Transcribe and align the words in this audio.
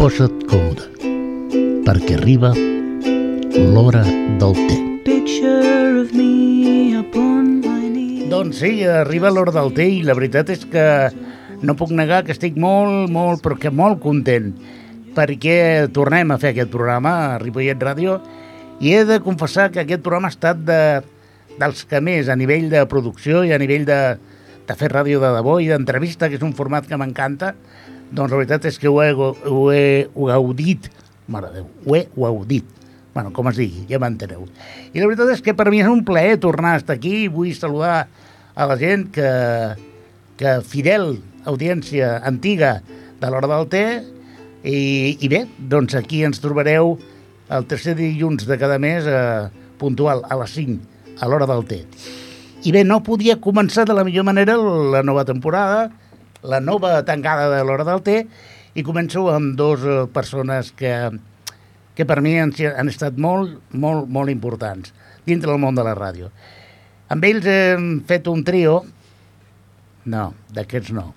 posa't 0.00 0.46
còmode, 0.48 0.86
perquè 1.84 2.14
arriba 2.16 2.54
l'hora 2.56 4.00
del 4.40 4.54
té. 4.56 4.76
Picture 5.04 6.00
of 6.00 6.14
me 6.16 6.96
upon 6.96 7.58
my 7.60 7.90
knee. 7.90 8.30
Doncs 8.32 8.62
sí, 8.62 8.70
arriba 8.80 9.28
l'hora 9.28 9.52
del 9.52 9.74
té 9.76 9.90
i 9.92 9.98
la 10.00 10.16
veritat 10.16 10.54
és 10.54 10.64
que 10.72 10.86
no 11.60 11.76
puc 11.76 11.92
negar 11.92 12.22
que 12.24 12.32
estic 12.32 12.56
molt, 12.56 13.12
molt, 13.12 13.42
però 13.44 13.58
que 13.60 13.68
molt 13.68 14.00
content 14.00 14.54
perquè 15.12 15.58
tornem 15.92 16.32
a 16.32 16.40
fer 16.40 16.54
aquest 16.54 16.72
programa 16.72 17.12
a 17.26 17.38
Ripollet 17.42 17.84
Ràdio 17.84 18.16
i 18.80 18.96
he 18.96 19.04
de 19.04 19.20
confessar 19.20 19.68
que 19.68 19.84
aquest 19.84 20.00
programa 20.00 20.32
ha 20.32 20.36
estat 20.38 20.64
de, 20.64 20.80
dels 21.60 21.84
que 21.84 22.00
més 22.00 22.32
a 22.32 22.38
nivell 22.40 22.70
de 22.72 22.86
producció 22.88 23.44
i 23.44 23.52
a 23.52 23.60
nivell 23.60 23.84
de, 23.84 24.00
de 24.64 24.80
fer 24.80 24.94
ràdio 24.96 25.20
de 25.20 25.36
debò 25.36 25.60
i 25.60 25.68
d'entrevista, 25.68 26.32
que 26.32 26.40
és 26.40 26.48
un 26.48 26.56
format 26.56 26.88
que 26.88 26.96
m'encanta, 26.96 27.52
doncs 28.10 28.32
la 28.32 28.40
veritat 28.40 28.66
és 28.70 28.78
que 28.80 28.90
ho 28.90 28.98
he, 29.02 29.12
ho 29.14 29.70
he 29.70 30.06
gaudit, 30.30 30.90
mare 31.30 31.50
de 31.50 31.60
Déu, 31.60 31.70
ho 31.86 31.96
he 31.96 32.04
gaudit, 32.16 32.76
bueno, 33.14 33.32
com 33.34 33.48
es 33.50 33.58
digui, 33.58 33.84
ja 33.90 34.00
m'enteneu. 34.02 34.46
I 34.92 35.00
la 35.00 35.08
veritat 35.10 35.34
és 35.34 35.42
que 35.44 35.54
per 35.58 35.68
mi 35.70 35.82
és 35.82 35.90
un 35.90 36.04
plaer 36.06 36.38
tornar 36.42 36.74
a 36.74 36.82
estar 36.82 36.96
aquí, 36.98 37.28
vull 37.28 37.52
saludar 37.54 38.08
a 38.54 38.66
la 38.66 38.76
gent 38.78 39.08
que, 39.14 39.30
que 40.38 40.58
fidel 40.66 41.16
audiència 41.48 42.18
antiga 42.26 42.78
de 43.20 43.30
l'hora 43.30 43.50
del 43.50 43.68
té, 43.70 43.84
i, 44.62 45.16
i 45.16 45.30
bé, 45.32 45.46
doncs 45.70 45.96
aquí 45.96 46.24
ens 46.26 46.42
trobareu 46.42 46.98
el 47.50 47.66
tercer 47.66 47.96
dilluns 47.98 48.46
de 48.46 48.58
cada 48.60 48.78
mes 48.82 49.06
eh, 49.08 49.48
puntual 49.80 50.22
a 50.28 50.36
les 50.42 50.52
5, 50.58 50.76
a 51.18 51.28
l'hora 51.30 51.48
del 51.48 51.64
té. 51.66 51.80
I 52.68 52.74
bé, 52.74 52.84
no 52.84 53.00
podia 53.02 53.40
començar 53.40 53.86
de 53.88 53.96
la 53.96 54.04
millor 54.04 54.26
manera 54.28 54.58
la 54.58 55.02
nova 55.02 55.24
temporada, 55.24 55.88
la 56.42 56.60
nova 56.60 56.98
tancada 57.06 57.48
de 57.52 57.60
l'hora 57.64 57.86
del 57.88 58.02
té, 58.06 58.16
i 58.74 58.84
començo 58.86 59.26
amb 59.32 59.56
dues 59.58 59.84
eh, 59.84 59.98
persones 60.14 60.70
que, 60.76 60.94
que 61.96 62.06
per 62.06 62.20
mi 62.22 62.36
han, 62.38 62.52
han 62.54 62.90
estat 62.90 63.18
molt, 63.18 63.58
molt, 63.72 64.08
molt 64.08 64.32
importants 64.32 64.94
dintre 65.26 65.50
del 65.50 65.60
món 65.62 65.76
de 65.76 65.84
la 65.86 65.96
ràdio. 65.98 66.30
Amb 67.10 67.24
ells 67.26 67.46
hem 67.50 67.88
fet 68.06 68.28
un 68.30 68.44
trio, 68.46 68.80
no, 70.10 70.26
d'aquests 70.54 70.94
no, 70.96 71.10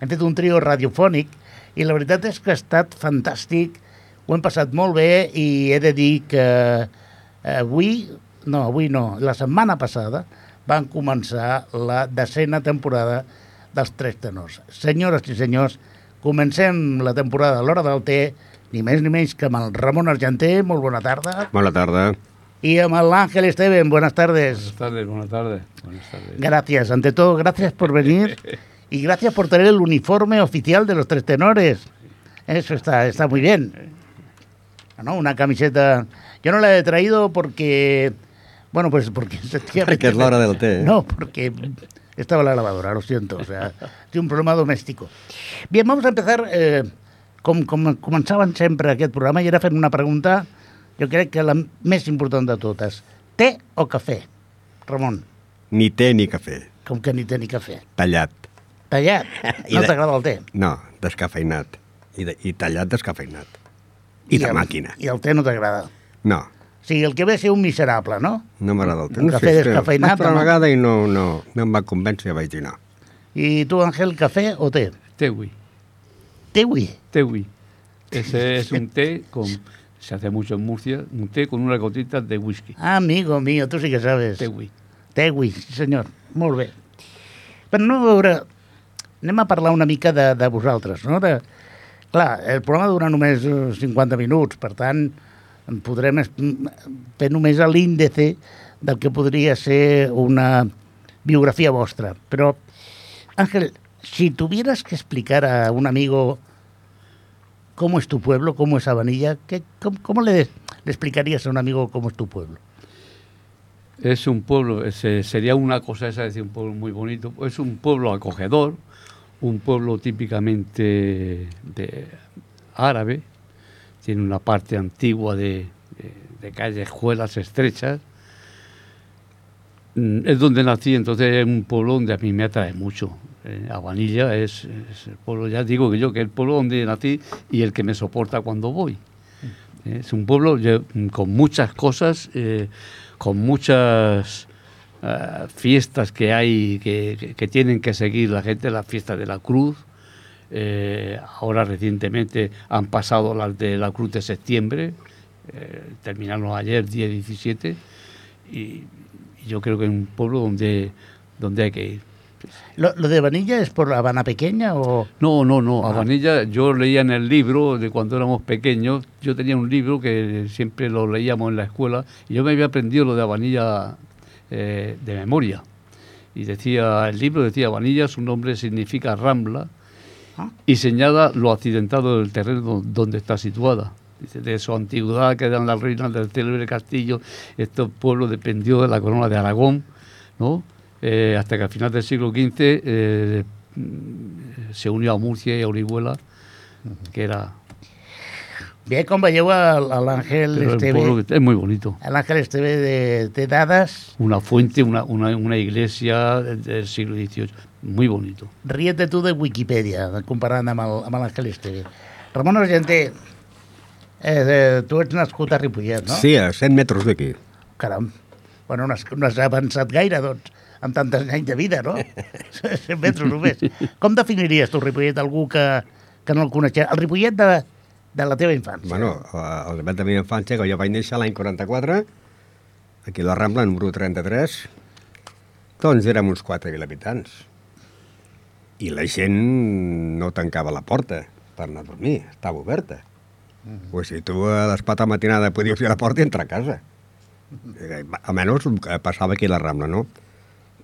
hem 0.00 0.10
fet 0.10 0.22
un 0.26 0.34
trio 0.36 0.58
radiofònic 0.62 1.30
i 1.78 1.86
la 1.86 1.94
veritat 1.94 2.26
és 2.28 2.40
que 2.42 2.52
ha 2.52 2.58
estat 2.58 2.96
fantàstic, 2.98 3.78
ho 4.26 4.34
hem 4.34 4.42
passat 4.44 4.74
molt 4.76 4.98
bé 4.98 5.28
i 5.38 5.72
he 5.72 5.78
de 5.80 5.94
dir 5.96 6.12
que 6.28 6.44
avui, 7.54 8.08
no, 8.44 8.66
avui 8.66 8.90
no, 8.92 9.16
la 9.22 9.34
setmana 9.38 9.78
passada 9.80 10.24
van 10.68 10.88
començar 10.90 11.64
la 11.72 12.02
decena 12.10 12.60
temporada 12.60 13.22
dels 13.74 13.92
Tres 13.96 14.16
Tenors. 14.16 14.60
Senyores 14.68 15.22
i 15.28 15.34
senyors, 15.38 15.78
comencem 16.22 16.98
la 17.04 17.14
temporada 17.14 17.60
a 17.60 17.62
l'hora 17.62 17.82
del 17.86 18.02
té, 18.02 18.34
ni 18.72 18.82
més 18.82 19.00
ni 19.02 19.08
menys 19.12 19.34
que 19.38 19.46
amb 19.48 19.56
el 19.60 19.72
Ramon 19.74 20.08
Argenté, 20.08 20.62
molt 20.62 20.82
bona 20.82 21.00
tarda, 21.00 21.48
Bona 21.52 21.72
tarda. 21.72 22.14
y 22.60 22.78
amb 22.80 22.96
el 22.96 23.12
Ángel 23.14 23.44
Esteven, 23.44 23.88
buenas 23.88 24.14
tardes. 24.14 24.58
Buenas 24.58 24.76
tardes, 24.76 25.06
buenas 25.06 25.28
tardes. 25.28 25.62
Buenas 25.84 26.10
tardes. 26.10 26.40
Gracias, 26.40 26.90
ante 26.90 27.12
todo, 27.12 27.36
gracias 27.36 27.72
por 27.72 27.92
venir 27.92 28.36
y 28.90 29.02
gracias 29.02 29.32
por 29.32 29.48
tener 29.48 29.68
el 29.68 29.76
uniforme 29.80 30.40
oficial 30.40 30.86
de 30.86 30.94
los 30.96 31.06
tres 31.06 31.24
tenores. 31.24 31.78
Eso 32.46 32.74
está, 32.74 33.06
está 33.06 33.28
muy 33.28 33.40
bien. 33.40 33.72
¿No? 35.02 35.14
Una 35.14 35.36
camiseta. 35.36 36.06
Yo 36.42 36.50
no 36.50 36.58
la 36.58 36.76
he 36.76 36.82
traído 36.82 37.30
porque. 37.32 38.12
Bueno, 38.72 38.90
pues 38.90 39.10
porque. 39.10 39.38
Perquè 39.86 40.08
és 40.10 40.16
l'hora 40.16 40.40
del 40.40 40.56
té. 40.58 40.80
eh? 40.80 40.82
No, 40.82 41.04
porque 41.04 41.52
estaba 42.20 42.42
la 42.42 42.54
lavadora, 42.54 42.92
lo 42.94 43.02
siento. 43.02 43.36
O 43.38 43.44
sea, 43.44 43.72
tiene 44.10 44.22
un 44.24 44.28
problema 44.28 44.54
doméstico. 44.54 45.08
Bien, 45.70 45.86
vamos 45.86 46.04
a 46.04 46.08
empezar. 46.10 46.44
Eh, 46.52 46.82
com, 47.42 47.62
com 47.64 47.94
començaven 48.02 48.52
sempre 48.58 48.90
aquest 48.92 49.12
programa, 49.14 49.40
i 49.40 49.48
era 49.48 49.60
fent 49.62 49.76
una 49.78 49.88
pregunta, 49.94 50.42
jo 50.98 51.06
crec 51.08 51.30
que 51.32 51.42
la 51.46 51.54
més 51.56 52.08
important 52.10 52.48
de 52.50 52.56
totes. 52.60 53.02
Té 53.38 53.54
o 53.78 53.86
cafè? 53.88 54.18
Ramon, 54.88 55.22
Ni 55.70 55.90
té 55.90 56.12
ni 56.14 56.26
cafè. 56.28 56.62
com 56.88 57.00
que 57.00 57.12
ni 57.12 57.24
té 57.24 57.38
ni 57.38 57.46
cafè. 57.46 57.78
Tallat. 57.96 58.30
Tallat. 58.88 59.26
I 59.70 59.74
No 59.76 59.80
de- 59.82 59.86
t'agrada 59.86 60.16
el 60.16 60.22
té? 60.24 60.38
No, 60.54 60.74
descafeinat. 61.00 61.76
I, 62.16 62.24
de, 62.24 62.34
i 62.42 62.52
tallat 62.52 62.88
descafeinat. 62.88 63.46
I, 64.28 64.38
de 64.38 64.46
el, 64.48 64.54
màquina. 64.56 64.94
I 64.98 65.08
el 65.12 65.20
té 65.20 65.32
no 65.36 65.44
t'agrada. 65.46 65.86
No, 66.24 66.42
sigui, 66.88 67.04
el 67.04 67.14
que 67.14 67.26
ve 67.28 67.36
a 67.36 67.40
ser 67.40 67.52
un 67.52 67.60
miserable, 67.62 68.18
no? 68.24 68.38
no 68.58 68.74
m'agrada 68.74 69.06
el 69.06 69.12
té. 69.12 69.22
Un 69.22 69.32
cafè 69.34 69.52
que 69.52 69.64
descafeinat, 69.68 70.20
una 70.24 70.34
vegada 70.40 70.70
i 70.72 70.76
no, 70.80 70.94
no, 71.06 71.26
no 71.54 71.66
em 71.66 71.74
va 71.74 71.84
convèncer 71.86 72.34
vaig 72.36 72.50
dir 72.52 72.64
no. 72.64 72.74
I 73.38 73.64
tu, 73.70 73.82
Àngel, 73.84 74.16
cafè 74.18 74.50
o 74.58 74.70
té? 74.74 74.88
Tewi. 75.20 75.50
Té, 76.54 76.64
ui. 76.64 76.88
Tewi. 77.14 77.44
Ese 78.10 78.58
es 78.58 78.72
un 78.72 78.88
té 78.88 79.24
con. 79.30 79.46
Se 80.00 80.14
hace 80.14 80.30
mucho 80.30 80.54
en 80.54 80.64
Murcia. 80.64 81.04
Un 81.12 81.28
té 81.28 81.46
con 81.46 81.60
unas 81.60 81.78
gotitas 81.78 82.26
de 82.26 82.38
whisky. 82.38 82.74
Ah, 82.78 82.96
amigo 82.96 83.40
mío, 83.40 83.68
tu 83.68 83.78
sí 83.78 83.90
que 83.90 84.00
sabes. 84.00 84.38
Tewi. 84.38 84.70
Tewi, 85.14 85.50
sí 85.50 85.72
senyor. 85.74 86.06
Molt 86.34 86.56
bé. 86.58 86.70
Però 87.68 87.84
no, 87.84 87.98
a 88.00 88.06
veure, 88.06 88.34
anem 89.22 89.42
a 89.42 89.46
parlar 89.50 89.74
una 89.74 89.86
mica 89.86 90.12
de, 90.12 90.34
de 90.38 90.48
vosaltres, 90.48 91.04
no? 91.04 91.20
De, 91.20 91.36
clar, 92.14 92.40
el 92.48 92.62
programa 92.62 92.92
dura 92.94 93.10
només 93.12 93.44
eh, 93.44 93.56
50 93.76 94.16
minuts, 94.20 94.56
per 94.62 94.72
tant, 94.78 95.08
en 95.68 95.80
podrem 95.84 96.18
es- 96.18 96.30
fer 97.18 97.30
només 97.30 97.58
l'índice 97.68 98.36
del 98.80 98.98
que 98.98 99.10
podria 99.10 99.54
ser 99.56 100.10
una 100.12 100.66
biografia 101.24 101.70
vostra. 101.70 102.14
Però, 102.30 102.54
Ángel, 103.36 103.72
si 104.02 104.30
tuvieras 104.30 104.82
que 104.82 104.94
explicar 104.94 105.44
a 105.44 105.70
un 105.72 105.86
amigo 105.86 106.38
cómo 107.74 107.98
es 107.98 108.08
tu 108.08 108.20
pueblo, 108.20 108.54
cómo 108.54 108.78
es 108.78 108.88
Habanilla, 108.88 109.36
¿qué, 109.46 109.62
cómo, 110.02 110.22
le, 110.22 110.44
le 110.44 110.48
explicarías 110.92 111.46
a 111.46 111.50
un 111.50 111.58
amigo 111.58 111.88
cómo 111.88 112.08
es 112.08 112.14
tu 112.16 112.26
pueblo? 112.26 112.56
Es 114.02 114.26
un 114.26 114.42
pueblo, 114.42 114.84
ese- 114.84 115.22
sería 115.22 115.54
una 115.56 115.80
cosa 115.80 116.08
esa 116.08 116.22
decir 116.22 116.42
un 116.42 116.48
pueblo 116.50 116.72
muy 116.72 116.92
bonito. 116.92 117.32
Es 117.44 117.58
un 117.58 117.76
pueblo 117.76 118.12
acogedor, 118.12 118.74
un 119.40 119.58
pueblo 119.58 119.98
típicamente 119.98 121.48
de 121.62 122.06
árabe. 122.74 123.22
Tiene 124.08 124.22
una 124.22 124.38
parte 124.38 124.78
antigua 124.78 125.36
de, 125.36 125.66
de, 125.98 126.12
de 126.40 126.50
callejuelas 126.52 127.36
estrechas. 127.36 128.00
Mm, 129.96 130.20
Es 130.26 130.38
donde 130.38 130.64
nací, 130.64 130.94
entonces 130.94 131.30
es 131.34 131.44
un 131.44 131.62
pueblo 131.64 131.92
donde 131.92 132.14
a 132.14 132.16
mí 132.16 132.32
me 132.32 132.44
atrae 132.44 132.72
mucho. 132.72 133.10
Eh, 133.44 133.68
Habanilla 133.70 134.34
es, 134.34 134.64
es 134.64 135.08
el 135.08 135.16
pueblo, 135.16 135.46
ya 135.48 135.62
digo 135.62 135.90
que 135.90 135.98
yo, 135.98 136.10
que 136.14 136.20
es 136.20 136.24
el 136.24 136.30
pueblo 136.30 136.54
donde 136.54 136.86
nací 136.86 137.20
y 137.50 137.60
el 137.60 137.74
que 137.74 137.82
me 137.82 137.92
soporta 137.92 138.40
cuando 138.40 138.72
voy. 138.72 138.96
Eh, 139.84 139.98
Es 140.00 140.14
un 140.14 140.24
pueblo 140.24 140.56
ye- 140.56 140.80
con 141.12 141.28
muchas 141.36 141.74
cosas, 141.74 142.30
eh, 142.32 142.68
con 143.18 143.36
muchas 143.36 144.48
eh, 145.02 145.46
fiestas 145.54 146.12
que 146.12 146.32
hay, 146.32 146.78
que, 146.78 147.18
que- 147.20 147.34
que 147.34 147.46
tienen 147.46 147.80
que 147.82 147.92
seguir 147.92 148.30
la 148.30 148.40
gente, 148.40 148.70
la 148.70 148.84
fiesta 148.84 149.18
de 149.18 149.26
la 149.26 149.38
Cruz. 149.38 149.76
Eh, 150.50 151.18
ahora 151.40 151.64
recientemente 151.64 152.50
han 152.68 152.86
pasado 152.86 153.34
las 153.34 153.56
de 153.58 153.76
la 153.76 153.90
Cruz 153.90 154.12
de 154.12 154.22
septiembre, 154.22 154.92
eh, 155.52 155.82
terminaron 156.02 156.56
ayer, 156.56 156.88
día 156.88 157.08
17, 157.08 157.76
y, 158.52 158.58
y 158.58 158.84
yo 159.46 159.60
creo 159.60 159.78
que 159.78 159.84
es 159.84 159.90
un 159.90 160.06
pueblo 160.06 160.40
donde, 160.40 160.90
donde 161.38 161.64
hay 161.64 161.70
que 161.70 161.86
ir. 161.86 162.08
¿Lo, 162.76 162.94
lo 162.96 163.08
de 163.08 163.20
Vanilla 163.20 163.60
es 163.60 163.70
por 163.70 163.88
la 163.88 163.98
Habana 163.98 164.24
pequeña 164.24 164.74
o...? 164.74 165.08
No, 165.20 165.44
no, 165.44 165.60
no. 165.60 165.82
Ah. 165.84 166.04
Yo 166.44 166.72
leía 166.72 167.00
en 167.00 167.10
el 167.10 167.28
libro 167.28 167.78
de 167.78 167.90
cuando 167.90 168.16
éramos 168.16 168.42
pequeños. 168.42 169.04
Yo 169.20 169.34
tenía 169.34 169.56
un 169.56 169.68
libro 169.68 170.00
que 170.00 170.46
siempre 170.48 170.88
lo 170.88 171.10
leíamos 171.10 171.50
en 171.50 171.56
la 171.56 171.64
escuela 171.64 172.04
y 172.28 172.34
yo 172.34 172.44
me 172.44 172.52
había 172.52 172.66
aprendido 172.66 173.04
lo 173.04 173.16
de 173.16 173.22
Habanilla 173.22 173.96
eh, 174.50 174.96
de 175.04 175.14
memoria. 175.14 175.62
Y 176.34 176.44
decía, 176.44 177.08
el 177.08 177.18
libro 177.18 177.42
decía 177.42 177.66
Habanilla, 177.66 178.06
su 178.06 178.20
nombre 178.20 178.54
significa 178.54 179.16
rambla 179.16 179.68
Y 180.66 180.76
señala 180.76 181.32
lo 181.34 181.50
accidentado 181.52 182.18
del 182.20 182.30
terreno 182.32 182.82
donde 182.84 183.18
está 183.18 183.36
situada. 183.38 183.92
Dice, 184.20 184.40
de 184.40 184.58
su 184.58 184.74
antigüedad 184.74 185.36
quedan 185.36 185.66
las 185.66 185.80
ruinas 185.80 186.12
del 186.12 186.30
célebre 186.30 186.66
castillo. 186.66 187.20
Este 187.56 187.84
pueblo 187.86 188.26
dependió 188.26 188.82
de 188.82 188.88
la 188.88 189.00
corona 189.00 189.28
de 189.28 189.36
Aragón, 189.36 189.84
¿no? 190.38 190.62
Eh, 191.00 191.36
hasta 191.38 191.56
que 191.56 191.62
al 191.62 191.68
final 191.68 191.92
del 191.92 192.02
siglo 192.02 192.30
XV 192.30 192.50
eh, 192.58 193.44
se 194.72 194.90
unió 194.90 195.12
a 195.14 195.18
Murcia 195.18 195.56
y 195.58 195.62
a 195.62 195.68
Orihuela, 195.68 196.16
que 197.12 197.22
era 197.24 197.52
Bé, 198.88 199.04
com 199.04 199.20
veieu, 199.20 199.50
el- 199.52 199.92
a 199.92 200.00
l'Àngel 200.00 200.54
pero 200.58 200.70
el 200.72 200.76
Esteve, 200.78 201.24
es 201.36 201.40
muy 201.42 201.54
bonito. 201.54 201.98
l'Àngel 202.08 202.38
Esteve 202.38 202.76
de, 202.78 203.28
de 203.28 203.46
dades, 203.46 204.14
Una 204.18 204.40
fuente, 204.40 204.82
una, 204.82 205.04
una, 205.04 205.36
una 205.36 205.58
iglesia 205.58 206.40
del 206.40 206.88
siglo 206.88 207.14
XVIII, 207.14 207.50
muy 207.82 208.08
bonito. 208.08 208.48
ríete 208.64 209.06
tu 209.08 209.22
de 209.22 209.32
Wikipedia, 209.32 210.10
comparant 210.26 210.68
amb 210.68 210.80
el- 210.80 211.04
amb 211.06 211.14
l'Àngel 211.16 211.46
Esteve. 211.46 211.84
Ramon 212.34 212.56
Argenté, 212.56 213.12
eh, 214.22 214.44
de, 214.44 214.82
tu 214.88 215.00
ets 215.00 215.14
nascut 215.14 215.52
a 215.52 215.58
Ripollet, 215.58 216.06
no? 216.06 216.14
Sí, 216.16 216.36
a 216.36 216.52
100 216.52 216.74
metres 216.74 217.04
d'aquí. 217.04 217.34
Caram, 217.78 218.10
bueno, 218.68 218.86
no 218.86 218.94
has, 218.94 219.04
no 219.16 219.26
has 219.26 219.38
avançat 219.38 219.90
gaire, 219.92 220.20
doncs, 220.20 220.52
amb 220.80 220.94
tantes 220.94 221.28
anys 221.28 221.46
de 221.46 221.54
vida, 221.54 221.82
no? 221.82 221.94
100 222.86 222.98
metres 223.00 223.26
només. 223.28 223.58
Com 223.98 224.14
definiries 224.14 224.70
tu 224.70 224.80
Ripollet, 224.80 225.16
algú 225.18 225.48
que, 225.48 225.64
que 226.24 226.34
no 226.34 226.42
el 226.42 226.50
coneixia? 226.50 226.88
El 226.92 226.98
Ripollet 226.98 227.34
de, 227.34 227.62
de 228.14 228.26
la 228.26 228.36
teva 228.36 228.52
infància. 228.54 228.88
Bueno, 228.90 229.14
eh, 229.32 229.70
el 229.70 229.76
debat 229.82 229.94
de 229.96 230.02
la 230.04 230.10
meva 230.12 230.24
infància, 230.26 230.58
que 230.58 230.68
jo 230.70 230.76
vaig 230.78 230.90
néixer 230.94 231.18
l'any 231.18 231.32
44, 231.34 232.02
aquí 233.06 233.22
a 233.22 233.24
la 233.30 233.34
Rambla, 233.38 233.64
número 233.66 233.90
33, 233.94 234.58
doncs 235.80 236.06
érem 236.10 236.28
uns 236.28 236.42
4.000 236.44 236.82
habitants. 236.82 237.44
I 238.78 238.92
la 238.94 239.06
gent 239.10 239.34
no 240.20 240.30
tancava 240.34 240.74
la 240.74 240.84
porta 240.86 241.24
per 241.58 241.66
anar 241.66 241.82
a 241.82 241.88
dormir, 241.88 242.22
estava 242.30 242.58
oberta. 242.58 243.02
Mm 243.64 243.74
-hmm. 243.74 243.90
Pues 243.90 244.08
si 244.08 244.22
tu 244.22 244.46
a 244.46 244.66
les 244.66 244.82
4 244.82 245.04
de 245.04 245.08
matinada 245.08 245.50
podies 245.50 245.74
obrir 245.74 245.88
la 245.88 245.96
porta 245.96 246.20
i 246.20 246.24
entrar 246.24 246.44
a 246.44 246.48
casa. 246.48 246.80
Eh, 247.80 248.04
Almenys 248.22 248.66
el 248.66 248.80
que 248.80 248.98
passava 248.98 249.32
aquí 249.32 249.46
a 249.46 249.48
la 249.48 249.58
Rambla, 249.58 249.86
no? 249.86 250.06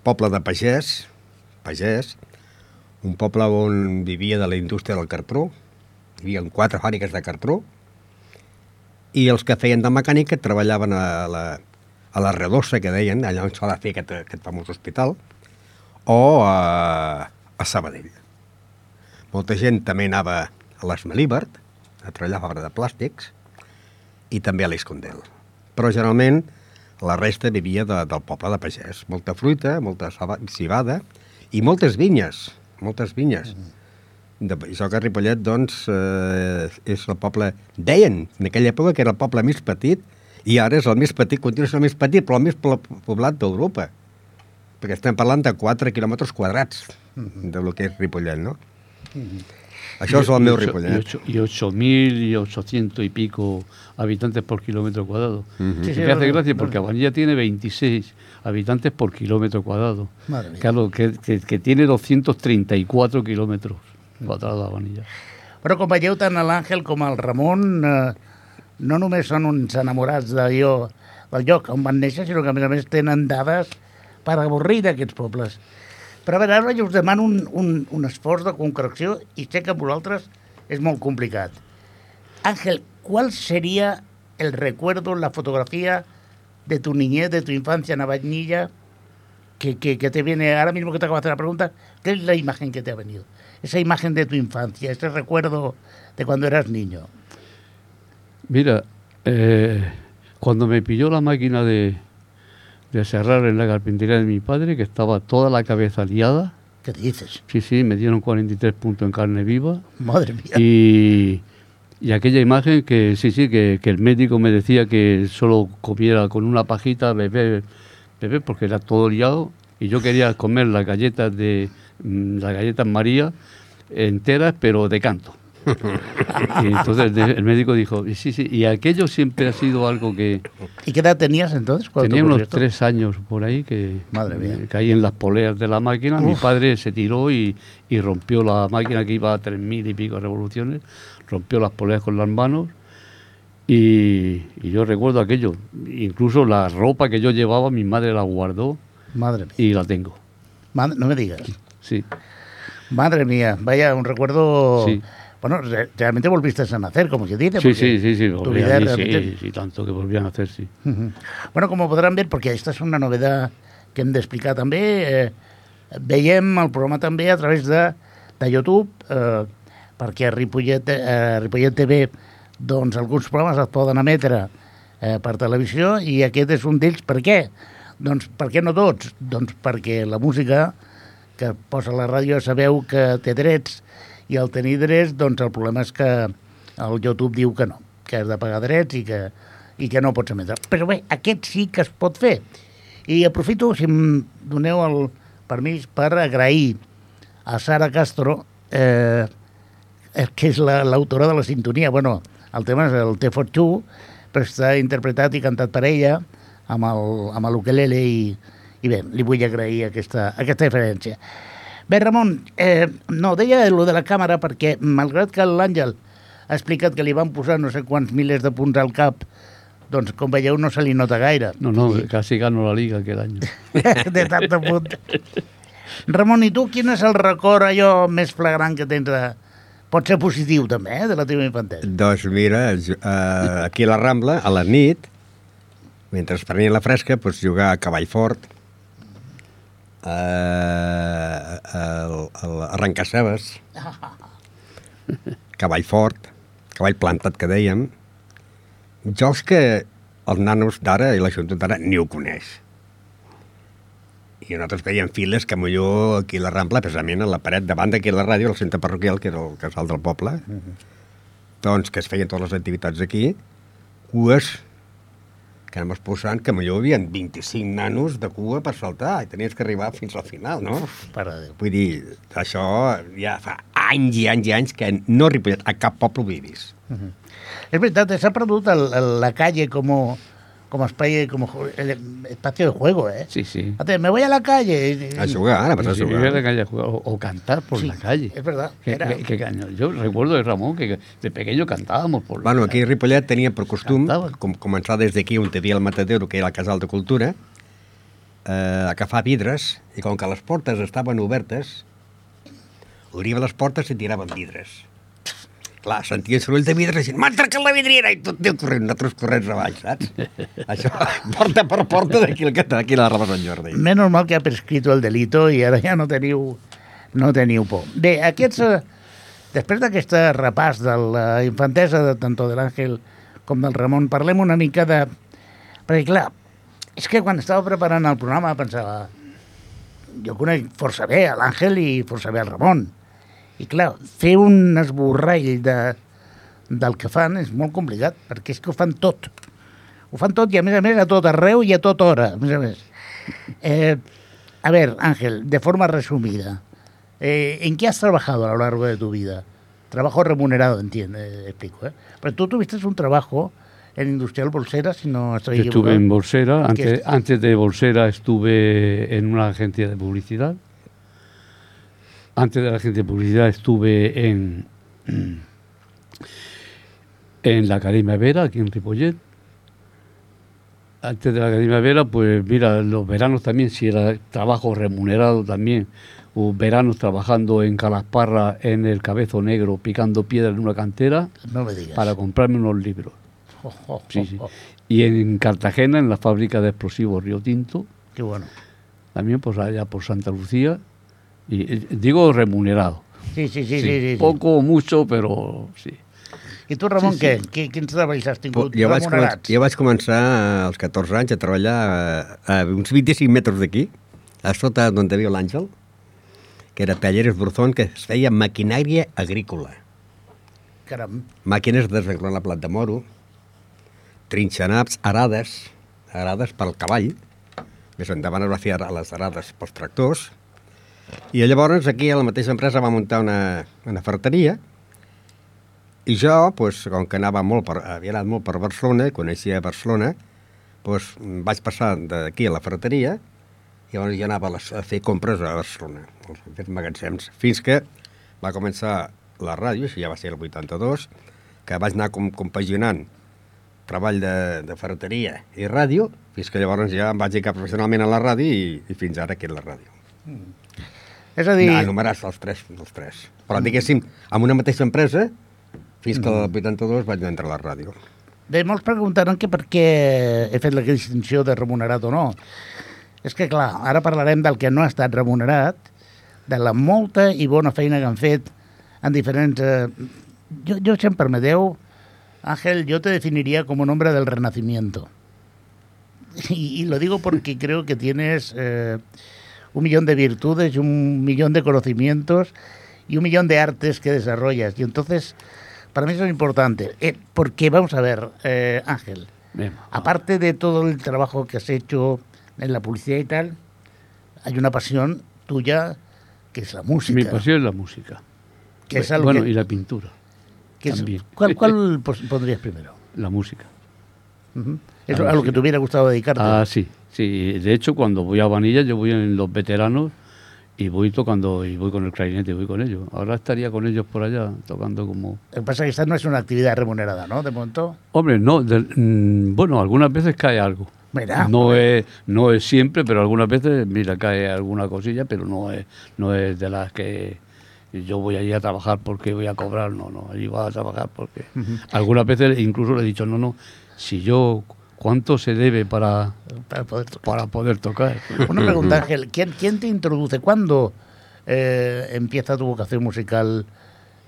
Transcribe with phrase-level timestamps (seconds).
[0.03, 1.07] Poble de pagès,
[1.63, 2.17] pagès,
[3.03, 5.51] un poble on vivia de la indústria del cartró,
[6.23, 7.63] hi havia quatre fàbriques de cartró,
[9.13, 11.45] i els que feien de mecànica treballaven a la,
[12.13, 15.15] a la Redossa, que deien, allà on s'ha de fer aquest, aquest famós hospital,
[16.11, 18.11] o a, a Sabadell.
[19.35, 21.61] Molta gent també anava a l'Esmelíbert,
[22.05, 23.31] a treballar a fàbrica de plàstics,
[24.35, 25.21] i també a l'Escondel.
[25.75, 26.43] Però generalment
[27.05, 29.05] la resta vivia de, del poble de pagès.
[29.11, 30.11] Molta fruita, molta
[30.51, 31.01] civada
[31.53, 32.49] i moltes vinyes,
[32.83, 33.55] moltes vinyes.
[34.45, 37.53] De, això que Ripollet, doncs, eh, és el poble...
[37.77, 40.03] Deien, en aquella època, que era el poble més petit
[40.45, 42.77] i ara és el més petit, continua sent el més petit, però el més po-
[43.07, 43.89] poblat d'Europa.
[44.85, 46.83] Perquè estem parlant de 4 quilòmetres quadrats
[47.17, 48.59] de lo que és Ripollet, no?
[50.05, 51.15] Això és el meu y ocho- Ripollet.
[51.27, 53.65] Y, y 8.000 y 800 y pico
[53.97, 55.45] habitantes por kilómetro cuadrado.
[55.59, 55.85] Ujú.
[55.85, 56.79] Sí, Y sí, me hace gracia no, porque.
[56.79, 60.09] Abanilla tiene 26 habitantes por kilómetro cuadrado.
[60.61, 63.79] Claro, que, que, que tiene 234 kilómetros
[64.27, 65.03] cuadrados Abanilla.
[65.65, 68.13] Però com veieu, tant l'Àngel com el Ramon eh,
[68.85, 70.91] no només són uns enamorats d'allò,
[71.33, 73.71] del lloc on van néixer, sinó que a més a més tenen dades
[74.25, 75.59] per avorrir d'aquests pobles.
[76.25, 79.61] Però a veure, ara jo us demano un, un, un esforç de concreció i sé
[79.63, 80.31] que vosaltres
[80.73, 81.53] és molt complicat.
[82.45, 84.03] Ángel, ¿cuál sería
[84.39, 86.05] el recuerdo, la fotografía
[86.67, 88.71] de tu niñez, de tu infancia en Abañilla,
[89.59, 91.73] que, que, que te viene ahora mismo que te acabo de hacer la pregunta?
[92.03, 93.25] ¿Qué es la imagen que te ha venido?
[93.63, 95.75] Esa imagen de tu infancia, ese recuerdo
[96.17, 97.07] de cuando eras niño.
[98.49, 98.85] Mira,
[99.25, 99.83] eh,
[100.41, 101.97] cuando me pilló la máquina de,
[102.99, 106.93] de cerrar en la carpintería de mi padre, que estaba toda la cabeza liada, ¿Qué
[106.93, 107.43] dices?
[107.49, 110.43] sí, sí, me dieron 43 puntos en carne viva, Madre mía.
[110.59, 111.41] y,
[112.01, 116.29] y aquella imagen que sí, sí, que, que el médico me decía que solo comiera
[116.29, 117.63] con una pajita, bebé,
[118.21, 119.51] bebé, porque era todo liado,
[119.81, 121.69] y yo quería comer las galletas de
[122.03, 123.33] mm, las galletas María
[123.91, 125.35] enteras, pero de canto.
[126.63, 130.41] Y entonces el médico dijo, "Y sí, sí, y aquello siempre ha sido algo que
[130.87, 131.91] ¿Y qué edad tenías entonces?
[131.93, 134.59] tenía unos tres años por ahí que Madre mía.
[134.69, 136.21] caí en las poleas de la máquina.
[136.21, 137.57] Mi padre se tiró y,
[137.89, 140.81] y rompió la máquina que iba a tres mil y pico revoluciones,
[141.29, 142.69] rompió las poleas con las manos.
[143.67, 145.55] Y, y yo recuerdo aquello,
[145.87, 148.77] incluso la ropa que yo llevaba, mi madre la guardó
[149.15, 149.55] Madre mía.
[149.57, 150.15] y la tengo.
[150.75, 151.41] Madre- no me digas.
[151.81, 152.05] Sí,
[152.91, 154.85] Madre mía, vaya, un recuerdo...
[154.87, 155.01] Sí.
[155.45, 157.61] Bueno, re- realmente volviste a nacer, como se dice.
[157.61, 160.29] sí, sí, sí, sí, tu volvían vida y realmente- sí, sí, tanto que volvían a
[160.29, 160.67] hacer, sí.
[160.87, 161.11] Ujú.
[161.53, 163.53] Bueno, com podran ver, perquè aquesta és una novetat
[163.93, 165.33] que hem d'explicar també, eh,
[166.01, 167.93] veiem el programa també a través de,
[168.41, 169.45] de YouTube, eh,
[170.01, 172.09] perquè a Ripollet, eh, Ripollet TV
[172.59, 174.47] doncs alguns programes es poden emetre
[175.03, 177.03] eh, per televisió i aquest és un d'ells.
[177.05, 177.51] Per què?
[178.01, 179.13] Doncs per què no tots?
[179.21, 180.73] Doncs perquè la música
[181.37, 183.83] que posa la ràdio sabeu que té drets
[184.29, 188.23] i al tenir drets, doncs el problema és que el YouTube diu que no, que
[188.23, 189.21] has de pagar drets i que,
[189.79, 190.57] i que no pots emetre.
[190.71, 192.39] Però bé, aquest sí que es pot fer.
[193.07, 194.99] I aprofito, si em doneu el
[195.51, 196.77] permís, per agrair
[197.45, 199.27] a Sara Castro, eh,
[200.15, 201.91] eh, que és la- l'autora de la sintonia.
[201.91, 202.23] Bueno,
[202.55, 203.83] el tema és el T for Two,
[204.33, 206.17] però està interpretat i cantat per ella
[206.67, 208.37] amb el, amb l'ukelele i,
[208.83, 211.19] i bé, li vull agrair aquesta, aquesta diferència.
[211.89, 215.93] Bé, Ramon, eh, no, deia lo de la càmera perquè, malgrat que l'Àngel
[216.49, 219.27] ha explicat que li van posar no sé quants milers de punts al cap,
[219.93, 221.53] doncs, com veieu, no se li nota gaire.
[221.61, 223.41] No, no, casi gano la liga aquel año.
[224.17, 224.89] de tanta punt.
[226.09, 229.25] Ramon, i tu quin és el record allò més flagrant que tens de...
[229.95, 231.87] Pot ser positiu també, eh, de la teva infantesa.
[231.87, 232.97] Doncs mira, eh,
[233.63, 235.07] aquí a la Rambla, a la nit,
[236.11, 238.49] mentre es prenia la fresca, doncs jugar a cavall fort,
[240.07, 243.51] eh, el, el arrencar-cebes,
[245.61, 246.29] cavall fort,
[246.77, 247.89] cavall plantat, que dèiem,
[249.05, 249.61] jocs que
[250.31, 252.59] els nanos d'ara i la joventut d'ara ni ho coneix.
[254.45, 257.93] I nosaltres veiem files que millor aquí a la Rambla, precisament a la paret davant
[257.93, 260.37] d'aquí a la ràdio, al centre parroquial, que era el casal del poble,
[261.65, 263.31] doncs que es feien totes les activitats aquí,
[264.13, 264.51] cues
[265.75, 269.57] que anem posant que millor hi havia 25 nanos de cua per saltar i tenies
[269.59, 270.77] que arribar fins al final, no?
[271.15, 271.57] Pare Déu.
[271.59, 271.89] Vull dir,
[272.39, 272.63] això
[273.19, 273.57] ja fa
[273.91, 276.77] anys i anys i anys que no a Ripollet, a cap poble ho he vist.
[277.75, 279.91] És veritat, s'ha perdut el, el, la calle com,
[280.75, 281.47] com espai, com
[281.79, 281.91] el
[282.29, 283.27] espacio de juego, ¿eh?
[283.29, 283.63] Sí, sí.
[283.79, 284.91] Fíjate, me voy a la calle.
[285.15, 286.33] y- A jugar, a Sí, ir a jugar.
[286.33, 288.33] la calle a jugar, o, o cantar por Sí, la calle.
[288.35, 292.39] es verdad, Que- era- que- que yo recuerdo de Ramón que de pequeño cantábamos por
[292.39, 292.83] la Bueno, calle.
[292.83, 294.09] aquí Ripollet tenia per costum
[294.41, 297.35] com, començar des d'aquí on havia el Matadero, que era el Casal de Cultura,
[298.47, 301.85] eh, a cafar vidres, i com que les portes estaven obertes,
[303.13, 304.83] obria les portes i tiraven vidres.
[305.85, 309.17] Clar, sentia soroll de vidres i m'ha trencat la vidriera i tot Déu corrent, nosaltres
[309.21, 310.13] corrents avall, saps?
[310.73, 310.93] Això,
[311.35, 313.75] porta per porta d'aquí al d'aquí a la Rava Sant Jordi.
[313.77, 316.55] Menos mal que ha prescrito el delito i ara ja no teniu,
[317.21, 317.85] no teniu por.
[317.95, 318.81] Bé, aquests, eh,
[319.53, 322.97] després d'aquest repàs de la infantesa de tanto de l'Àngel
[323.45, 325.03] com del Ramon, parlem una mica de...
[325.85, 326.31] Perquè, clar,
[326.97, 329.03] és que quan estava preparant el programa pensava
[330.25, 332.87] jo conec força bé l'Àngel i força bé al Ramon.
[333.63, 335.77] I clar, fer un esborrall de,
[336.69, 339.31] del que fan és molt complicat, perquè és que ho fan tot.
[340.11, 342.29] Ho fan tot i, a més a més, a tot arreu i a tota hora,
[342.35, 342.83] a més a més.
[343.63, 343.97] Eh,
[344.63, 346.63] a ver, Ángel, de forma resumida,
[347.21, 349.45] eh, ¿en qué has trabajado a lo largo de tu vida?
[349.89, 351.87] Trabajo remunerado, entiende, explico.
[351.87, 351.93] ¿eh?
[352.21, 353.53] Pero tú tuviste un trabajo
[353.97, 357.07] en Industrial Bolsera, si no estoy estuve en Bolsera, ¿Qué antes, es?
[357.07, 360.55] antes de Bolsera estuve en una agencia de publicidad.
[362.37, 364.67] Antes de la agencia de publicidad estuve en,
[367.43, 369.15] en la Academia Vera, aquí en Ripollet.
[371.03, 375.87] Antes de la Academia Vera, pues mira, los veranos también, si era trabajo remunerado también,
[376.35, 381.65] hubo veranos trabajando en Calasparra, en el Cabezo Negro, picando piedra en una cantera, No
[381.65, 381.95] me digas.
[381.95, 383.13] para comprarme unos libros.
[383.63, 384.37] Oh, oh, Sí, sí.
[384.41, 384.49] oh,
[384.89, 388.47] Y en Cartagena, en la fábrica de explosivos Río Tinto, Qué bueno.
[389.13, 390.79] también pues allá por Santa Lucía,
[391.49, 393.03] y eh, digo remunerado.
[393.35, 394.01] Sí, sí, sí, sí.
[394.13, 395.91] Sí, poco o mucho, pero sí.
[396.69, 397.33] I tu, Ramon, Sí, què?
[397.43, 397.49] sí.
[397.53, 399.51] Qui, quins treballs has tingut Jo vaig, començar, remunerats?
[399.53, 400.21] jo vaig començar
[400.65, 403.89] als 14 anys a treballar a, a uns 25 metres d'aquí,
[404.43, 405.67] a sota d'on hi havia l'Àngel,
[406.75, 409.75] que era Talleres Burzón, que es feia maquinària agrícola.
[410.89, 411.21] Caram.
[411.45, 413.03] Màquines de desenrolar la plat de moro,
[414.33, 415.53] trinxanaps, arades,
[416.13, 417.13] arades pel cavall,
[417.99, 420.31] més endavant es va fer ara les arades pels tractors,
[421.35, 424.57] i llavors aquí a la mateixa empresa va muntar una, una ferreteria,
[426.05, 430.13] i jo, pues, com que anava molt per, havia anat molt per Barcelona, coneixia Barcelona,
[430.85, 433.17] pues, vaig passar d'aquí a la ferreteria,
[433.89, 437.63] i llavors jo anava a, les, a fer compres a Barcelona, als aquests magatzems, fins
[437.65, 437.81] que
[438.45, 438.97] va començar
[439.45, 441.09] la ràdio, això ja va ser el 82,
[441.65, 443.05] que vaig anar com, compaginant
[443.89, 444.35] treball de,
[444.69, 448.53] de ferreteria i ràdio, fins que llavors ja em vaig dedicar professionalment a la ràdio
[448.53, 449.89] i, i fins ara que és la ràdio.
[451.37, 453.25] És a dir, No, enumerats els tres, els tres.
[453.49, 455.29] Però diguéssim, amb una mateixa empresa,
[456.05, 457.95] fins que el 82 vaig entrar a la ràdio.
[458.49, 459.87] Bé, molts preguntaran que per què
[460.53, 462.27] he fet la distinció de remunerat o no.
[463.25, 465.79] És que, clar, ara parlarem del que no ha estat remunerat,
[466.47, 468.53] de la molta i bona feina que han fet
[469.03, 469.61] en diferents...
[469.61, 469.89] Eh...
[470.69, 471.73] Jo, jo, si em permeteu,
[472.45, 475.09] Ángel, yo te definiría como un hombre del renacimiento.
[476.51, 478.99] Y, y lo digo porque creo que tienes eh,
[479.75, 482.55] un millón de virtudes un millón de conocimientos
[483.09, 484.75] y un millón de artes que desarrollas.
[484.79, 485.35] Y entonces,
[485.93, 486.93] para mí eso es importante.
[487.01, 489.73] Eh, porque, vamos a ver, eh, Ángel, Bien.
[489.91, 492.19] aparte de todo el trabajo que has hecho
[492.59, 493.57] en la publicidad y tal,
[494.45, 495.97] hay una pasión tuya
[496.53, 497.15] que es la música.
[497.17, 498.23] Mi pasión es la música.
[498.89, 500.09] Que es algo bueno, que- y la pintura.
[500.79, 501.23] que es- también.
[501.35, 502.95] ¿Cuál, cuál pos- pondrías primero?
[503.17, 503.65] La música.
[504.55, 504.79] Ujú.
[505.07, 506.43] Es a lo que te hubiera gustado dedicarte.
[506.43, 507.59] Ah, sí, sí.
[507.59, 510.13] De hecho, cuando voy a Vanilla, yo voy en los veteranos
[510.77, 513.03] y voy tocando, y voy con el clarinete, voy con ellos.
[513.13, 515.39] Ahora estaría con ellos por allá, tocando como...
[515.53, 517.43] Lo que pasa es que esta no es una actividad remunerada, ¿no?
[517.43, 517.97] De momento.
[518.13, 520.87] Hombre, no, mm, bueno, algunas veces cae algo.
[521.13, 525.71] Mira, no es, no es siempre, pero algunas veces, mira, cae alguna cosilla, pero no
[525.71, 527.39] es, no es de las que
[527.93, 531.09] yo voy allí a trabajar porque voy a cobrar, no, no, allí voy a trabajar
[531.15, 531.45] porque...
[531.93, 533.55] Algunas veces incluso le he dicho, no, no,
[533.97, 534.63] si yo,
[534.97, 536.33] ¿cuánto se debe para,
[536.69, 537.23] para poder tocar.
[537.25, 538.17] para poder tocar?
[538.49, 539.29] Una pregunta, Ángel.
[539.29, 540.39] ¿Quién, quién te introduce?
[540.41, 540.93] ¿Cuándo
[541.47, 543.65] eh, empieza tu vocación musical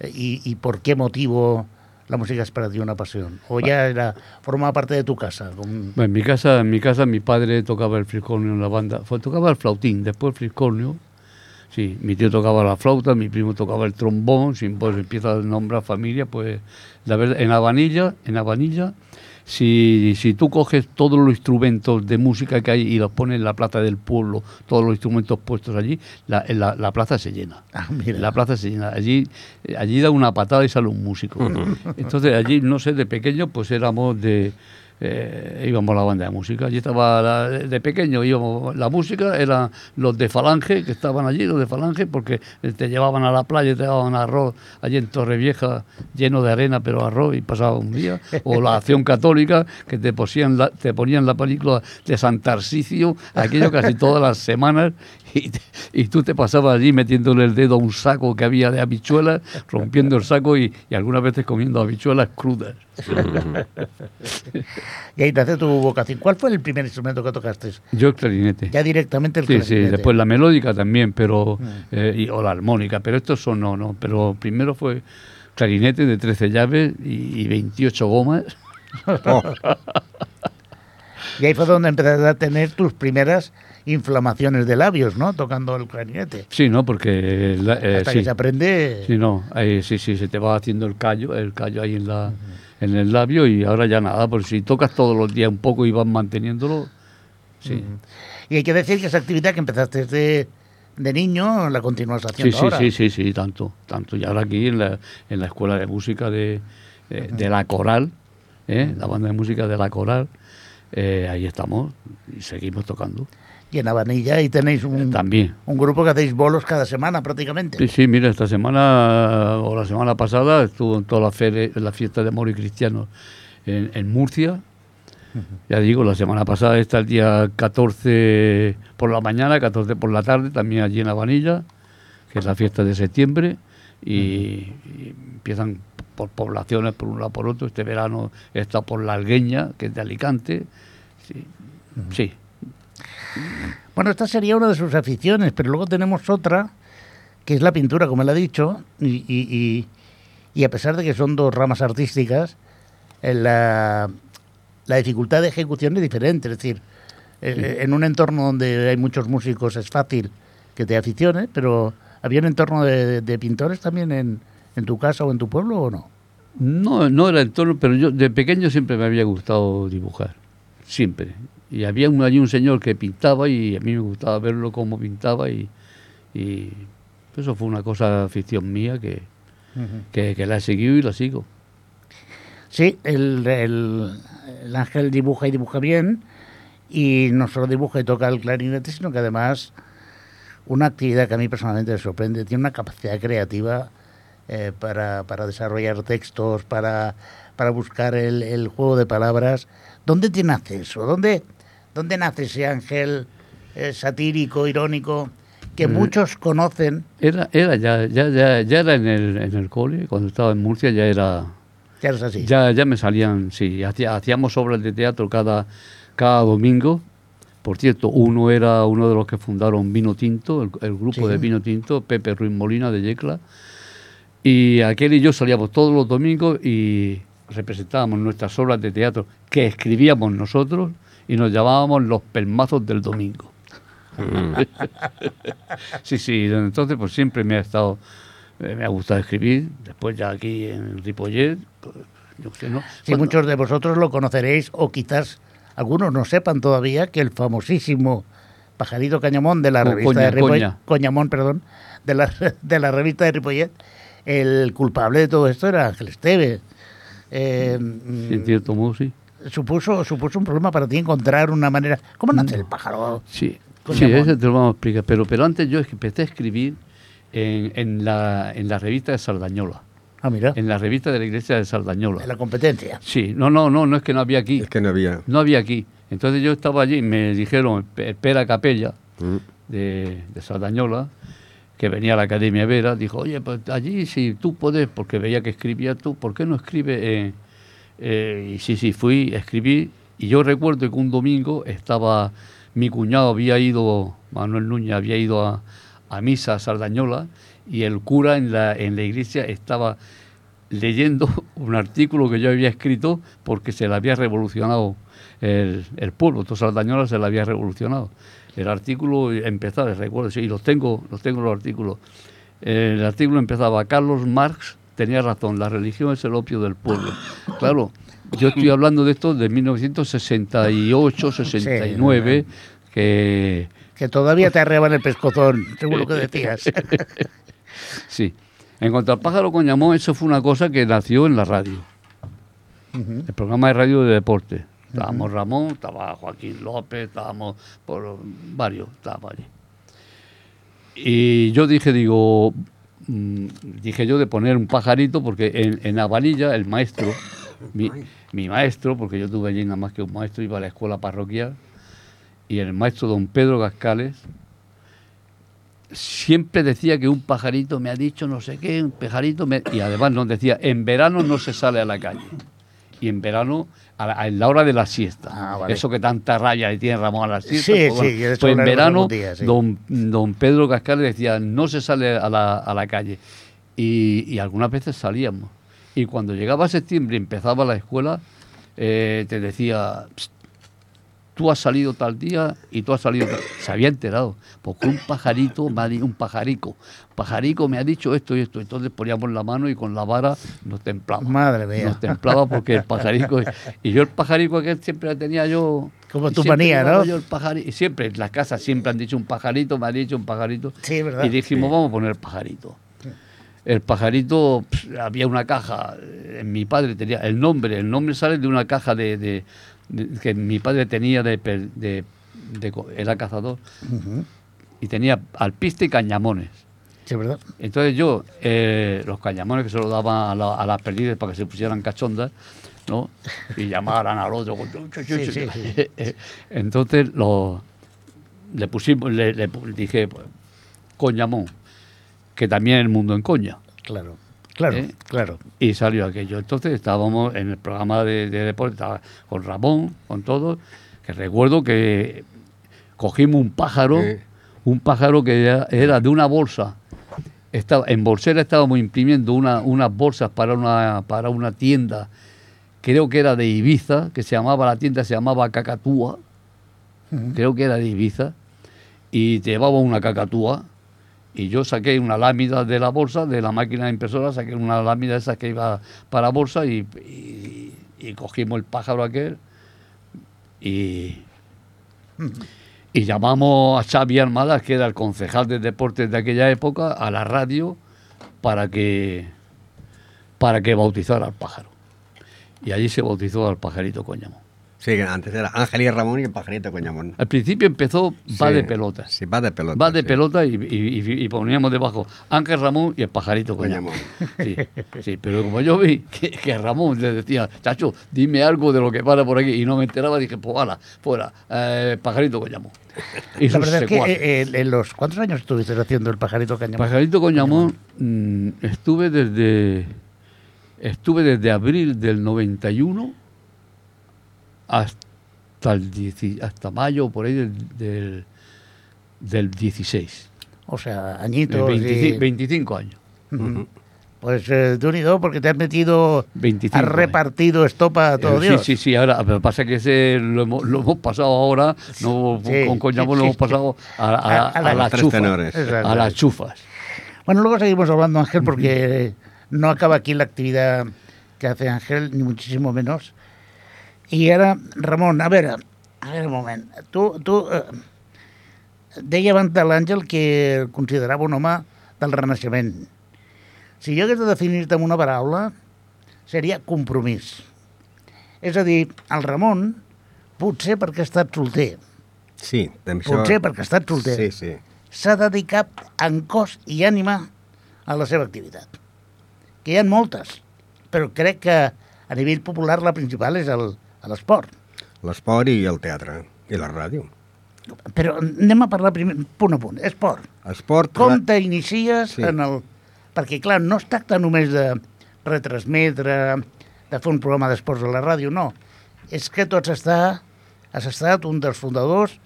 [0.00, 1.66] eh, y, y por qué motivo
[2.08, 3.40] la música es para ti una pasión?
[3.48, 5.50] ¿O ya era, formaba parte de tu casa?
[5.56, 8.68] Con- Bueno, en mi casa, en mi casa mi padre tocaba el friscornio en la
[8.68, 10.96] banda, fue, tocaba el flautín, después el friscornio.
[11.74, 15.34] Sí, mi tío tocaba la flauta, mi primo tocaba el trombón, sin pues empieza a
[15.36, 16.60] nombrar familia, pues
[17.04, 18.94] la verdad, en Habanilla, en Habanilla,
[19.46, 23.44] si, si tú coges todos los instrumentos de música que hay y los pones en
[23.44, 27.62] la plaza del pueblo, todos los instrumentos puestos allí, la, la, la plaza se llena.
[27.72, 28.18] Ah, mira.
[28.18, 28.88] La plaza se llena.
[28.88, 29.26] Allí,
[29.64, 31.48] eh, allí da una patada y sale un músico.
[31.96, 34.52] Entonces allí, no sé, de pequeño, pues éramos de...
[35.00, 36.66] eh, íbamos a la banda de música.
[36.66, 41.44] Allí estaba, la- de pequeño íbamos, la música eran los de Falange, que estaban allí,
[41.44, 45.06] los de Falange, porque eh, te llevaban a la playa te daban arroz allí en
[45.08, 45.84] Torrevieja,
[46.14, 48.20] lleno de arena, pero arroz, y pasaba un día.
[48.44, 53.16] O la acción católica, que te ponían la, te ponían la película de San Tarsicio,
[53.34, 54.92] aquello casi todas las semanas,
[55.38, 55.50] y,
[56.02, 59.42] y tú te pasabas allí metiéndole el dedo a un saco que había de habichuelas,
[59.68, 62.74] rompiendo el saco y, y algunas veces comiendo habichuelas crudas.
[65.16, 66.18] Y ahí nace tu vocación.
[66.18, 67.70] ¿Cuál fue el primer instrumento que tocaste?
[67.92, 68.70] Yo el clarinete.
[68.70, 69.90] Ya directamente el Sí, sí, clarinete.
[69.92, 71.58] después la melódica también, pero
[71.92, 75.02] eh, y- o la armónica, pero estos son no, no, pero primero fue
[75.54, 78.44] clarinete de 13 llaves y, y 28 gomas.
[79.24, 79.42] Oh,
[81.38, 83.52] Y ahí fue donde empezaste a tener tus primeras
[83.86, 85.32] inflamaciones de labios, ¿no?
[85.32, 86.46] Tocando el clarinete.
[86.50, 86.84] Sí, ¿no?
[86.84, 89.04] Porque la- eh, Hasta sí, que se aprende...
[89.06, 92.06] sí, no, ahí, sí, sí, se te va haciendo el callo, el callo ahí en
[92.08, 92.32] la
[92.78, 95.86] en el labio y ahora ya nada, porque si tocas todos los días un poco
[95.86, 96.88] y vas manteniéndolo,
[97.60, 97.82] sí.
[98.50, 100.48] Y hay que decir que esa actividad que empezaste desde
[100.96, 102.78] de niño la continúas Sí, haciendo sí, ahora.
[102.78, 104.16] sí, sí, sí, tanto, tanto.
[104.16, 104.98] Y ahora aquí en la,
[105.30, 106.60] en la escuela de música de,
[107.10, 108.10] eh, de la coral,
[108.68, 108.94] ¿eh?
[108.96, 110.28] la banda de música de la coral,
[110.92, 111.92] eh, ahí estamos
[112.36, 113.26] y seguimos tocando.
[113.72, 115.54] Y en Habanilla y tenéis un, También.
[115.66, 117.78] un grupo que hacéis bolos cada semana prácticamente.
[117.78, 121.90] Sí, sí, mira, esta semana o la semana pasada estuvo en toda la, fere- la
[121.92, 123.08] fiesta de Moro y Cristiano
[123.66, 124.60] en, en Murcia.
[125.68, 130.22] Ya digo, la semana pasada está el día 14 por la mañana, 14 por la
[130.22, 131.62] tarde, también allí en Habanilla,
[132.32, 133.56] que es la fiesta de septiembre,
[134.02, 135.78] y, y empiezan
[136.14, 137.66] por poblaciones por un lado por otro.
[137.66, 140.62] Este verano está por la Algueña, que es de Alicante.
[141.26, 141.44] Sí,
[142.12, 142.32] sí.
[143.94, 146.70] Bueno, esta sería una de sus aficiones, pero luego tenemos otra,
[147.44, 149.86] que es la pintura, como él ha dicho, y, y- y-
[150.54, 152.56] y a pesar de que son dos ramas artísticas,
[153.22, 154.08] eh, la,
[154.86, 156.48] la dificultad de ejecución es diferente.
[156.50, 156.80] Es decir,
[157.42, 160.30] eh, en un entorno donde hay muchos músicos es fácil
[160.74, 164.40] que te aficiones, pero ¿había un entorno de, de pintores también en,
[164.76, 166.08] en tu casa o en tu pueblo o no?
[166.58, 170.34] No, no era el tono, pero yo de pequeño siempre me había gustado dibujar,
[170.86, 171.34] siempre.
[171.70, 174.98] Y había un, allí un señor que pintaba y a mí me gustaba verlo cómo
[174.98, 175.68] pintaba y,
[176.34, 176.72] y
[177.36, 179.22] eso fue una cosa, afición mía que,
[180.12, 181.44] que, que la he seguido y la sigo.
[182.68, 184.20] Sí, el, el-
[184.64, 186.22] el ángel dibuja y dibuja bien,
[186.90, 189.72] y no solo dibuja y toca el clarinete, sino que además
[190.66, 193.90] una actividad que a mí personalmente me sorprende, tiene una capacidad creativa
[194.48, 197.14] eh, para, para desarrollar textos, para,
[197.56, 199.68] para buscar el, el juego de palabras.
[200.04, 201.04] ¿Dónde te nace eso?
[201.06, 201.42] ¿Dónde,
[201.96, 203.26] dónde nace ese ángel
[203.74, 205.28] eh, satírico, irónico,
[205.74, 205.92] que Mm.
[205.92, 207.04] muchos conocen?
[207.20, 210.62] Era, era ya, ya, ya, ya era en el, en el cole, cuando estaba en
[210.62, 211.46] Murcia ya era,
[212.02, 212.44] Ya es así.
[212.46, 215.66] Ya, ya me salían, sí, hacía- hacíamos obras de teatro cada,
[216.14, 217.00] cada domingo.
[217.62, 221.26] Por cierto, uno era uno de los que fundaron Vino Tinto, el, el grupo Sí.
[221.26, 223.40] de Vino Tinto, Pepe Ruiz Molina de Yecla.
[224.42, 229.66] Y aquel y yo salíamos todos los domingos y representábamos nuestras obras de teatro que
[229.66, 230.92] escribíamos nosotros
[231.28, 233.50] y nos llamábamos los pelmazos del domingo.
[236.02, 237.98] sí, sí, entonces pues siempre me ha estado,
[238.60, 239.68] eh, me ha gustado escribir.
[239.84, 241.96] Después ya aquí en Ripollet, pues,
[242.38, 242.82] yo qué sé, ¿no?
[243.02, 245.40] Si Bueno, muchos de vosotros lo conoceréis o quizás
[245.74, 248.24] algunos no sepan todavía que el famosísimo
[248.76, 250.78] Pajarito Cañamón de la revista Coña, de Ripollet, Coña.
[250.84, 251.62] Coñamón, perdón,
[252.04, 252.30] de la,
[252.62, 253.70] de la revista de Ripollet,
[254.24, 256.60] el culpable de todo esto era Ángel Esteve.
[257.30, 259.12] Eh, sí, en cierto modo, sí.
[259.50, 261.98] Supuso, supuso un problema para ti encontrar una manera...
[262.18, 263.22] ¿Cómo nace el pájaro?
[263.26, 263.58] Sí,
[263.92, 265.04] sí eso te lo vamos a explicar.
[265.04, 266.74] Pero, pero antes yo empecé a escribir
[267.32, 269.82] en, en, la, en la revista de Sardañola,
[270.22, 272.22] Ah, mira, en la revista de la iglesia de Sardañola.
[272.22, 272.98] en la competencia.
[273.02, 274.60] Sí, no, no, no, no es que no había aquí.
[274.60, 275.20] es que no había.
[275.26, 275.86] No había aquí.
[276.10, 279.36] Entonces yo estaba allí y me dijeron, "Pe- Pera Capella, Mm.
[279.68, 281.08] de, de Sardañola,
[281.78, 285.40] que venía a la Academia Vera, dijo, oye, pues allí si tú puedes, porque veía
[285.42, 286.98] que escribía tú, ¿por qué no escribes?
[287.02, 287.32] eh,
[287.98, 292.32] eh, y sí, sí, fui, escribí, y yo recuerdo que un domingo estaba,
[292.74, 295.62] mi cuñado había ido, Manuel Núñez había ido a,
[296.08, 297.26] a misa a Sardañola,
[297.68, 299.96] y el cura en la, en la iglesia estaba
[300.70, 304.96] leyendo un artículo que yo había escrito porque se le había revolucionado
[305.40, 308.10] el, el pueblo, todo Sardañola se le había revolucionado.
[308.56, 311.98] El artículo empezaba, recuerdo, y los tengo, los tengo los artículos.
[312.62, 317.12] El artículo empezaba, Carlos Marx tenía razón, la religión es el opio del pueblo.
[317.58, 317.92] Claro,
[318.38, 322.44] yo estoy hablando de esto de 1968, 69,
[322.92, 326.62] que Que todavía te arreban el pescozón, según lo que decías.
[328.08, 328.34] sí.
[328.80, 331.78] En cuanto al pájaro con llamón, eso fue una cosa que nació en la radio.
[332.92, 334.64] El programa de radio de deporte.
[334.90, 339.44] Estábamos Ramón, estaba Joaquín López, estábamos por varios, estábamos allí.
[340.94, 342.54] Y yo dije, digo,
[343.08, 343.46] mm,
[343.82, 347.08] dije yo de poner un pajarito, porque en, en Avanilla el maestro,
[347.74, 347.90] mi,
[348.32, 350.98] mi maestro, porque yo tuve allí nada más que un maestro, iba a la escuela
[350.98, 351.54] parroquial,
[352.48, 354.14] y el maestro don Pedro Gascales
[355.92, 359.80] siempre decía que un pajarito me ha dicho no sé qué, un pajarito, me- y
[359.80, 362.20] además nos decía, en verano no se sale a la calle.
[363.00, 365.30] Y en verano, a la, a la hora de la siesta.
[365.32, 365.74] Ah, vale.
[365.74, 367.72] Eso que tanta raya le tiene Ramón a la siesta.
[367.72, 369.44] Sí, pues, sí, pues en verano, día, sí.
[369.44, 373.18] don, don Pedro Gascales decía, no se sale a la, a la calle.
[373.76, 375.50] Y, y algunas veces salíamos.
[375.94, 378.20] Y cuando llegaba septiembre y empezaba la escuela,
[378.76, 380.30] eh, te decía, "Psst,
[381.36, 383.38] tú has salido tal día y tú has salido tal...
[383.60, 386.76] Se había enterado, porque un pajarito, me ha di- un pajarico,
[387.14, 388.58] pajarico me ha dicho esto y esto.
[388.60, 391.22] Entonces poníamos la mano y con la vara nos templaba.
[391.28, 391.84] Madre mía.
[391.84, 393.40] Nos templaba porque el pajarico...
[393.82, 395.90] Y yo el pajarico aquel siempre tenía yo...
[396.10, 397.04] Como tu manía, ¿no?
[397.04, 400.16] yo el y siempre, en las casas siempre han dicho un pajarito, me han dicho
[400.16, 400.72] un pajarito.
[400.80, 401.24] Sí, ¿verdad?
[401.24, 402.76] Y dijimos, vamos a poner pajarito.
[403.66, 404.64] El pajarito,
[405.00, 408.94] había una caja, eh, mi padre tenía el nombre, el nombre sale de una caja
[408.94, 409.44] de-
[410.20, 412.04] que mi padre tenía de, de-
[412.96, 413.58] era cazador
[414.80, 416.48] y tenía alpiste y cañamones.
[417.04, 417.38] Sí, ¿verdad?
[417.58, 421.32] Entonces yo, eh, los cañamones que se los daban a, la- a las perdidas para
[421.32, 422.32] que se pusieran cachondas,
[422.88, 423.08] ¿no?
[423.56, 424.56] Y llamaran al otro.
[425.06, 426.14] Sí, sí, sí.
[426.50, 427.62] Entonces lo,
[428.54, 430.26] le pusimos, le, le dije, pues,
[430.96, 431.46] coñamón,
[432.34, 433.58] que también el mundo en coña.
[433.82, 434.16] Claro,
[434.56, 434.94] claro, ¿Eh?
[435.08, 435.38] claro.
[435.58, 436.38] Y salió aquello.
[436.38, 440.58] Entonces estábamos en el programa de, de deporte, estaba con Ramón, con todos,
[441.04, 442.24] que recuerdo que
[442.96, 444.00] cogimos un pájaro,
[444.64, 446.76] un pájaro que era, de una bolsa.
[447.52, 452.08] Estaba, en Bolsera estábamos imprimiendo una, unas bolsas para una, para una tienda,
[452.82, 456.18] creo que era de Ibiza, que se llamaba, la tienda se llamaba Cacatúa,
[457.34, 458.34] creo que era de Ibiza,
[459.10, 460.64] y llevaba una cacatúa.
[461.36, 465.12] Y yo saqué una lámina de la bolsa, de la máquina impresora, saqué una lámina
[465.12, 466.86] de esas que iba para bolsa y,
[468.16, 469.36] cogimos el pájaro aquel
[470.62, 471.18] y,
[472.94, 477.24] llamamos a Xavi Armadas, que era el concejal de deportes de aquella época, a la
[477.24, 477.76] radio
[478.40, 479.28] para que,
[480.38, 481.68] para que bautizara al pájaro.
[482.64, 484.45] Y allí se bautizó al pajarito Coñamón.
[484.78, 487.14] Sí, que antes era Ángel y Ramón y el pajarito Coñamón.
[487.16, 489.10] Al principio empezó va Sí, de pelotas.
[489.12, 489.76] Sí, va de pelota.
[489.78, 490.06] Va de sí.
[490.06, 493.94] pelota y, y- y- y poníamos debajo Ángel Ramón y el pajarito Coñamón.
[494.38, 494.54] Sí,
[495.00, 498.92] sí, pero como yo vi que, que Ramón le decía, chacho, dime algo de lo
[498.92, 502.70] que para por aquí, y no me enteraba, dije, pues ala, fuera, eh, pajarito Coñamón.
[503.40, 506.58] Y La verdad es que eh, eh, en los ¿cuántos años estuviste haciendo el pajarito
[506.58, 506.86] cañamón?
[506.86, 509.86] Pajarito Coñamón mm, estuve desde
[510.80, 513.12] estuve desde abril del 91
[514.68, 518.24] hasta el 10 hasta mayo por ahí del, del,
[519.20, 520.30] del 16.
[520.66, 521.66] O sea, Eh, añitos.
[521.66, 522.96] 25, y- 25 años.
[524.20, 528.48] Pues eh, de unido porque te has metido, 25 has repartido estopa a todo Eh,
[528.48, 528.64] Dios.
[528.64, 532.40] Sí, sí, sí, ahora, pero pasa que ese lo hemos, lo hemos pasado ahora, no,
[532.44, 535.22] Sí, con Coñamón sí, lo hemos pasado a, a- A- a las chufas.
[535.84, 536.54] A las chufas.
[537.26, 539.14] Bueno, luego seguimos hablando, Ángel, porque
[539.50, 540.86] no acaba aquí la actividad
[541.38, 543.12] que hace Ángel, ni muchísimo menos.
[544.10, 545.56] Y ara, Ramon, a veure,
[546.00, 546.64] a veure un moment.
[546.94, 547.62] Tu, tu eh,
[549.02, 551.56] deia abans de l'Àngel que considerava un home
[552.00, 552.70] del Renaixement.
[553.82, 555.48] Si jo hagués de definir-te amb una paraula,
[556.26, 557.34] seria compromís.
[558.42, 559.68] És a dir, el Ramon,
[560.38, 561.74] potser perquè ha estat solter,
[562.36, 563.14] Sí, això...
[563.16, 564.50] potser perquè ha estat solter, Sí, sí.
[564.92, 565.70] s'ha dedicat
[566.04, 567.14] en cos i ànima
[567.86, 568.76] a la seva activitat.
[569.64, 570.34] Que hi ha moltes,
[570.92, 573.72] però crec que a nivell popular la principal és el-
[574.08, 574.50] l'esport.
[575.06, 576.22] L'esport i el teatre.
[576.50, 577.04] I la ràdio.
[577.96, 580.22] Però anem a parlar primer, punt a punt, esport.
[580.46, 580.92] Esport...
[580.94, 582.22] Com t'inicies Sí.
[582.22, 582.60] en el...
[583.16, 584.68] Perquè, clar, no es tracta només de
[585.26, 586.16] retransmetre,
[586.90, 588.50] de fer un programa d'esports a la ràdio, no.
[589.10, 590.22] És que tu has estat,
[590.72, 592.16] has estat un dels fundadors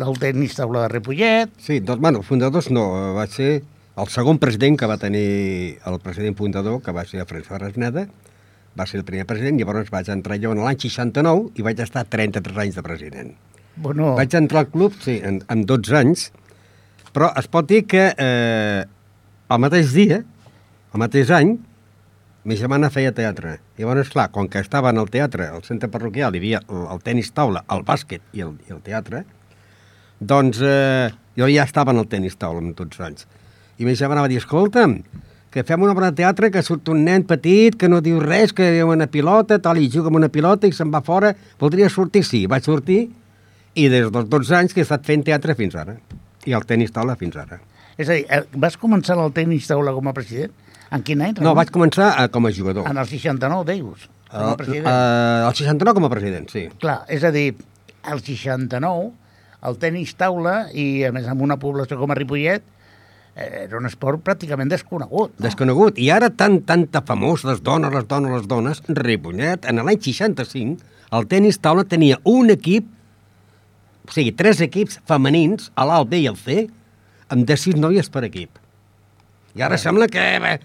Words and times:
del 0.00 0.16
tenis 0.20 0.54
taula 0.56 0.84
de 0.86 0.92
Ripollet, 0.94 1.50
Sí, 1.60 1.80
doncs, 1.80 2.00
bueno, 2.00 2.22
fundadors 2.24 2.70
no, 2.72 2.84
va 3.16 3.26
ser 3.28 3.62
el 4.00 4.08
segon 4.08 4.38
president 4.40 4.78
que 4.80 4.88
va 4.88 4.96
tenir 5.00 5.78
el 5.86 5.98
president 6.00 6.36
fundador, 6.38 6.80
que 6.82 6.92
va 6.96 7.04
ser 7.04 7.20
el 7.20 7.28
François 7.28 7.60
Resneda, 7.60 8.06
va 8.78 8.86
ser 8.86 9.00
el 9.00 9.06
primer 9.06 9.26
president, 9.28 9.58
llavors 9.58 9.90
vaig 9.92 10.10
entrar 10.12 10.38
jo 10.42 10.52
en 10.54 10.62
l'any 10.64 10.78
69 10.80 11.58
i 11.58 11.66
vaig 11.66 11.80
estar 11.82 12.04
33 12.06 12.60
anys 12.66 12.78
de 12.78 12.84
president. 12.86 13.32
bueno, 13.76 14.14
Vaig 14.14 14.34
entrar 14.34 14.66
al 14.66 14.70
club, 14.70 14.94
sí, 15.00 15.20
en, 15.24 15.40
amb 15.48 15.66
12 15.66 15.96
anys, 15.96 16.30
però 17.14 17.32
es 17.38 17.48
pot 17.48 17.66
dir 17.66 17.86
que 17.88 18.10
eh, 18.16 18.84
el 19.50 19.58
mateix 19.58 19.92
dia, 19.94 20.22
el 20.92 21.00
mateix 21.00 21.30
any, 21.34 21.56
Ma 22.40 22.56
germana 22.56 22.88
feia 22.88 23.12
teatre. 23.12 23.58
I 23.76 23.84
llavors, 23.84 24.08
clar, 24.08 24.30
com 24.32 24.46
que 24.48 24.62
estava 24.64 24.88
en 24.94 25.00
el 25.02 25.10
teatre, 25.12 25.50
al 25.52 25.60
centre 25.66 25.90
parroquial, 25.92 26.32
hi 26.32 26.40
havia 26.40 26.60
el, 26.72 26.86
el 26.94 27.02
tenis 27.04 27.28
taula, 27.36 27.60
el 27.74 27.82
bàsquet 27.84 28.22
i 28.32 28.40
el, 28.46 28.54
i 28.64 28.72
el 28.72 28.80
teatre, 28.80 29.26
doncs 30.20 30.62
eh, 30.64 31.10
jo 31.36 31.48
ja 31.52 31.66
estava 31.68 31.92
en 31.92 32.00
el 32.00 32.08
tenis 32.08 32.38
taula 32.40 32.62
amb 32.64 32.72
tots 32.78 33.02
anys. 33.04 33.26
I 33.76 33.84
ma 33.84 33.92
germana 33.96 34.24
va 34.24 34.30
dir, 34.32 34.40
escolta'm, 34.40 35.02
que 35.50 35.64
fem 35.66 35.82
una 35.82 35.92
obra 35.92 36.10
de 36.12 36.16
teatre 36.22 36.50
que 36.54 36.62
surt 36.62 36.88
un 36.92 37.02
nen 37.04 37.24
petit 37.26 37.74
que 37.78 37.88
no 37.90 38.00
diu 38.04 38.20
res, 38.22 38.52
que 38.54 38.68
veu 38.76 38.92
una 38.92 39.08
pilota, 39.10 39.58
tal, 39.58 39.78
i 39.82 39.88
juga 39.90 40.08
amb 40.12 40.20
una 40.20 40.28
pilota 40.30 40.68
i 40.70 40.72
se'n 40.72 40.92
va 40.94 41.00
fora. 41.02 41.32
Voldria 41.58 41.88
sortir? 41.90 42.22
Sí, 42.26 42.44
vaig 42.46 42.64
sortir 42.68 43.08
i 43.74 43.88
des 43.90 44.08
dels 44.10 44.28
12 44.30 44.54
anys 44.58 44.74
que 44.74 44.82
he 44.82 44.86
estat 44.86 45.04
fent 45.06 45.24
teatre 45.26 45.54
fins 45.58 45.74
ara. 45.78 45.96
I 46.46 46.54
el 46.56 46.64
tenis 46.66 46.90
taula 46.94 47.16
fins 47.18 47.36
ara. 47.36 47.60
És 48.00 48.08
a 48.08 48.14
dir, 48.16 48.24
eh, 48.30 48.44
vas 48.56 48.78
començar 48.80 49.18
el 49.20 49.32
tenis 49.36 49.66
taula 49.68 49.92
com 49.92 50.08
a 50.08 50.14
president? 50.16 50.54
En 50.90 51.02
quin 51.06 51.20
any? 51.22 51.36
No, 51.42 51.52
vaig 51.54 51.70
començar 51.70 52.14
eh, 52.18 52.28
com 52.32 52.46
a 52.46 52.50
jugador. 52.50 52.86
En 52.90 52.98
el 52.98 53.06
69, 53.06 53.64
deus, 53.68 54.08
com 54.30 54.40
a 54.40 54.50
El, 54.52 54.56
president. 54.56 54.86
eh, 54.86 55.46
el 55.48 55.54
69 55.54 55.94
com 55.98 56.04
a 56.06 56.10
president, 56.10 56.48
sí. 56.50 56.68
Clar, 56.80 57.02
és 57.08 57.22
a 57.26 57.30
dir, 57.30 57.54
el 58.10 58.22
69, 58.26 59.10
el 59.68 59.76
tenis 59.78 60.14
taula, 60.18 60.68
i 60.72 61.04
a 61.04 61.12
més 61.12 61.28
amb 61.28 61.42
una 61.44 61.58
població 61.60 61.98
com 62.00 62.10
a 62.10 62.16
Ripollet, 62.18 62.62
eh, 62.62 62.79
era 63.36 63.78
un 63.78 63.86
esport 63.86 64.22
pràcticament 64.24 64.70
desconegut. 64.72 65.34
No? 65.36 65.44
Desconegut. 65.46 65.98
I 66.02 66.10
ara 66.14 66.30
tan, 66.30 66.60
tanta 66.66 67.02
famós, 67.06 67.44
les 67.48 67.62
dones, 67.62 67.92
les 67.94 68.06
dones, 68.08 68.32
les 68.34 68.48
dones, 68.50 68.82
Ripollet, 68.88 69.68
en 69.70 69.82
l'any 69.84 70.00
65, 70.00 70.82
el 71.16 71.28
tenis 71.30 71.60
taula 71.62 71.84
tenia 71.88 72.20
un 72.28 72.50
equip, 72.52 72.88
o 74.06 74.12
sigui, 74.14 74.34
tres 74.36 74.60
equips 74.64 75.00
femenins, 75.08 75.70
a 75.74 75.86
l'A, 75.86 76.00
el 76.02 76.10
B 76.10 76.22
i 76.24 76.28
el 76.30 76.38
C, 76.38 76.66
amb 77.30 77.46
de 77.46 77.56
sis 77.58 77.78
noies 77.78 78.10
per 78.10 78.24
equip. 78.26 78.58
I 79.54 79.64
ara 79.66 79.78
sembla 79.78 80.06
que 80.10 80.22
eh, 80.22 80.58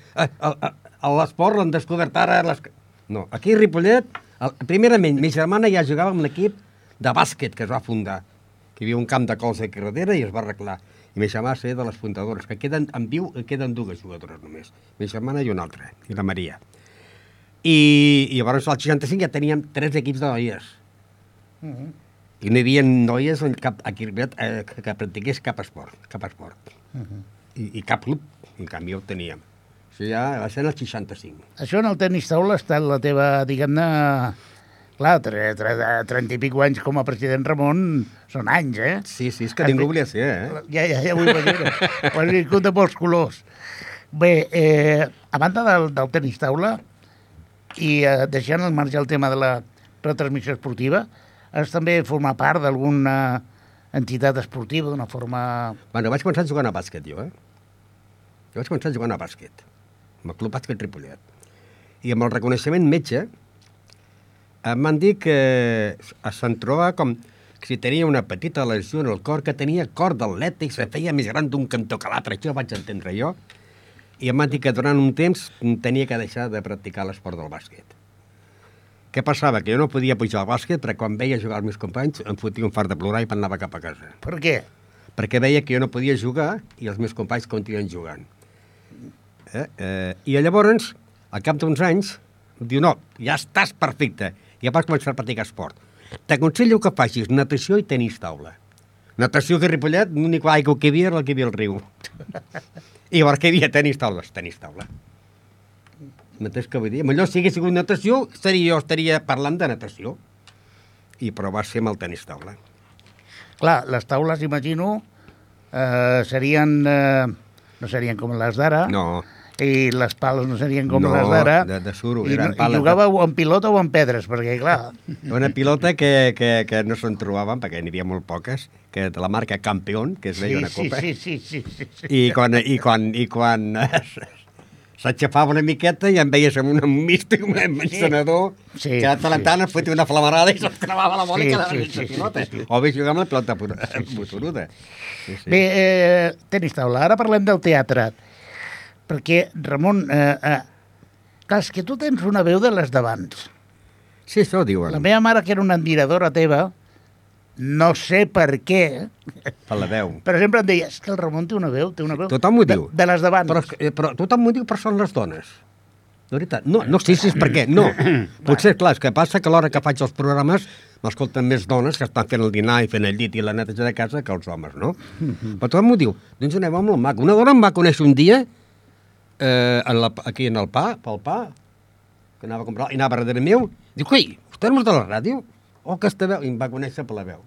l'esport 1.06 1.60
l'han 1.60 1.74
descobert 1.74 2.18
ara... 2.18 2.42
Les... 2.46 2.62
No, 3.10 3.28
aquí 3.34 3.54
a 3.54 3.60
Ripollet, 3.60 4.22
el, 4.42 4.54
primerament, 4.70 5.22
mi 5.22 5.32
germana 5.34 5.70
ja 5.74 5.86
jugava 5.86 6.14
amb 6.14 6.26
l'equip 6.26 6.58
de 7.02 7.14
bàsquet 7.14 7.56
que 7.56 7.66
es 7.66 7.72
va 7.72 7.82
fundar, 7.84 8.22
que 8.76 8.84
hi 8.84 8.90
havia 8.90 9.00
un 9.00 9.08
camp 9.10 9.26
de 9.30 9.38
colze 9.40 9.70
aquí 9.70 9.82
darrere 9.82 10.18
i 10.20 10.24
es 10.28 10.34
va 10.36 10.44
arreglar. 10.44 10.78
I 11.16 11.22
mi 11.24 11.30
germana 11.32 11.56
ser 11.56 11.76
de 11.80 11.84
les 11.88 11.96
fundadores, 11.96 12.46
que 12.46 12.58
queden 12.60 12.90
en 12.94 13.08
viu 13.10 13.32
queden 13.48 13.74
dues 13.74 14.02
jugadores 14.04 14.42
només, 14.44 14.74
mi 15.00 15.08
germana 15.08 15.42
i 15.42 15.50
una 15.50 15.64
altra, 15.64 15.94
i 16.12 16.18
la 16.18 16.26
Maria. 16.28 16.60
I, 17.64 17.78
i 18.30 18.38
llavors 18.38 18.68
al 18.68 18.78
65 18.78 19.24
ja 19.24 19.32
teníem 19.32 19.64
tres 19.74 19.96
equips 19.96 20.20
de 20.22 20.28
noies. 20.34 20.68
I 22.46 22.52
no 22.52 22.60
hi 22.60 22.66
havia 22.66 22.84
noies 22.86 23.42
en 23.48 23.56
cap, 23.58 23.80
aquí 23.88 24.10
eh, 24.12 24.64
que, 24.68 24.82
que 24.84 24.94
practiqués 25.00 25.40
cap 25.42 25.64
esport, 25.64 25.96
cap 26.12 26.28
esport. 26.28 26.76
I, 27.56 27.72
I 27.80 27.82
cap 27.88 28.04
club, 28.04 28.22
en 28.60 28.68
canvi 28.70 28.94
ho 28.94 29.02
teníem. 29.02 29.40
Això 29.96 30.10
ja 30.10 30.26
va 30.42 30.50
ser 30.52 30.66
el 30.66 30.74
65. 30.76 31.56
Això 31.64 31.80
en 31.80 31.88
el 31.88 31.96
tenis 31.96 32.28
taula 32.28 32.58
ha 32.58 32.60
estat 32.60 32.84
la 32.84 33.00
teva, 33.00 33.46
diguem-ne, 33.48 33.86
clar, 34.98 35.20
tre, 35.24 35.50
tre, 35.60 35.76
30 36.08 36.36
i 36.36 36.40
pico 36.42 36.64
anys 36.66 36.82
com 36.84 37.00
a 37.00 37.06
president 37.08 37.46
Ramon, 37.48 37.80
són 38.32 38.50
anys, 38.52 38.80
eh? 38.80 38.96
Sí, 39.10 39.30
sí, 39.36 39.50
és 39.50 39.56
que 39.56 39.66
Has 39.66 39.72
ningú 39.72 39.90
volia 39.92 40.06
ser, 40.10 40.26
eh? 40.26 40.64
Ja, 40.74 40.86
ja, 40.90 41.02
ja 41.04 41.16
ho 41.16 41.24
imagino. 41.24 41.72
Ho 42.12 42.20
has 42.22 42.32
viscut 42.32 42.66
de 42.66 42.74
molts 42.76 42.98
colors. 43.00 43.42
Bé, 44.16 44.34
eh, 44.56 45.06
a 45.06 45.42
banda 45.42 45.66
del, 45.68 45.90
del 45.96 46.12
tenis 46.14 46.40
taula, 46.42 46.78
i 47.76 47.92
eh, 48.08 48.26
deixant 48.32 48.64
al 48.64 48.76
marge 48.76 49.00
el 49.00 49.08
tema 49.12 49.30
de 49.34 49.40
la 49.40 49.52
retransmissió 50.06 50.56
esportiva, 50.56 51.06
has 51.56 51.72
també 51.74 52.02
formar 52.08 52.36
part 52.40 52.64
d'alguna 52.64 53.16
entitat 53.96 54.38
esportiva 54.42 54.92
d'una 54.92 55.08
forma... 55.12 55.40
Bueno, 55.94 56.12
vaig 56.12 56.24
començar 56.24 56.46
jugant 56.48 56.68
a 56.68 56.74
bàsquet, 56.76 57.06
jo, 57.08 57.24
eh? 57.24 57.32
Jo 58.54 58.62
vaig 58.62 58.72
començar 58.72 58.92
jugant 58.96 59.12
a 59.16 59.20
bàsquet, 59.20 59.64
amb 60.24 60.34
el 60.34 60.38
Club 60.40 60.54
Bàsquet 60.56 60.84
Ripollet. 60.84 61.20
I 62.06 62.14
amb 62.16 62.28
el 62.28 62.34
reconeixement 62.36 62.88
metge, 62.92 63.26
em 64.66 64.86
van 64.88 65.00
dir 65.02 65.16
que 65.22 65.38
se'n 66.34 66.58
trobava 66.62 66.94
com 66.98 67.16
que 67.16 67.70
si 67.70 67.78
tenia 67.82 68.06
una 68.06 68.26
petita 68.28 68.66
lesió 68.66 69.02
en 69.02 69.10
el 69.14 69.22
cor, 69.26 69.44
que 69.46 69.56
tenia 69.58 69.88
cor 69.88 70.18
d'atleta 70.18 70.66
i 70.66 70.72
se 70.74 70.88
feia 70.92 71.14
més 71.14 71.30
gran 71.32 71.50
d'un 71.50 71.68
cantó 71.72 72.00
que 72.02 72.12
l'altre. 72.12 72.38
Això 72.38 72.52
ho 72.52 72.58
vaig 72.58 72.74
entendre 72.78 73.14
jo. 73.18 73.34
I 74.22 74.32
em 74.32 74.38
van 74.38 74.50
dir 74.50 74.62
que 74.64 74.74
durant 74.76 75.00
un 75.00 75.14
temps 75.18 75.50
tenia 75.84 76.08
que 76.10 76.20
deixar 76.22 76.50
de 76.50 76.62
practicar 76.66 77.06
l'esport 77.08 77.40
del 77.40 77.52
bàsquet. 77.52 77.96
Què 79.16 79.24
passava? 79.24 79.62
Que 79.64 79.72
jo 79.72 79.80
no 79.80 79.90
podia 79.92 80.18
pujar 80.20 80.42
al 80.44 80.50
bàsquet 80.50 80.82
perquè 80.84 81.00
quan 81.00 81.18
veia 81.20 81.40
jugar 81.40 81.62
els 81.62 81.70
meus 81.70 81.80
companys 81.80 82.24
em 82.26 82.40
fotia 82.40 82.68
un 82.68 82.74
fart 82.76 82.92
de 82.92 82.98
plorar 83.00 83.24
i 83.24 83.30
anava 83.32 83.60
cap 83.62 83.78
a 83.78 83.84
casa 83.84 84.12
Per 84.24 84.40
què? 84.44 84.58
perquè 85.16 85.40
veia 85.40 85.64
que 85.64 85.76
jo 85.76 85.80
no 85.80 85.88
podia 85.92 86.16
jugar 86.20 86.60
i 86.82 86.90
els 86.92 87.00
meus 87.00 87.16
companys 87.16 87.48
continuen 87.48 87.88
jugant. 87.92 88.26
Eh? 89.54 89.66
Eh, 89.78 90.14
I 90.28 90.38
llavors, 90.44 90.92
al 91.32 91.44
cap 91.46 91.60
d'uns 91.62 91.82
anys, 91.82 92.18
diu, 92.60 92.82
no, 92.84 92.96
ja 93.20 93.38
estàs 93.40 93.72
perfecte, 93.72 94.34
ja 94.64 94.74
vas 94.76 94.88
començar 94.88 95.14
a 95.14 95.18
practicar 95.18 95.46
esport. 95.48 95.80
T'aconsello 96.30 96.80
que 96.80 96.94
facis 96.96 97.32
natació 97.32 97.80
i 97.82 97.88
tenis 97.88 98.20
taula. 98.22 98.54
Natació 99.22 99.60
que 99.60 99.70
a 99.70 99.72
Ripollet, 99.72 100.12
l'únic 100.12 100.46
aigua 100.52 100.76
que 100.80 100.90
hi 100.90 100.94
havia 100.94 101.10
era 101.12 101.20
el 101.20 101.26
que 101.26 101.34
hi 101.34 101.38
havia 101.38 101.50
al 101.50 101.56
riu. 101.56 101.80
I 103.16 103.22
llavors 103.22 103.40
que 103.40 103.50
hi 103.50 103.56
havia 103.56 103.72
tenis 103.72 104.00
taula, 104.02 104.24
tenis 104.36 104.60
taula. 104.60 104.88
M'entens 106.40 106.68
què 106.68 106.82
vull 106.84 106.92
dir? 106.92 107.04
Millor 107.08 107.30
si 107.32 107.40
hagués 107.40 107.56
sigut 107.56 107.72
natació, 107.72 108.26
seria, 108.36 108.74
jo 108.74 108.80
estaria 108.84 109.22
parlant 109.24 109.60
de 109.62 109.70
natació. 109.72 110.18
I 111.24 111.32
però 111.32 111.52
va 111.56 111.64
ser 111.64 111.80
amb 111.84 111.94
el 111.94 112.00
tenis 112.02 112.26
taula. 112.28 112.58
Clar, 113.62 113.78
les 113.88 114.08
taules, 114.10 114.44
imagino, 114.44 114.98
eh, 115.72 116.24
serien... 116.28 116.82
Eh, 116.84 117.26
no 117.80 117.92
serien 117.92 118.20
com 118.20 118.36
les 118.36 118.60
d'ara. 118.60 118.86
No, 118.92 119.24
I 119.64 119.90
les 119.96 120.16
pales 120.20 120.50
no 120.50 120.58
serien 120.60 120.90
com 120.92 121.00
No, 121.02 121.14
les 121.16 121.30
d'ara. 121.32 121.64
de- 121.64 121.80
de 121.80 121.94
suro, 121.96 122.26
I, 122.28 122.34
eren 122.34 122.50
no, 122.52 122.56
pales 122.58 122.74
I 122.76 122.76
de- 122.76 122.80
jugàveu 122.84 123.22
en 123.24 123.34
pilota 123.38 123.70
o 123.72 123.80
en 123.80 123.88
pedres, 123.90 124.28
perquè, 124.28 124.58
clar... 124.60 124.92
Una 125.32 125.48
pilota 125.56 125.94
que, 125.96 126.34
que, 126.36 126.66
que 126.68 126.84
no 126.84 126.98
se'n 127.00 127.16
trobaven, 127.16 127.62
perquè 127.64 127.80
n'hi 127.82 127.94
havia 127.94 128.04
molt 128.04 128.26
poques, 128.28 128.68
que 128.92 129.10
de 129.10 129.20
la 129.24 129.30
marca 129.32 129.58
Campeón, 129.64 130.18
que 130.20 130.30
es 130.36 130.42
deia 130.44 130.58
una 130.60 130.68
copa. 130.70 131.00
Sí, 131.00 131.14
sí, 131.16 131.40
sí, 131.40 131.64
sí, 131.64 131.88
sí. 131.88 132.08
I 132.10 132.32
quan, 132.36 132.58
i 132.60 132.76
quan, 132.84 133.14
i 133.16 133.28
quan 133.32 133.78
s'aixafava 135.00 135.52
una 135.52 135.62
miqueta 135.64 136.10
i 136.12 136.18
em 136.20 136.30
veies 136.32 136.56
amb 136.60 136.72
un 136.76 136.92
misto 137.06 137.36
i 137.36 137.44
un 137.44 137.58
encenedor 137.60 138.54
Sí, 138.76 138.90
que 139.00 139.08
de 139.08 139.16
tant 139.24 139.34
en 139.36 139.44
tant 139.44 139.64
es 139.66 139.72
fotia 139.72 139.94
una 139.96 140.06
flamarada 140.08 140.52
i 140.52 140.60
se'ls 140.60 140.80
cremava 140.82 141.16
la 141.20 141.26
bola 141.28 141.44
Sí, 141.44 141.48
i 141.48 141.52
quedava 141.52 141.70
sí, 141.72 141.82
sí, 141.86 141.92
sí, 141.92 142.08
sí, 142.08 142.14
pilota. 142.14 142.44
sí, 142.46 142.60
sí. 142.60 142.66
O 142.68 142.80
bé 142.84 142.92
jugar 142.96 143.12
amb 143.16 143.24
la 143.24 143.28
pilota 143.32 143.56
boturuda. 143.56 144.68
Sí, 145.26 145.36
sí. 145.44 145.50
Bé, 145.52 145.60
eh, 145.80 146.34
tenis 146.50 146.74
taula, 146.76 147.04
ara 147.08 147.16
parlem 147.20 147.44
del 147.48 147.60
teatre. 147.64 148.10
Perquè, 149.10 149.50
Ramon, 149.68 150.06
eh, 150.10 150.38
eh, 150.42 150.62
clar, 151.46 151.60
és 151.62 151.70
que 151.72 151.84
tu 151.86 151.98
tens 152.02 152.24
una 152.26 152.42
veu 152.44 152.60
de 152.64 152.72
les 152.74 152.90
d'abans. 152.92 153.50
sí, 154.26 154.42
això 154.42 154.64
ho 154.64 154.66
diuen, 154.66 154.92
La 154.92 155.00
meva 155.00 155.20
mare, 155.22 155.44
que 155.44 155.52
era 155.54 155.62
una 155.62 155.76
admiradora 155.76 156.32
teva, 156.34 156.72
no 157.58 157.94
sé 157.96 158.26
per 158.26 158.60
què, 158.66 159.08
per 159.70 159.78
la 159.78 159.86
veu. 159.88 160.10
però 160.26 160.40
sempre 160.42 160.60
em 160.60 160.66
deia, 160.66 160.88
és 160.88 160.98
que 161.00 161.12
el 161.14 161.18
Ramon 161.18 161.46
té 161.48 161.56
una 161.56 161.70
veu, 161.70 161.92
té 161.94 162.04
una 162.04 162.16
veu... 162.18 162.28
Tothom 162.28 162.58
ho 162.60 162.66
de, 162.66 162.74
diu. 162.74 162.90
De 162.92 163.06
les 163.06 163.22
d'abans. 163.22 163.48
Però, 163.48 163.62
eh, 163.80 163.92
però 163.96 164.16
tothom 164.18 164.42
m'ho 164.44 164.52
diu, 164.52 164.66
però 164.66 164.82
són 164.82 164.98
les 164.98 165.14
dones. 165.14 165.46
De 166.26 166.40
veritat. 166.40 166.66
No, 166.66 166.82
no 166.90 166.98
sé 167.00 167.14
si 167.16 167.30
és 167.30 167.38
per 167.38 167.52
què. 167.54 167.68
No. 167.70 167.86
Potser, 168.50 168.74
clar, 168.76 168.96
és 168.98 169.00
que 169.00 169.14
passa 169.14 169.40
que 169.40 169.48
a 169.48 169.54
l'hora 169.54 169.70
que 169.70 169.80
faig 169.86 170.02
els 170.02 170.12
programes 170.18 170.66
m'escolten 171.06 171.46
més 171.46 171.68
dones 171.70 172.00
que 172.02 172.04
estan 172.10 172.26
fent 172.28 172.42
el 172.42 172.52
dinar 172.52 172.80
i 172.84 172.90
fent 172.90 173.06
el 173.06 173.16
llit 173.16 173.36
i 173.38 173.44
la 173.46 173.54
neteja 173.54 173.86
de 173.86 173.94
casa 173.94 174.24
que 174.26 174.34
els 174.34 174.48
homes, 174.50 174.74
no? 174.76 174.96
Però 175.22 175.70
tothom 175.70 175.92
m'ho 175.94 175.98
diu. 176.02 176.16
Doncs 176.42 176.58
anem 176.58 176.74
amb 176.82 176.96
el 176.96 176.98
maco. 176.98 177.22
Una 177.22 177.38
dona 177.38 177.54
em 177.54 177.62
va 177.62 177.70
conèixer 177.78 178.04
un 178.04 178.16
dia 178.18 178.42
eh, 179.40 179.82
en 179.86 180.02
la, 180.02 180.12
aquí 180.26 180.48
en 180.48 180.58
el 180.62 180.70
pa, 180.70 180.96
pel 181.02 181.20
pa, 181.24 181.40
que 182.40 182.48
anava 182.48 182.64
a 182.64 182.70
comprar, 182.70 182.92
i 182.92 183.00
anava 183.00 183.22
darrere 183.22 183.44
meu. 183.44 183.68
Diu, 183.96 184.08
coi, 184.08 184.34
vostè 184.52 184.72
no 184.72 184.84
és 184.84 184.88
de 184.88 184.96
la 184.96 185.06
ràdio? 185.08 185.42
Oh, 185.84 185.96
aquesta 185.98 186.28
veu. 186.30 186.44
I 186.44 186.52
em 186.54 186.58
va 186.62 186.72
conèixer 186.72 187.06
per 187.08 187.18
la 187.18 187.26
veu. 187.28 187.44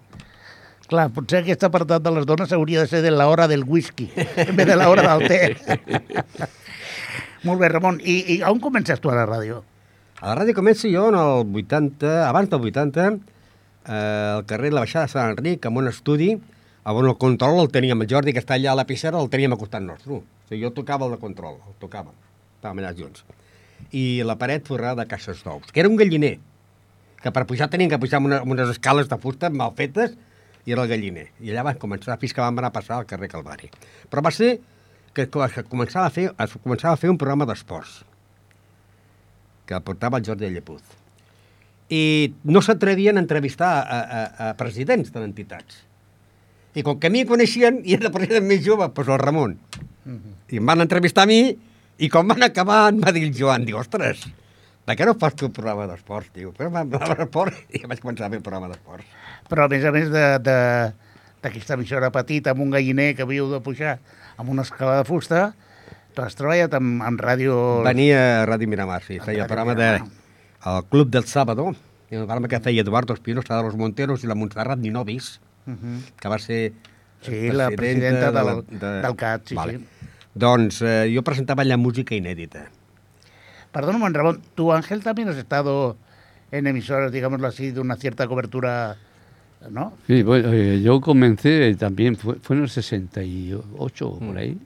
Clar, 0.89 1.05
potser 1.13 1.43
aquest 1.43 1.63
apartat 1.67 2.01
de 2.01 2.11
les 2.15 2.25
dones 2.25 2.49
hauria 2.55 2.81
de 2.81 2.89
ser 2.89 3.03
de 3.05 3.11
l'hora 3.13 3.45
del 3.47 3.61
whisky, 3.61 4.07
en 4.17 4.55
vez 4.57 4.65
de 4.65 4.77
l'hora 4.79 5.03
del 5.05 5.27
te. 5.29 6.47
Molt 7.45 7.61
bé, 7.61 7.69
Ramon. 7.69 7.99
I, 8.01 8.15
I 8.33 8.37
on 8.49 8.57
comences 8.63 8.97
tu 8.99 9.11
a 9.11 9.17
la 9.19 9.27
ràdio? 9.29 9.61
A 10.19 10.31
la 10.31 10.39
ràdio 10.41 10.57
començo 10.57 10.89
jo 10.89 11.05
en 11.11 11.17
el 11.19 11.53
80, 11.61 12.15
abans 12.25 12.49
del 12.49 12.65
80, 12.71 13.05
eh, 13.85 13.93
al 13.93 14.47
carrer 14.49 14.73
La 14.73 14.81
Baixada 14.81 15.05
de 15.05 15.13
Sant 15.13 15.35
Enric, 15.35 15.67
amb 15.69 15.83
un 15.83 15.91
estudi, 15.91 16.33
on 16.83 17.07
el 17.07 17.17
control 17.17 17.59
el 17.63 17.71
teníem, 17.71 18.01
el 18.01 18.09
Jordi 18.09 18.33
que 18.33 18.41
està 18.43 18.55
allà 18.55 18.73
a 18.73 18.79
la 18.79 18.85
pissera, 18.87 19.19
el 19.19 19.29
teníem 19.29 19.53
a 19.53 19.59
costat 19.59 19.83
nostre. 19.83 20.21
O 20.21 20.23
sigui, 20.49 20.63
jo 20.63 20.71
tocava 20.75 21.05
el 21.05 21.17
de 21.17 21.19
control, 21.21 21.59
el 21.67 21.75
tocàvem, 21.81 22.15
estàvem 22.57 22.81
allà 22.83 22.93
junts. 22.97 23.25
I 23.95 24.21
la 24.25 24.37
paret 24.39 24.67
forrada 24.67 25.03
de 25.03 25.09
caixes 25.09 25.43
d'ous, 25.43 25.71
que 25.71 25.83
era 25.83 25.89
un 25.89 25.99
galliner, 25.99 26.37
que 27.19 27.31
per 27.35 27.45
pujar 27.45 27.69
tenien 27.69 27.91
que 27.91 27.99
pujar 27.99 28.19
amb, 28.19 28.31
una, 28.31 28.41
amb 28.43 28.55
unes 28.55 28.71
escales 28.71 29.09
de 29.11 29.17
fusta 29.19 29.49
mal 29.49 29.75
fetes, 29.77 30.15
i 30.65 30.73
era 30.75 30.83
el 30.85 30.91
galliner. 30.91 31.29
I 31.41 31.53
allà 31.53 31.65
van 31.71 31.79
començar, 31.81 32.17
fins 32.21 32.35
que 32.35 32.43
vam 32.43 32.57
anar 32.57 32.71
a 32.71 32.75
passar 32.75 32.99
al 32.99 33.07
carrer 33.09 33.29
Calvari. 33.31 33.71
Però 34.09 34.23
va 34.25 34.31
ser 34.35 34.57
que, 35.13 35.25
que 35.25 35.65
començava 35.67 36.07
a 36.07 36.13
fer, 36.13 36.29
es 36.31 36.55
començava 36.63 36.95
a 36.95 37.01
fer 37.01 37.11
un 37.11 37.17
programa 37.19 37.47
d'esports, 37.49 38.03
que 39.69 39.79
portava 39.85 40.19
el 40.19 40.25
Jordi 40.25 40.49
Llepuz. 40.49 40.95
I 41.89 42.33
no 42.45 42.61
s'atrevien 42.61 43.17
a 43.17 43.23
entrevistar 43.23 43.71
a, 43.81 43.99
a, 43.99 44.23
a 44.49 44.49
presidents 44.57 45.09
de 45.13 45.23
entitats. 45.25 45.83
I 46.79 46.83
com 46.85 46.99
que 46.99 47.09
a 47.09 47.13
mi 47.13 47.25
coneixien, 47.27 47.81
i 47.83 47.97
era 47.97 48.07
el 48.07 48.15
president 48.15 48.45
més 48.47 48.63
jove, 48.63 48.87
doncs 48.95 49.11
el 49.11 49.19
Ramon. 49.19 49.57
I 50.49 50.61
em 50.61 50.69
van 50.69 50.85
entrevistar 50.85 51.27
a 51.27 51.29
mi, 51.29 51.41
I 51.99 52.07
quan 52.07 52.29
van 52.31 52.45
acabar 52.45 52.85
em 52.93 53.01
va 53.03 53.11
dir 53.11 53.25
el 53.27 53.33
Joan, 53.35 53.65
diu, 53.67 53.75
ostres, 53.75 54.21
per 54.87 54.95
què 54.95 55.05
no 55.07 55.17
fas 55.19 55.33
tu 55.35 55.49
un 55.49 55.55
programa 55.55 55.83
d'esports? 55.89 56.29
Diu, 56.31 56.53
però 56.55 56.69
un 56.71 56.93
programa 56.93 57.17
d'esports, 57.19 57.57
i 57.75 57.81
vaig 57.83 57.99
començar 57.99 58.29
a 58.29 58.31
fer 58.31 58.39
un 58.39 58.45
programa 58.45 58.69
d'esports. 58.71 59.09
Però 59.51 59.65
a 59.65 59.71
més 59.73 59.83
a 59.83 59.91
més 59.91 60.07
de, 60.13 60.23
de, 60.45 60.55
d'aquesta 61.43 61.75
emissora 61.75 62.11
petita 62.15 62.53
amb 62.55 62.63
un 62.63 62.71
galliner 62.71 63.09
que 63.17 63.27
havíeu 63.27 63.51
de 63.51 63.59
pujar 63.65 63.97
amb 64.39 64.53
una 64.55 64.63
escala 64.63 64.95
de 65.01 65.03
fusta, 65.09 65.41
tu 66.15 66.23
has 66.23 66.39
treballat 66.39 66.79
amb, 66.79 67.03
amb 67.03 67.19
ràdio... 67.19 67.59
Venia 67.83 68.23
a 68.39 68.47
Ràdio 68.47 68.71
Miramar, 68.71 69.01
sí, 69.03 69.19
feia 69.19 69.43
el 69.43 69.51
programa 69.51 69.75
de, 69.75 69.91
el 69.99 70.81
Club 70.87 71.11
del 71.11 71.27
Sábado, 71.27 71.73
i 72.07 72.15
el 72.15 72.23
programa 72.23 72.47
que 72.47 72.63
feia 72.63 72.87
Eduardo 72.87 73.13
Espino, 73.13 73.43
de 73.43 73.61
los 73.67 73.75
Monteros 73.75 74.23
i 74.23 74.31
la 74.31 74.39
Montserrat 74.39 74.79
Ninovis, 74.79 75.35
Uh 75.69 75.77
-huh. 75.77 76.01
que 76.19 76.27
va 76.29 76.39
ser 76.39 76.73
Sí, 77.21 77.51
la 77.51 77.69
presidenta 77.71 78.31
de 78.31 78.63
del, 78.79 79.01
del 79.01 79.15
CAT, 79.15 79.41
sí, 79.45 79.55
vale. 79.55 79.77
sí. 79.77 79.85
Doncs 80.33 80.81
eh, 80.81 81.11
jo 81.13 81.21
presentava 81.21 81.63
allà 81.65 81.75
música 81.77 82.15
inèdita. 82.15 82.69
Perdóname, 83.73 84.09
Ramón, 84.09 84.41
tú, 84.55 84.71
Ángel, 84.71 85.03
también 85.03 85.27
has 85.27 85.37
estado 85.37 85.97
en 86.51 86.65
emisoras, 86.67 87.11
digámoslo 87.11 87.47
así, 87.47 87.71
de 87.71 87.79
una 87.81 87.97
cierta 87.97 88.27
cobertura, 88.27 88.95
¿no? 89.69 89.93
Sí, 90.07 90.23
bueno, 90.23 90.53
eh, 90.53 90.81
yo 90.81 91.01
comencé 91.01 91.75
también, 91.75 92.15
fue, 92.15 92.35
fue 92.35 92.55
en 92.55 92.63
el 92.63 92.69
68 92.69 94.07
o 94.07 94.19
por 94.19 94.37
ahí, 94.37 94.57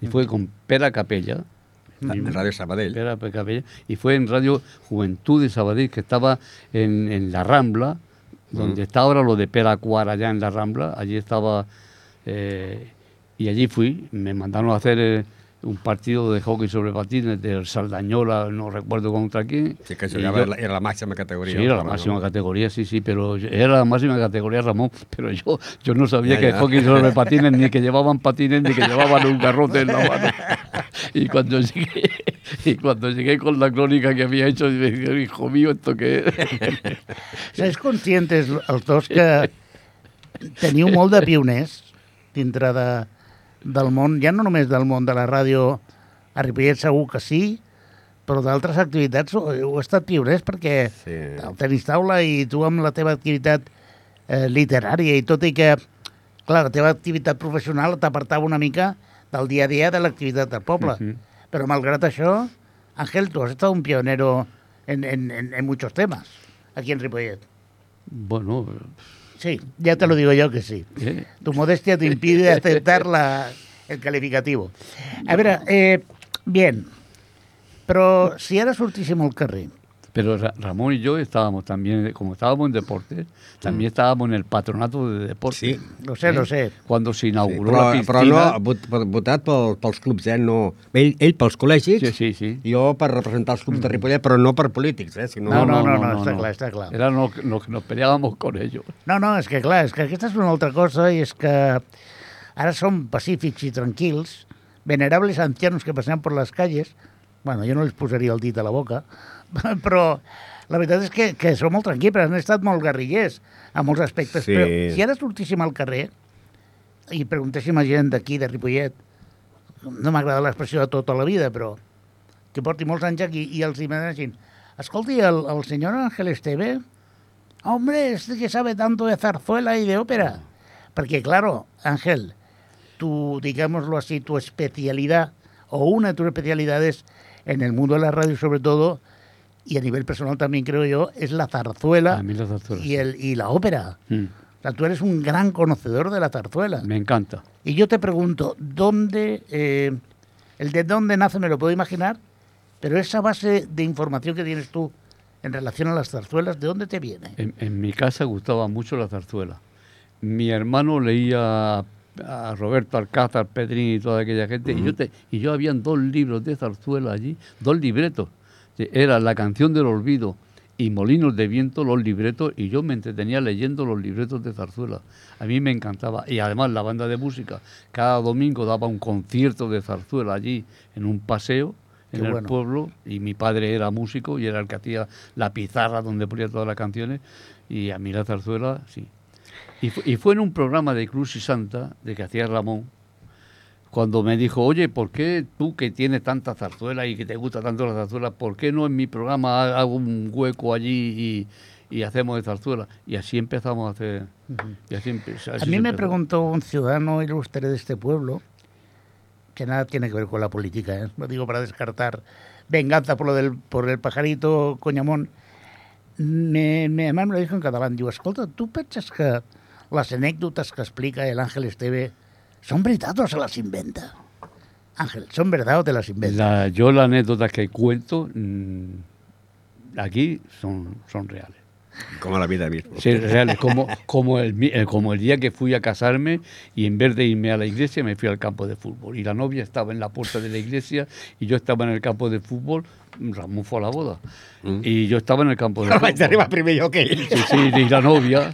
y 0.00 0.06
fue 0.06 0.26
con 0.26 0.48
Pera 0.66 0.90
Capella. 0.90 1.38
En 2.00 2.32
Radio 2.32 2.50
Sabadell. 2.50 2.94
Pera 2.94 3.16
Capella, 3.16 3.62
y 3.86 3.94
fue 3.94 4.16
en 4.16 4.26
Radio 4.26 4.60
Juventud 4.88 5.40
de 5.42 5.50
Sabadell, 5.50 5.90
que 5.90 6.00
estaba 6.00 6.38
en, 6.72 7.12
en 7.12 7.30
La 7.30 7.44
Rambla, 7.44 7.98
donde 8.52 8.82
está 8.82 9.00
ahora 9.00 9.22
lo 9.22 9.34
de 9.36 9.48
Pera 9.48 9.76
Cuar, 9.76 10.08
allá 10.08 10.30
en 10.30 10.40
La 10.40 10.50
Rambla, 10.50 10.94
allí 10.96 11.16
estaba, 11.16 11.66
eh, 12.26 12.86
y 13.38 13.48
allí 13.48 13.66
fui, 13.66 14.06
me 14.12 14.34
mandaron 14.34 14.70
a 14.70 14.76
hacer 14.76 14.98
eh, 14.98 15.24
un 15.62 15.76
partido 15.76 16.32
de 16.32 16.40
hockey 16.40 16.68
sobre 16.68 16.92
patines 16.92 17.40
del 17.40 17.66
Saldañola, 17.66 18.48
no 18.50 18.68
recuerdo 18.70 19.12
contra 19.12 19.44
quién. 19.44 19.76
Sí, 19.84 19.94
que 19.96 20.08
yo- 20.08 20.18
era, 20.18 20.54
era 20.56 20.72
la 20.74 20.80
màxima 20.80 21.14
categoria. 21.14 21.56
Sí, 21.56 21.64
era 21.64 21.76
la 21.76 21.84
máxima 21.84 22.20
categoría, 22.20 22.68
sí, 22.68 22.84
sí, 22.84 23.00
pero 23.00 23.36
era 23.36 23.68
la 23.78 23.84
máxima 23.84 24.18
categoría, 24.18 24.60
Ramón, 24.60 24.90
pero 25.16 25.30
yo, 25.30 25.58
yo 25.84 25.94
no 25.94 26.06
sabía 26.06 26.34
Ya, 26.34 26.40
que 26.40 26.50
ya. 26.50 26.58
hockey 26.60 26.80
sobre 26.82 27.12
patines, 27.12 27.52
ni 27.52 27.70
que 27.70 27.80
llevaban 27.80 28.18
patines, 28.18 28.62
ni 28.62 28.74
que 28.74 28.80
llevaban 28.86 29.24
un 29.26 29.38
garrote 29.38 29.80
en 29.82 29.86
la 29.88 29.98
mano. 30.08 30.28
Y 31.14 31.26
cuando 31.28 31.58
llegué, 31.60 32.10
y 32.64 32.74
cuando 32.76 33.10
llegué 33.10 33.38
con 33.38 33.58
la 33.60 33.70
crónica 33.70 34.14
que 34.14 34.24
había 34.24 34.46
hecho, 34.46 34.66
me 34.68 34.90
dije, 34.90 35.20
hijo 35.22 35.48
mío, 35.48 35.70
¿esto 35.72 35.96
qué 35.96 36.24
es? 36.26 36.98
Sois 37.56 37.76
conscientes, 37.78 38.48
els 38.68 38.84
dos, 38.86 39.08
que 39.08 39.48
teniu 40.60 40.88
molt 40.90 41.12
de 41.14 41.20
pioners 41.26 41.78
dintre 42.34 42.72
de, 42.74 42.86
del 43.62 43.90
món, 43.94 44.18
ja 44.22 44.32
no 44.32 44.42
només 44.46 44.68
del 44.70 44.86
món 44.88 45.06
de 45.06 45.14
la 45.14 45.26
ràdio, 45.30 45.78
a 46.34 46.42
Ripollet 46.42 46.80
segur 46.80 47.04
que 47.12 47.20
sí, 47.20 47.42
però 48.26 48.40
d'altres 48.42 48.78
activitats 48.80 49.34
heu 49.36 49.50
heu 49.52 49.78
estat 49.82 50.06
pioners 50.08 50.42
perquè 50.46 50.76
Sí. 51.02 51.16
el 51.42 51.56
tenis 51.58 51.84
taula 51.84 52.20
i 52.24 52.46
tu 52.48 52.62
amb 52.64 52.80
la 52.82 52.92
teva 52.94 53.12
activitat 53.12 53.66
eh, 54.28 54.46
literària 54.48 55.18
i 55.18 55.22
tot 55.26 55.42
i 55.44 55.52
que, 55.52 55.74
clar, 56.46 56.64
la 56.68 56.72
teva 56.74 56.90
activitat 56.94 57.38
professional 57.38 57.98
t'apartava 58.00 58.46
una 58.46 58.58
mica 58.62 58.94
del 59.32 59.48
dia 59.50 59.64
a 59.66 59.68
dia 59.68 59.90
de 59.90 60.00
l'activitat 60.00 60.50
del 60.50 60.62
poble. 60.64 60.96
Mhm. 60.98 61.16
Pero 61.52 61.66
malgrat 61.68 62.02
això, 62.08 62.48
Ángel, 62.96 63.28
tú 63.30 63.42
has 63.44 63.52
estado 63.52 63.72
un 63.72 63.82
pionero 63.84 64.46
en, 64.86 65.04
en, 65.04 65.30
en, 65.30 65.52
en 65.54 65.66
muchos 65.66 65.92
temas 65.92 66.26
aquí 66.74 66.92
en 66.92 67.00
Ripollet. 67.00 67.40
Bueno, 68.06 68.66
Sí, 69.38 69.60
ya 69.78 69.96
te 69.96 70.06
lo 70.06 70.14
digo 70.14 70.32
yo 70.32 70.50
que 70.50 70.62
sí. 70.62 70.84
eh, 71.00 71.26
Tu 71.42 71.52
modestia 71.52 71.98
te 71.98 72.06
impide 72.06 72.52
aceptar 72.56 73.04
la, 73.06 73.50
el 73.88 73.98
calificativo. 74.00 74.70
A 75.26 75.34
veure, 75.36 75.58
eh, 75.66 76.04
bien, 76.46 76.86
però 77.86 78.38
si 78.38 78.60
ara 78.62 78.72
sortíssim 78.72 79.20
al 79.20 79.34
carrer, 79.34 79.66
pero 80.12 80.36
Ra- 80.36 80.52
Ramón 80.58 80.92
y 80.92 80.98
yo 81.00 81.16
estábamos 81.16 81.64
también, 81.64 82.12
como 82.12 82.34
estábamos 82.34 82.66
en 82.66 82.72
deporte, 82.72 83.24
también 83.60 83.88
estábamos 83.88 84.28
en 84.28 84.34
el 84.34 84.44
patronato 84.44 85.08
de 85.10 85.28
deporte. 85.28 85.56
Sí. 85.58 85.80
lo 86.04 86.14
sé, 86.16 86.32
lo 86.32 86.44
sé, 86.44 86.70
Cuando 86.86 87.14
se 87.14 87.20
Sí, 87.20 87.28
inauguró 87.28 87.70
però, 87.72 87.84
la 87.84 87.92
piscina. 87.92 88.06
però 88.20 88.52
no, 88.52 88.60
vot, 88.60 88.78
vot- 88.90 89.06
votat 89.10 89.42
pel, 89.42 89.78
pels 89.80 90.00
clubs, 90.00 90.26
eh? 90.26 90.36
No, 90.36 90.74
ell, 90.92 91.16
ell 91.18 91.34
pels 91.34 91.56
col·legis, 91.56 92.00
Sí, 92.00 92.12
sí, 92.12 92.32
sí. 92.34 92.60
jo 92.70 92.94
per 92.98 93.10
representar 93.10 93.54
els 93.56 93.64
clubs 93.64 93.80
de 93.80 93.88
Ripollet, 93.88 94.20
però 94.22 94.36
no 94.36 94.54
per 94.54 94.68
polítics, 94.70 95.16
eh? 95.16 95.28
Sinó, 95.28 95.50
No, 95.50 95.64
no, 95.64 95.82
no, 95.82 95.96
no, 95.96 96.12
està 96.20 96.36
clar, 96.36 96.52
està 96.52 96.70
clar. 96.70 96.90
Era 96.94 97.08
lo 97.10 97.30
que 97.30 97.42
nos 97.42 97.82
peleábamos 97.84 98.36
con 98.36 98.56
ellos. 98.60 98.84
No, 99.06 99.18
no, 99.18 99.36
és 99.38 99.48
que 99.48 99.62
clar, 99.62 99.86
és 99.86 99.92
que 99.94 100.02
aquesta 100.02 100.26
és 100.28 100.36
una 100.36 100.50
altra 100.50 100.72
cosa 100.72 101.08
i 101.12 101.20
és 101.24 101.32
que 101.32 101.80
ara 102.54 102.72
som 102.76 103.06
pacífics 103.08 103.62
i 103.64 103.70
tranquils, 103.72 104.46
venerables 104.84 105.38
ancianos 105.38 105.84
que 105.84 105.94
passem 105.94 106.20
per 106.20 106.32
les 106.36 106.50
calles, 106.52 106.92
bueno, 107.44 107.64
jo 107.64 107.74
no 107.74 107.82
els 107.82 107.94
posaria 107.96 108.32
el 108.34 108.40
dit 108.40 108.58
a 108.58 108.62
la 108.62 108.70
boca, 108.70 109.04
però 109.84 110.04
la 110.68 110.80
veritat 110.80 111.06
és 111.06 111.12
que, 111.12 111.32
que 111.38 111.54
som 111.58 111.74
molt 111.74 111.86
tranquils, 111.88 112.14
però 112.14 112.26
han 112.26 112.38
estat 112.38 112.64
molt 112.64 112.82
guerrillers 112.84 113.40
en 113.74 113.86
molts 113.88 114.04
aspectes. 114.04 114.46
Sí. 114.46 114.56
Però 114.56 114.68
si 114.94 115.04
ara 115.04 115.16
sortíssim 115.18 115.62
al 115.64 115.74
carrer 115.76 116.06
i 117.12 117.24
preguntéssim 117.28 117.76
a 117.76 117.84
gent 117.84 118.12
d'aquí, 118.12 118.38
de 118.40 118.48
Ripollet, 118.48 118.94
no 119.82 120.14
m'agrada 120.14 120.44
l'expressió 120.44 120.80
de 120.80 120.88
tota 120.92 121.16
la 121.18 121.26
vida, 121.28 121.50
però 121.52 121.74
que 122.52 122.62
porti 122.64 122.86
molts 122.88 123.04
anys 123.08 123.24
aquí 123.24 123.42
i 123.56 123.62
els 123.66 123.80
imagineixin, 123.82 124.34
escolti, 124.80 125.18
el, 125.24 125.42
el 125.50 125.62
senyor 125.68 125.96
Ángel 125.98 126.30
Esteve, 126.32 126.76
Hombre, 127.64 128.12
este 128.12 128.36
que 128.36 128.48
sabe 128.48 128.74
tanto 128.74 129.06
de 129.06 129.16
zarzuela 129.16 129.78
y 129.78 129.86
de 129.86 129.96
ópera. 129.96 130.40
Porque 130.94 131.22
claro, 131.22 131.66
Ángel, 131.84 132.34
tu, 132.96 133.38
digámoslo 133.40 133.96
así, 133.96 134.20
tu 134.20 134.36
especialidad, 134.36 135.32
o 135.68 135.84
una 135.84 136.08
de 136.08 136.14
tus 136.14 136.26
especialidades 136.26 137.04
en 137.44 137.62
el 137.62 137.72
mundo 137.72 137.94
de 137.94 138.00
la 138.00 138.10
radio 138.10 138.36
sobre 138.36 138.58
todo, 138.58 139.00
y 139.64 139.78
a 139.78 139.80
nivel 139.80 140.04
personal 140.04 140.36
también 140.36 140.64
creo 140.64 140.84
yo, 140.84 141.10
es 141.16 141.30
la 141.32 141.46
zarzuela 141.46 142.18
A 142.18 142.22
mí 142.22 142.34
la 142.34 142.46
zarzuela, 142.46 142.84
y, 142.84 142.96
el, 142.96 143.16
y 143.18 143.34
la 143.34 143.48
ópera. 143.48 143.98
Mm, 144.08 144.24
O 144.24 144.62
sea, 144.62 144.72
tú 144.72 144.84
eres 144.84 145.00
un 145.00 145.22
gran 145.22 145.52
conocedor 145.52 146.10
de 146.10 146.20
la 146.20 146.28
zarzuela. 146.30 146.82
Me 146.84 146.96
encanta. 146.96 147.42
Y 147.64 147.74
yo 147.74 147.86
te 147.88 147.98
pregunto, 147.98 148.56
¿dónde, 148.58 149.42
eh, 149.50 149.92
el 150.58 150.72
de 150.72 150.84
dónde 150.84 151.16
nace 151.16 151.38
me 151.38 151.48
lo 151.48 151.58
puedo 151.58 151.72
imaginar, 151.72 152.16
pero 152.80 152.98
esa 152.98 153.20
base 153.20 153.66
de 153.72 153.82
información 153.84 154.34
que 154.34 154.44
tienes 154.44 154.68
tú 154.68 154.90
en 155.44 155.52
relación 155.52 155.88
a 155.88 155.94
las 155.94 156.10
zarzuelas, 156.10 156.58
¿de 156.60 156.66
dónde 156.66 156.86
te 156.86 157.00
viene? 157.00 157.32
En, 157.36 157.54
en 157.58 157.80
mi 157.80 157.92
casa 157.92 158.24
gustaba 158.24 158.68
mucho 158.68 158.96
la 158.96 159.08
zarzuela. 159.08 159.60
Mi 160.20 160.50
hermano 160.50 161.00
leía 161.00 161.78
a 162.24 162.54
Roberto 162.56 162.98
Alcázar, 162.98 163.46
Pedrín 163.46 163.96
y 163.96 164.00
toda 164.00 164.20
aquella 164.20 164.46
gente, 164.46 164.72
y, 164.72 164.82
yo 164.84 164.94
te, 164.94 165.10
y 165.30 165.38
yo 165.40 165.52
habían 165.52 165.82
dos 165.82 165.98
libros 165.98 166.44
de 166.44 166.54
zarzuela 166.56 167.12
allí, 167.12 167.36
dos 167.60 167.78
libretos. 167.80 168.28
Era 168.78 169.20
La 169.20 169.34
canción 169.34 169.72
del 169.74 169.86
olvido 169.86 170.36
y 170.78 170.90
Molinos 170.90 171.36
de 171.36 171.46
viento, 171.46 171.84
los 171.84 172.02
libretos, 172.02 172.54
y 172.56 172.68
yo 172.68 172.82
me 172.82 172.94
entretenía 172.94 173.40
leyendo 173.40 173.84
los 173.84 174.00
libretos 174.00 174.42
de 174.42 174.52
zarzuela. 174.52 175.02
A 175.38 175.44
mí 175.44 175.60
me 175.60 175.70
encantaba. 175.70 176.24
Y 176.26 176.38
además 176.40 176.70
la 176.70 176.82
banda 176.82 177.06
de 177.06 177.16
música, 177.16 177.60
cada 177.92 178.16
domingo 178.20 178.64
daba 178.64 178.86
un 178.86 178.98
concierto 178.98 179.68
de 179.68 179.82
zarzuela 179.82 180.34
allí 180.34 180.64
en 180.96 181.04
un 181.04 181.20
paseo 181.20 181.74
en 182.10 182.20
Qué 182.20 182.26
el 182.26 182.32
bueno. 182.32 182.48
pueblo 182.48 182.90
y 183.06 183.20
mi 183.20 183.32
padre 183.34 183.74
era 183.74 183.90
músico 183.90 184.38
y 184.38 184.46
era 184.46 184.60
el 184.60 184.66
que 184.66 184.74
hacía 184.76 185.08
la 185.36 185.52
pizarra 185.52 186.02
donde 186.02 186.26
ponía 186.26 186.48
todas 186.48 186.66
las 186.66 186.76
canciones 186.76 187.20
y 187.68 187.90
a 187.90 187.98
mí 187.98 188.12
la 188.12 188.24
zarzuela, 188.24 188.80
sí. 188.88 189.06
Y, 189.82 189.90
fu- 189.90 190.02
y 190.04 190.16
fue 190.16 190.34
en 190.34 190.40
un 190.40 190.52
programa 190.52 190.94
de 190.94 191.06
Cruz 191.08 191.36
y 191.36 191.40
Santa, 191.40 191.94
de 192.02 192.14
que 192.14 192.22
hacía 192.22 192.46
Ramón, 192.46 192.84
cuando 193.92 194.22
me 194.22 194.38
dijo, 194.38 194.62
oye, 194.64 194.88
¿por 194.88 195.10
qué 195.10 195.44
tú 195.58 195.76
que 195.76 195.90
tienes 195.90 196.22
tanta 196.22 196.54
zarzuela 196.54 197.06
y 197.06 197.14
que 197.14 197.26
te 197.26 197.36
gusta 197.36 197.60
tanto 197.60 197.84
la 197.86 197.92
zarzuela, 197.92 198.30
¿por 198.30 198.56
qué 198.56 198.72
no 198.72 198.86
en 198.86 198.96
mi 198.96 199.06
programa 199.06 199.62
ha- 199.62 199.78
hago 199.80 199.94
un 199.96 200.30
hueco 200.32 200.72
allí 200.72 201.46
y, 201.90 201.94
y 201.94 202.02
hacemos 202.02 202.36
de 202.36 202.42
zarzuela? 202.42 202.88
Y 203.06 203.16
así 203.16 203.36
empezamos 203.36 203.86
a 203.86 203.90
hacer... 203.90 204.26
y 204.88 204.94
así 204.94 205.10
así 205.36 205.50
A 205.50 205.66
mí 205.66 205.78
me 205.78 205.92
preguntó 205.92 206.40
un 206.40 206.62
ciudadano 206.62 207.22
ilustre 207.22 207.68
de 207.68 207.76
este 207.76 207.98
pueblo, 207.98 208.40
que 209.54 209.66
nada 209.66 209.84
tiene 209.84 210.08
que 210.08 210.14
ver 210.14 210.26
con 210.26 210.40
la 210.40 210.48
política, 210.48 210.94
¿eh? 210.98 211.08
lo 211.18 211.28
digo 211.28 211.46
para 211.46 211.60
descartar 211.60 212.22
venganza 212.70 213.16
por 213.18 213.26
lo 213.26 213.34
del 213.34 213.58
por 213.58 213.90
el 213.90 213.98
pajarito 213.98 214.78
Coñamón, 214.80 215.28
me, 216.16 216.88
me, 216.88 217.04
además 217.04 217.26
me 217.26 217.34
lo 217.34 217.40
dijo 217.40 217.54
en 217.54 217.60
catalán, 217.60 217.94
diu, 217.96 218.08
escolta, 218.08 218.46
tu 218.46 218.70
penses 218.70 219.10
que 219.10 219.42
les 219.90 220.12
anècdotes 220.12 220.72
que 220.72 220.80
explica 220.80 221.28
el 221.28 221.38
Ángel 221.38 221.64
Esteve 221.64 222.12
són 222.62 222.82
veritat 222.86 223.18
o 223.18 223.26
se 223.28 223.38
les 223.40 223.56
inventa? 223.58 224.12
Ángel, 225.02 225.26
¿son 225.32 225.50
verdad 225.50 225.80
o 225.80 225.84
te 225.84 225.92
las 225.92 226.08
inventas? 226.08 226.36
La- 226.38 226.68
yo 226.68 226.92
las 226.92 227.04
anécdotas 227.06 227.50
que 227.50 227.68
cuento 227.68 228.28
mm, 228.34 229.98
aquí 229.98 230.40
son, 230.60 230.94
son 231.10 231.28
reales. 231.28 231.56
Como 232.20 232.38
la 232.38 232.46
vida 232.46 232.70
misma. 232.70 232.96
Sí, 232.98 233.14
real, 233.16 233.50
es 233.50 233.58
como, 233.58 233.86
como, 234.06 234.38
el, 234.38 234.54
eh, 234.62 234.84
como 234.86 235.12
el 235.12 235.18
día 235.20 235.36
que 235.38 235.50
fui 235.50 235.74
a 235.74 235.80
casarme 235.80 236.40
y 236.74 236.86
en 236.86 236.98
vez 236.98 237.14
de 237.16 237.24
irme 237.24 237.52
a 237.52 237.56
la 237.56 237.66
iglesia 237.66 238.02
me 238.04 238.16
fui 238.16 238.28
al 238.28 238.38
campo 238.38 238.66
de 238.66 238.76
fútbol. 238.76 239.18
Y 239.18 239.24
la 239.24 239.34
novia 239.34 239.62
estaba 239.62 239.92
en 239.92 240.00
la 240.00 240.08
puerta 240.08 240.40
de 240.40 240.48
la 240.48 240.58
iglesia 240.58 241.06
y 241.40 241.46
yo 241.46 241.56
estaba 241.56 241.84
en 241.84 241.90
el 241.90 242.00
campo 242.00 242.30
de 242.30 242.40
fútbol. 242.40 242.84
Ramón 243.20 243.62
fue 243.64 243.78
a 243.78 243.82
la 243.82 243.90
boda. 243.90 244.18
Y 244.82 245.06
yo 245.06 245.18
estaba 245.18 245.42
en 245.42 245.50
el 245.50 245.56
campo 245.56 245.84
de 245.84 245.90
vaig 245.98 246.14
fútbol. 246.14 246.24
arribar 246.24 246.48
primer 246.48 246.80
jo 246.80 246.90
que 246.90 247.02
ell. 247.02 247.28
Sí, 247.28 247.36
sí, 247.50 247.56
y 247.76 247.88
la 247.88 248.00
novia. 248.00 248.50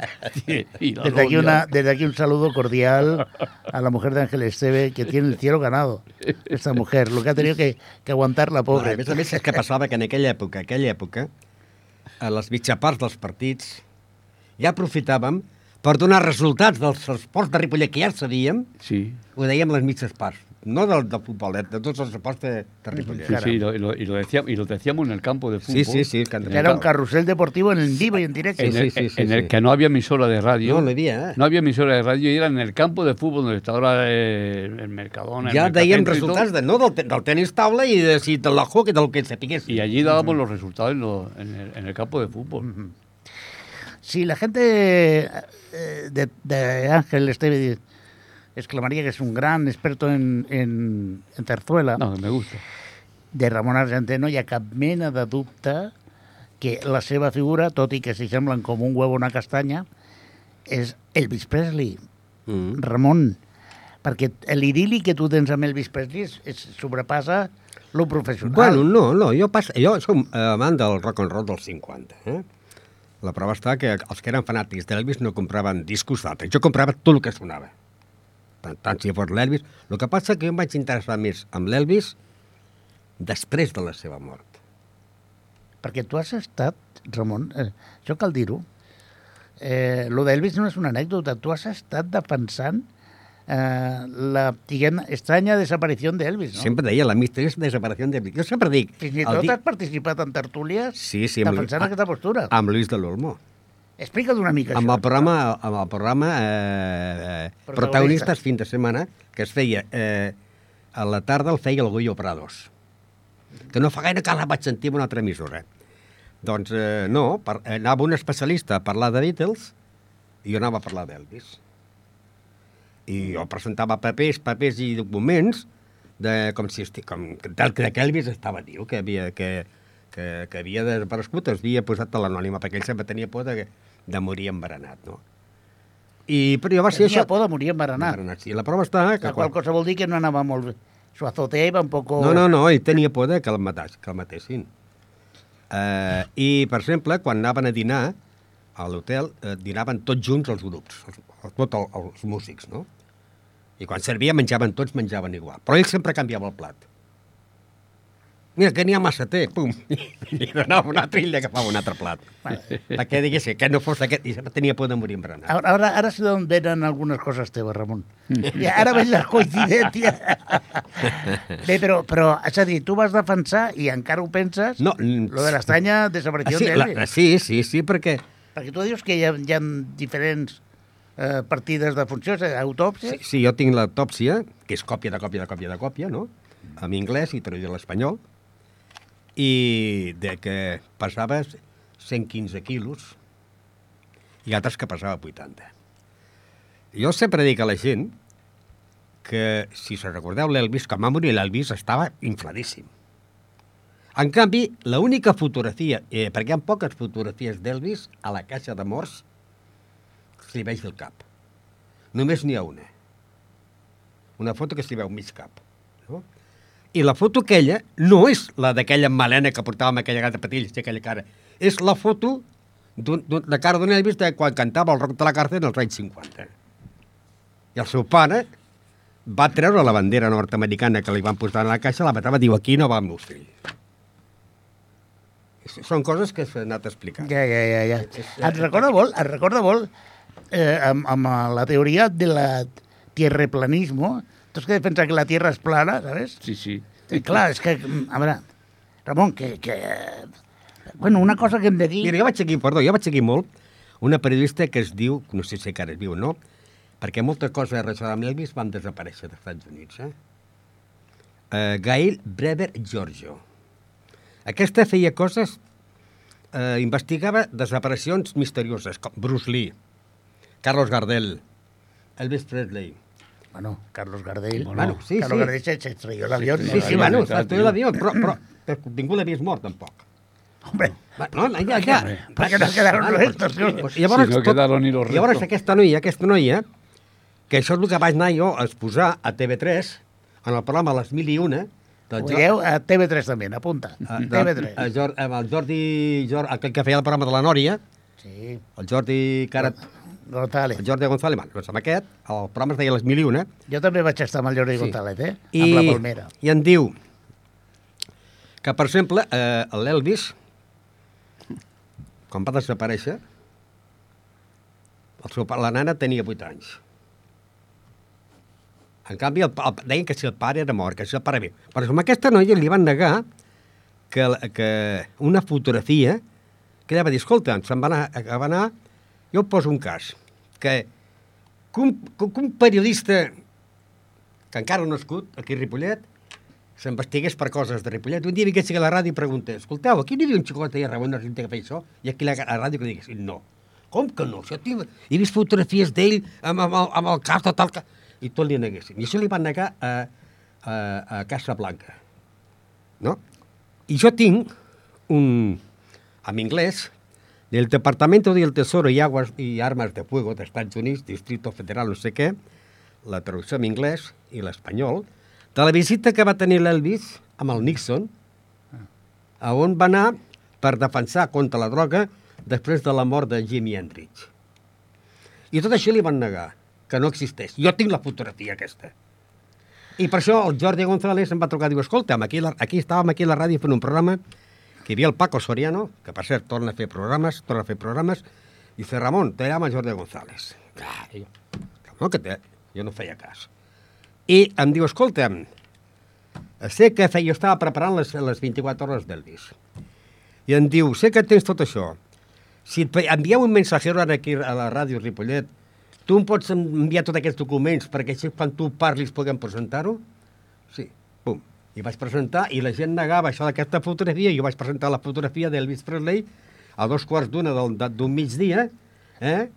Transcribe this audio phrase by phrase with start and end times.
[0.81, 1.39] y la Desde aquí, novia.
[1.39, 3.29] una, desde aquí un saludo cordial
[3.73, 6.03] a la mujer de Ángel Esteve, que tiene el cielo ganado.
[6.47, 8.97] Esta mujer, lo que ha tenido que, que aguantar la pobre.
[8.97, 11.29] més a és que passava que en aquella època, aquella època,
[12.21, 13.79] a les mitjaparts dels partits,
[14.59, 15.43] ja aprofitàvem
[15.85, 19.87] per donar resultats dels esports de Ripollet que ja sabíem, Sí, ho dèiem a les
[19.87, 20.41] mitges parts.
[20.69, 22.51] No del, del futbol, eh, de tots els esports de,
[22.85, 23.27] de Ripollet.
[23.27, 25.51] sí, sí, y lo, y lo- y lo decíamos, y lo decíamos en el campo
[25.51, 25.85] de fútbol.
[25.85, 26.25] Sí, sí, sí.
[26.25, 28.63] Que Era un carrusel deportivo en el vivo y en directo.
[28.63, 29.49] En, Sí, el, sí, sí, en el sí.
[29.49, 30.75] que no había emisora de radio.
[30.75, 31.35] No, no havia, eh?
[31.37, 34.05] No había emisora de radio y era en el campo de fútbol donde está ahora
[34.11, 35.51] eh, el Mercadona.
[35.51, 37.97] el Ja dèiem Mercacentro y todo, resultats de, no del, te- del tenis taula i
[38.01, 39.69] de, si del hockey, del que sapigués.
[39.69, 42.91] Y allí dábamos los resultados en, lo- en el, en el campo de fútbol.
[44.01, 47.79] Si la gente eh, de, de Ángel Esteve
[48.59, 52.59] exclamaría que es un gran experto en, en, en zarzuela, No, me gusta.
[53.33, 55.91] de Ramon Argenter no hi ha cap mena de dubte
[56.59, 59.85] que la seva figura, tot i que s'hi semblen com un huevo o una castanya,
[60.67, 61.95] és Elvis Presley.
[62.49, 62.81] Mm.
[62.83, 63.21] Ramon,
[64.03, 67.45] perquè l'idili que tu tens amb Elvis Presley és, és sobrepassa
[67.93, 68.57] lo professional.
[68.57, 72.17] Bueno, no, no, jo, pas, jo som eh, amant del rock and roll dels 50.
[72.27, 72.41] Eh?
[73.23, 76.51] La prova està que els que eren fanàtics d'Elvis no compraven discos d'altres.
[76.55, 77.71] Jo comprava tot el que sonava.
[78.65, 79.63] Tant, tant si fos l'Elvis.
[79.91, 82.15] El que passa que jo em vaig interessar més amb l'Elvis
[83.19, 84.45] després de la seva mort.
[85.83, 86.75] Perquè tu has estat,
[87.15, 87.69] Ramon, eh,
[88.03, 88.61] això cal dir-ho,
[89.61, 92.83] eh, lo d'Elvis no és una anècdota, tu has estat defensant
[93.49, 94.01] eh,
[94.35, 96.63] la, diguem, estranya desaparició d'Elvis, no?
[96.67, 98.35] Sempre deia la misteriosa desaparició d'Elvis.
[98.39, 98.91] Jo sempre dic...
[99.01, 102.49] Fins i tot di- has participat en tertúlies Sí, sí, amb, defensant aquesta postura.
[102.51, 103.37] amb Luis de l'Olmo.
[103.99, 104.95] Explica't una mica Amb això.
[104.95, 107.75] el programa, amb el programa eh, eh, Protagonistes.
[107.75, 110.35] Protagonistes fin de setmana, que es feia eh,
[110.95, 112.71] a la tarda el feia el Goyo Prados.
[113.73, 115.65] Que no fa gaire que la vaig sentir en una altra emissora.
[116.47, 119.73] Doncs eh, no, per, anava un especialista a parlar de Beatles
[120.45, 121.57] i jo anava a parlar d'Elvis.
[123.11, 125.67] I jo presentava papers, papers i documents
[126.23, 129.67] de, com si esti, com, del que que Elvis estava diu, que havia, que,
[130.15, 133.67] que, que havia desaparegut, es havia posat a l'anònima, perquè ell sempre tenia por de,
[134.09, 135.19] de morir embaranat, no?
[136.29, 137.29] I, però jo va ser Tenia això...
[137.29, 138.17] por de morir embaranat.
[138.17, 138.53] Embaranat, sí.
[138.57, 139.31] La prova està que...
[139.31, 140.75] La qual cosa vol dir que no anava molt bé.
[141.17, 142.21] Su azotea iba un poco...
[142.25, 144.67] No, no, no, ell tenia por de que el, matas, que el matessin.
[145.69, 148.03] Uh, I, per exemple, quan anaven a dinar
[148.79, 151.19] a l'hotel, uh, dinaven tots junts els grups, els,
[151.57, 152.85] tots el, els músics, no?
[153.79, 155.61] I quan servia menjaven tots, menjaven igual.
[155.65, 156.88] Però ell sempre canviava el plat.
[158.59, 159.71] Mira, que n'hi ha massa té, pum,
[160.35, 162.23] i donava un altre i ell agafava un altre plat.
[162.91, 165.47] Perquè digués que no fos aquest, i sempre tenia por de morir embranat.
[165.51, 168.03] Ahora, ahora, ahora sé d'on venen algunes coses teves, Ramon.
[168.35, 170.19] I ara veig les coincidències.
[171.69, 175.45] Bé, però, però, és a dir, tu vas defensar, i encara ho penses, No, lo
[175.45, 177.11] de l'estranya Ah, desaparició sí, la, d'Elvis.
[177.11, 178.19] sí, sí, sí, perquè...
[178.55, 179.59] Perquè tu dius que hi ha, hi ha
[179.99, 180.59] diferents
[181.17, 183.17] eh, partides de funcions, eh, autòpsies.
[183.23, 186.27] Sí, sí, jo tinc l'autòpsia, que és còpia de còpia de còpia de còpia, no?
[186.83, 188.19] En anglès i traduïda a l'espanyol,
[189.39, 190.57] i de que
[190.99, 193.15] pesava 115 quilos
[194.49, 195.69] i altres que pesava 80.
[196.99, 198.09] Jo sempre dic a la gent
[199.29, 202.87] que, si se recordeu l'Elvis, quan va morir l'Elvis estava infladíssim.
[204.19, 208.87] En canvi, l'única fotografia, eh, perquè hi ha poques fotografies d'Elvis a la caixa de
[208.89, 209.21] morts,
[210.49, 211.23] se li veig del cap.
[212.17, 212.89] Només n'hi ha una.
[214.43, 215.63] Una foto que s'hi veu mig cap.
[216.09, 216.25] No?
[216.97, 220.73] I la foto aquella no és la d'aquella melena que portava amb aquella gata patilles
[220.75, 221.25] i aquella cara.
[221.61, 222.39] És la foto
[222.97, 226.49] de cara d'un Elvis de quan cantava el rock de la càrcel als anys 50.
[227.77, 228.45] I el seu pare
[229.29, 232.55] va treure la bandera nord-americana que li van posar en la caixa, la matava, diu,
[232.57, 233.45] aquí no va el meu fill.
[235.69, 237.29] Són coses que s'han anat explicant.
[237.29, 238.23] Ja, ja, ja, ja.
[238.49, 239.91] Et recorda molt, et recorda molt
[240.51, 241.29] eh, amb, amb
[241.59, 242.49] la teoria de la
[243.19, 244.19] tierreplanismo.
[244.59, 246.39] Tu que defensa que la tierra és plana, ¿sabes?
[246.43, 246.81] Sí, sí.
[247.15, 248.41] I clar, és que, a veure,
[249.07, 249.77] Ramon, que, que...
[250.95, 252.03] Bueno, una cosa que hem de dir...
[252.09, 253.47] Mira, jo vaig seguir, perdó, jo vaig seguir molt
[254.01, 256.35] una periodista que es diu, no sé si encara es viu o no,
[257.03, 260.11] perquè moltes coses relacionades amb Elvis van desaparèixer dels Estats Units, eh?
[261.49, 263.39] Uh, Gail Brever Giorgio.
[264.49, 265.57] Aquesta feia coses,
[266.53, 269.73] uh, investigava desaparicions misterioses, com Bruce Lee,
[270.63, 271.39] Carlos Gardel,
[272.19, 272.93] Elvis Presley.
[273.53, 274.65] Bueno, Carlos Gardel...
[274.65, 275.45] Bueno, sí, Carlos sí.
[275.45, 276.57] Gardel se, se estrelló l'avió.
[276.59, 277.63] Sí, sí, la bueno, tio.
[277.63, 278.37] l'avió, però, però,
[278.67, 279.91] però ningú l'ha vist mort, tampoc.
[280.71, 281.97] Hombre, Va, No, no, ja, ja.
[282.37, 283.55] perquè no quedaron Vale, restos.
[283.57, 283.81] pues, ¿no?
[283.81, 285.47] pues, llavors, Si no quedaron ni los Llavors, restos.
[285.49, 286.63] aquesta noia, aquesta noia,
[287.49, 289.99] que això és el que vaig anar jo a exposar a TV3,
[290.47, 291.65] en el programa Les Mil i Una,
[292.11, 292.61] del veieu?
[292.61, 293.97] A TV3 també, apunta.
[294.07, 294.75] a- de- TV3.
[294.77, 297.79] a Jor- amb el Jordi, Jordi, aquell que feia el programa de la Nòria,
[298.23, 299.77] Sí, el Jordi Carat,
[300.31, 300.79] González.
[300.79, 303.47] el Jordi González, bueno, doncs amb aquest, el programa es deia Les Mil i Una,
[303.71, 304.83] Jo també vaig estar amb el Jordi Sí.
[304.85, 305.37] González, eh?
[305.53, 306.27] i, Amb la Palmera.
[306.43, 306.91] i em diu
[308.63, 310.29] que, per exemple, eh, l'Elvis,
[312.29, 313.17] quan va desaparèixer,
[315.25, 316.75] el seu, la nana tenia 8 anys.
[319.09, 321.41] En canvi, el, el, deien que si el pare era mort, que si el pare
[321.41, 321.55] viu.
[321.73, 323.23] Però amb aquesta noia li van negar
[324.13, 324.69] que, que
[325.25, 326.19] una fotografia
[326.87, 328.63] que ella va dir, escolta, se'n va anar, va anar,
[329.35, 330.15] jo poso un cas,
[330.59, 330.87] que,
[331.75, 333.29] que, un, que un periodista
[334.51, 336.05] que encara no ha nascut, aquí a Ripollet,
[336.79, 338.25] s'investigués per coses de Ripollet.
[338.27, 340.89] Un dia vingués a la ràdio i preguntés, escolteu, aquí n'hi havia un xicot allà
[340.89, 341.83] a Ramon Argent que feia això?
[342.07, 343.41] I aquí a la, la ràdio que diguessin, no.
[343.93, 344.43] Com que no?
[344.45, 344.85] Això tinc...
[345.09, 347.73] He vist fotografies d'ell amb, amb, el, amb el cas de tal...
[347.75, 347.85] ca-".
[348.21, 348.99] I tot li neguessin.
[348.99, 349.93] I això li van negar a,
[350.63, 350.75] a,
[351.19, 351.95] a Casa Blanca.
[353.05, 353.15] No?
[353.89, 354.51] I jo tinc
[355.15, 355.55] un,
[356.29, 356.89] en inglès,
[357.51, 361.89] del Departamento del Tesoro y, Aguas, y Armas de Fuego de Estats Units, Distrito Federal,
[361.89, 362.35] no sé què,
[363.09, 365.05] la traducció en anglès i l'espanyol,
[365.57, 368.09] de la visita que va tenir l'Elvis amb el Nixon,
[369.41, 370.07] a on va anar
[370.61, 372.09] per defensar contra la droga
[372.45, 374.29] després de la mort de Jimi Hendrix.
[375.55, 376.51] I tot això li van negar,
[376.89, 377.55] que no existeix.
[377.57, 378.91] Jo tinc la fotografia aquesta.
[379.99, 382.79] I per això el Jordi González em va trucar i diu, escolta'm, aquí, la, aquí
[382.83, 384.19] estàvem aquí a la ràdio fent un programa
[384.89, 387.69] que hi havia el Paco Soriano, que per cert torna a fer programes, torna a
[387.69, 388.23] fer programes,
[388.73, 390.55] i dice, Ramon, te llama Jordi González.
[390.81, 391.27] Ah, jo,
[392.01, 392.39] no, que te...
[392.73, 393.51] Jo no feia cas.
[394.33, 395.43] I em diu, escolta'm,
[396.73, 397.21] sé que fe...
[397.27, 399.51] jo estava preparant les, les 24 hores d'Elvis.
[400.49, 401.91] I em diu, sé que tens tot això.
[402.65, 405.53] Si et envieu un mensajero ara aquí a la ràdio Ripollet,
[406.09, 409.99] tu em pots enviar tots aquests documents perquè així quan tu parlis puguem presentar-ho?
[410.73, 410.89] Sí,
[411.29, 411.45] pum.
[411.79, 414.99] I vaig presentar i la gent negava això d'aquesta fotografia i jo vaig presentar la
[415.03, 416.25] fotografia d'Elvis Presley
[416.79, 418.67] a dos quarts d'una d'un migdia
[419.21, 419.49] eh?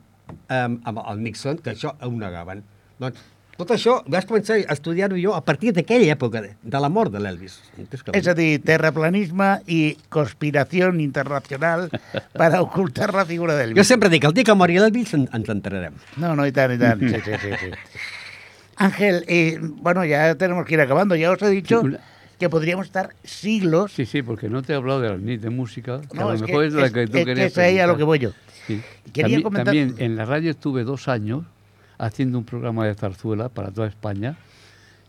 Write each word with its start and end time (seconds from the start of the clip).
amb, 0.47 0.81
amb 0.85 1.01
el 1.01 1.21
Nixon, 1.25 1.57
que 1.65 1.73
això 1.73 1.95
ho 1.97 2.11
negaven. 2.13 2.61
Doncs 3.01 3.21
tot 3.57 3.73
això 3.75 3.97
vaig 4.09 4.25
començar 4.29 4.55
a 4.57 4.73
estudiar-ho 4.73 5.17
jo 5.21 5.33
a 5.37 5.41
partir 5.45 5.73
d'aquella 5.75 6.13
època, 6.15 6.41
de, 6.41 6.53
de 6.61 6.79
la 6.81 6.89
mort 6.89 7.13
de 7.13 7.19
l'Elvis. 7.21 7.59
És 8.13 8.29
a 8.29 8.33
dir, 8.37 8.55
terraplanisme 8.65 9.49
i 9.69 9.81
conspiració 10.13 10.89
internacional 11.03 11.89
para 12.39 12.61
ocultar 12.61 13.11
la 13.13 13.25
figura 13.29 13.57
del 13.59 13.75
Jo 13.77 13.85
sempre 13.85 14.09
dic, 14.09 14.25
el 14.25 14.33
dia 14.37 14.47
que 14.47 14.57
mori 14.57 14.79
l'Elvis 14.79 15.13
en, 15.17 15.27
ens 15.33 15.53
enterarem. 15.53 15.99
No, 16.17 16.35
no, 16.35 16.47
y 16.47 16.51
tan, 16.51 16.73
y 16.73 16.79
tan. 16.81 16.99
Sí, 17.01 17.21
sí, 17.25 17.37
sí, 17.43 17.53
sí. 17.59 17.71
Ángel, 18.77 19.25
eh, 19.27 19.59
bueno, 19.61 20.05
ya 20.05 20.33
tenemos 20.35 20.65
que 20.65 20.73
ir 20.73 20.81
acabando. 20.81 21.15
Ya 21.15 21.29
os 21.29 21.41
he 21.43 21.49
dicho 21.49 21.83
que 22.41 22.49
podríamos 22.49 22.87
estar 22.87 23.15
siglos. 23.23 23.93
Sí, 23.93 24.05
sí, 24.05 24.21
porque 24.21 24.49
no 24.49 24.61
te 24.63 24.73
he 24.73 24.75
hablado 24.75 24.99
de 24.99 25.09
la 25.09 25.17
NIT 25.17 25.41
de 25.41 25.49
música, 25.49 26.01
que 26.01 26.17
No, 26.17 26.23
a 26.23 26.29
lo 26.29 26.33
es 26.33 26.41
mejor 26.41 26.61
que, 26.61 26.67
es 26.67 26.73
la 26.73 26.89
que 26.91 27.07
tú 27.07 27.17
es 27.17 27.25
querías 27.25 27.51
es 27.53 27.57
ahí 27.57 27.79
a 27.79 27.87
lo 27.87 27.95
que 27.97 28.03
voy 28.03 28.19
yo. 28.19 28.31
Sí. 28.67 28.81
Quería 29.13 29.23
también, 29.23 29.41
comentar- 29.43 29.65
también 29.65 29.95
en 29.99 30.15
la 30.15 30.25
radio 30.25 30.51
estuve 30.51 30.83
dos 30.83 31.07
años 31.07 31.45
haciendo 31.97 32.37
un 32.39 32.43
programa 32.45 32.85
de 32.85 32.95
zarzuela 32.95 33.49
para 33.49 33.71
toda 33.71 33.87
España 33.87 34.37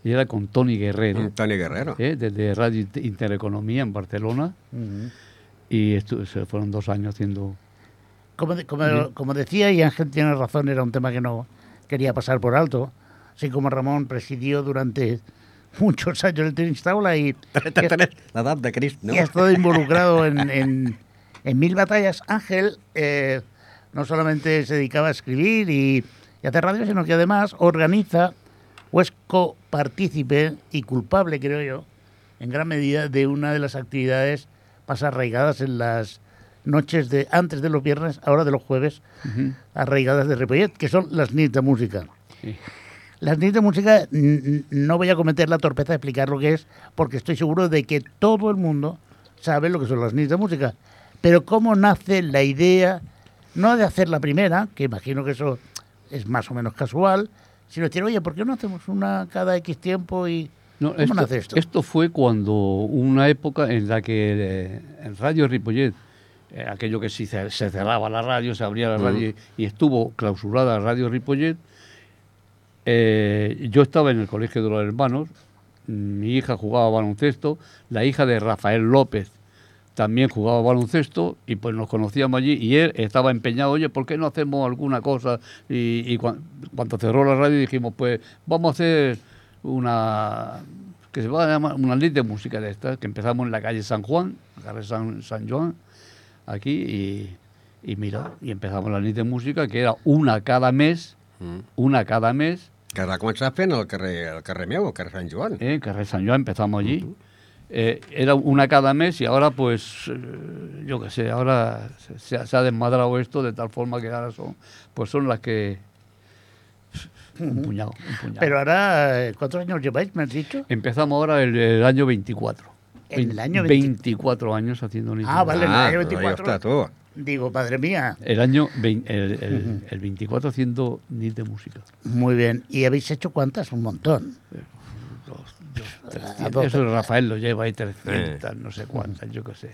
y 0.05 0.11
era 0.12 0.26
con 0.26 0.47
Tony 0.49 0.76
Guerrero, 0.76 1.30
Toni 1.35 1.57
Guerrero. 1.57 1.95
¿eh? 1.99 2.16
desde 2.16 2.55
Radio 2.55 2.80
Inter- 2.80 3.05
Intereconomía 3.07 3.83
en 3.83 3.93
Barcelona 3.93 4.55
y 5.70 5.99
se 6.01 6.45
fueron 6.47 6.70
dos 6.70 6.89
años 6.89 7.14
haciendo... 7.14 7.57
Como, 8.37 8.55
de- 8.55 8.66
como, 8.66 8.85
como 9.14 9.35
decía, 9.35 9.70
y 9.72 9.80
Ángel 9.83 10.11
tiene 10.11 10.35
razón, 10.35 10.68
era 10.68 10.83
un 10.83 10.93
tema 10.93 11.12
que 11.12 11.20
no 11.20 11.47
quería 11.89 12.12
pasar 12.12 12.41
por 12.41 12.55
alto. 12.55 12.93
Así 13.37 13.49
como 13.49 13.70
Ramón 13.70 14.07
presidió 14.07 14.62
durante 14.62 15.20
muchos 15.79 16.23
años 16.25 16.41
el 16.47 16.55
tenis 16.55 16.83
taula 16.83 17.16
y, 17.16 17.35
L'edat 18.35 18.59
de 18.59 18.73
Crist, 18.73 19.03
no? 19.03 19.14
y 19.14 19.18
ha 19.18 19.23
estado 19.25 19.51
involucrado 19.51 20.27
en, 20.27 20.39
en- 20.51 20.97
en 21.45 21.59
mil 21.59 21.75
batallas. 21.75 22.23
Ángel 22.29 22.79
eh, 22.95 23.41
no 23.93 24.05
solamente 24.05 24.64
se 24.66 24.75
dedicaba 24.75 25.09
a 25.09 25.11
escribir 25.11 25.68
y, 25.70 26.05
y 26.43 26.47
hacer 26.47 26.64
radio, 26.64 26.87
sino 26.87 27.05
que 27.05 27.12
además 27.14 27.55
organiza 27.59 28.33
o 28.93 29.01
es 29.01 29.12
copartícipe 29.27 30.55
y 30.70 30.83
culpable, 30.83 31.41
creo 31.41 31.62
yo, 31.62 31.85
en 32.41 32.51
gran 32.51 32.68
medida 32.68 33.09
de 33.09 33.27
una 33.27 33.53
de 33.53 33.59
las 33.59 33.75
actividades 33.75 34.49
más 34.87 35.03
arraigadas 35.03 35.61
en 35.61 35.79
las 35.79 36.20
noches 36.64 37.09
de 37.09 37.27
antes 37.33 37.61
de 37.62 37.70
los 37.70 37.83
viernes, 37.83 38.20
ahora 38.25 38.45
de 38.45 38.51
los 38.53 38.62
jueves, 38.62 39.03
arraigadas 39.75 40.29
de 40.29 40.37
Ripollet, 40.37 40.68
que 40.77 40.89
son 40.89 41.09
las 41.11 41.33
NIT 41.33 41.53
de 41.53 41.61
música. 41.61 42.07
Sí. 42.41 42.57
Las 43.23 43.39
NIT 43.39 43.55
de 43.55 43.61
música, 43.61 44.09
no 44.11 44.99
voy 44.99 45.09
a 45.09 45.14
cometer 45.14 45.49
la 45.49 45.59
torpeza 45.59 45.93
de 45.93 45.99
explicar 45.99 46.29
lo 46.29 46.41
que 46.41 46.55
es, 46.55 46.66
porque 46.97 47.16
estoy 47.16 47.37
seguro 47.37 47.68
de 47.68 47.85
que 47.85 48.03
todo 48.18 48.51
el 48.51 48.57
mundo 48.57 48.99
sabe 49.41 49.68
lo 49.68 49.79
que 49.79 49.87
son 49.87 50.01
las 50.01 50.12
NIT 50.12 50.29
de 50.29 50.37
música. 50.37 50.75
Pero 51.20 51.45
cómo 51.45 51.77
nace 51.77 52.20
la 52.20 52.43
idea, 52.43 53.01
no 53.55 53.77
de 53.77 53.85
hacer 53.85 54.09
la 54.09 54.18
primera, 54.18 54.66
que 54.75 54.83
imagino 54.83 55.25
que 55.25 55.31
eso 55.31 55.61
es 56.11 56.27
más 56.27 56.51
o 56.51 56.55
menos 56.55 56.73
casual, 56.75 57.31
sino 57.68 57.87
decir, 57.87 58.03
oye, 58.03 58.20
¿por 58.20 58.35
qué 58.35 58.45
no 58.45 58.55
hacemos 58.55 58.89
una 58.89 59.29
cada 59.33 59.57
X 59.59 59.79
tiempo 59.79 60.27
y 60.27 60.51
No, 60.81 60.91
cómo 60.91 61.03
esto, 61.05 61.14
nace 61.14 61.37
esto? 61.39 61.55
esto 61.57 61.83
fue 61.83 62.09
cuando 62.09 62.53
una 62.53 63.29
época 63.29 63.73
en 63.73 63.87
la 63.87 64.03
que 64.03 64.35
eh, 64.37 64.81
en 65.05 65.16
Radio 65.16 65.47
Ripollet, 65.47 65.95
eh, 66.51 66.66
aquello 66.68 66.99
que 66.99 67.09
si 67.09 67.27
se, 67.27 67.49
se 67.53 67.70
cerraba 67.70 68.11
la 68.11 68.20
radio, 68.20 68.53
se 68.57 68.64
abría 68.64 68.89
la 68.89 68.99
radio 68.99 69.33
y 69.57 69.64
estuvo 69.64 70.11
clausurada 70.16 70.81
Radio 70.81 71.09
Ripollet, 71.09 71.57
eh, 72.87 73.68
yo 73.70 73.83
estaba 73.83 74.11
en 74.11 74.20
el 74.20 74.26
colegio 74.28 74.62
de 74.62 74.70
los 74.70 74.83
hermanos, 74.85 75.28
mi 75.87 76.37
hija 76.37 76.57
jugaba 76.57 76.91
baloncesto, 76.91 77.59
la 77.91 78.05
hija 78.05 78.24
de 78.26 78.39
Rafael 78.41 78.83
López 78.83 79.30
también 79.95 80.28
jugaba 80.30 80.62
baloncesto 80.62 81.37
y 81.47 81.57
pues 81.57 81.74
nos 81.74 81.89
conocíamos 81.89 82.39
allí 82.39 82.53
y 82.55 82.76
él 82.76 82.93
estaba 82.97 83.30
empeñado, 83.30 83.72
oye, 83.72 83.89
¿por 83.91 84.07
qué 84.07 84.16
no 84.16 84.26
hacemos 84.26 84.66
alguna 84.66 85.01
cosa? 85.03 85.39
Y, 85.68 86.03
y 86.07 86.16
cuan- 86.18 86.41
cuando 86.74 86.97
cerró 86.99 87.24
la 87.24 87.35
radio 87.35 87.59
dijimos, 87.59 87.93
pues 87.97 88.20
vamos 88.47 88.70
a 88.70 88.72
hacer 88.72 89.18
una 89.62 90.61
que 91.12 91.20
se 91.20 91.28
va 91.28 91.45
a 91.45 91.49
llamar 91.49 91.74
una 91.74 91.95
lista 91.95 92.22
de 92.22 92.28
música 92.28 92.59
de 92.59 92.70
estas, 92.70 92.97
que 92.97 93.07
empezamos 93.07 93.45
en 93.45 93.53
la 93.53 93.61
calle 93.61 93.83
San 93.83 94.01
Juan, 94.03 94.35
la 94.64 94.72
calle 94.72 94.87
San, 94.87 95.22
San 95.22 95.47
Juan, 95.47 95.74
aquí, 96.47 96.70
y, 96.70 97.37
y 97.83 97.97
mira, 97.97 98.30
y 98.41 98.51
empezamos 98.51 98.91
la 98.91 98.99
nit 98.99 99.14
de 99.14 99.24
música, 99.24 99.68
que 99.68 99.80
era 99.80 99.95
una 100.05 100.41
cada 100.41 100.72
mes, 100.72 101.16
Mm. 101.41 101.59
una 101.74 102.05
cada 102.05 102.33
mes, 102.33 102.70
Que 102.93 103.05
va 103.09 103.16
començar 103.18 103.53
fent 103.57 103.72
al 103.72 103.86
carrer, 103.88 104.28
al 104.28 104.43
carrer 104.45 104.66
meu, 104.68 104.86
al 104.86 104.93
carrer 104.93 105.12
Sant 105.14 105.30
Joan. 105.32 105.57
¿eh? 105.61 105.78
Carrer 105.80 106.05
San 106.07 106.26
Joan, 106.26 106.43
empezamos 106.43 106.80
allí. 106.80 107.07
Eh, 107.74 108.01
era 108.11 108.34
una 108.34 108.68
cada 108.68 108.93
mes 108.93 109.18
y 109.22 109.24
ahora 109.24 109.51
pues, 109.51 110.09
eh, 110.09 110.84
yo 110.84 111.01
qué 111.01 111.09
sé, 111.09 111.30
ahora 111.30 111.88
se, 112.18 112.47
se 112.47 112.57
ha- 112.57 112.62
desmadrado 112.62 113.18
esto 113.18 113.43
de 113.43 113.55
tal 113.55 113.70
forma 113.70 113.99
que 113.99 114.09
ahora 114.09 114.30
son, 114.30 114.55
pues 114.93 115.09
son 115.09 115.26
las 115.26 115.40
que... 115.40 115.78
Un 117.40 117.62
puñado, 117.62 117.93
un 118.11 118.16
puñado. 118.16 118.40
Pero 118.40 118.59
ahora, 118.59 119.26
eh, 119.26 119.32
¿cuántos 119.38 119.62
años 119.62 119.80
lleváis, 119.80 120.14
me 120.14 120.24
has 120.24 120.28
dicho? 120.30 120.66
Empezamos 120.68 121.16
ahora 121.16 121.43
el, 121.43 121.57
el 121.57 121.82
año 121.84 122.05
24. 122.05 122.68
En 123.09 123.30
el 123.30 123.38
año 123.38 123.62
24 123.62 124.55
años 124.55 124.82
haciendo 124.82 125.14
de 125.14 125.24
Ah, 125.26 125.43
vale, 125.43 125.64
en 125.64 125.70
el 125.70 125.76
Ah, 125.76 125.86
año 125.86 125.95
pues 126.03 126.09
ahí 126.09 126.16
24. 126.26 126.45
está 126.45 126.59
tú. 126.59 126.86
Digo, 127.14 127.52
padre 127.52 127.78
mía, 127.78 128.16
El 128.22 128.40
año 128.40 128.68
el, 128.82 129.04
el- 129.06 129.84
el 129.90 129.98
24 130.00 130.48
haciendo 130.50 131.00
Nit 131.10 131.34
de 131.34 131.44
música. 131.44 131.80
muy 132.04 132.34
bien. 132.34 132.64
¿Y 132.70 132.84
habéis 132.84 133.10
hecho 133.10 133.30
cuántas? 133.30 133.70
Un 133.72 133.82
montón. 133.82 134.34
A 136.40 136.50
doce. 136.50 136.66
Eso 136.66 136.84
Rafael 136.84 137.28
lo 137.28 137.36
lleva 137.36 137.64
ahí 137.64 137.72
300, 137.72 138.56
no 138.56 138.70
sé 138.70 138.86
cuántas, 138.86 139.30
yo 139.30 139.42
qué 139.44 139.54
sé. 139.54 139.70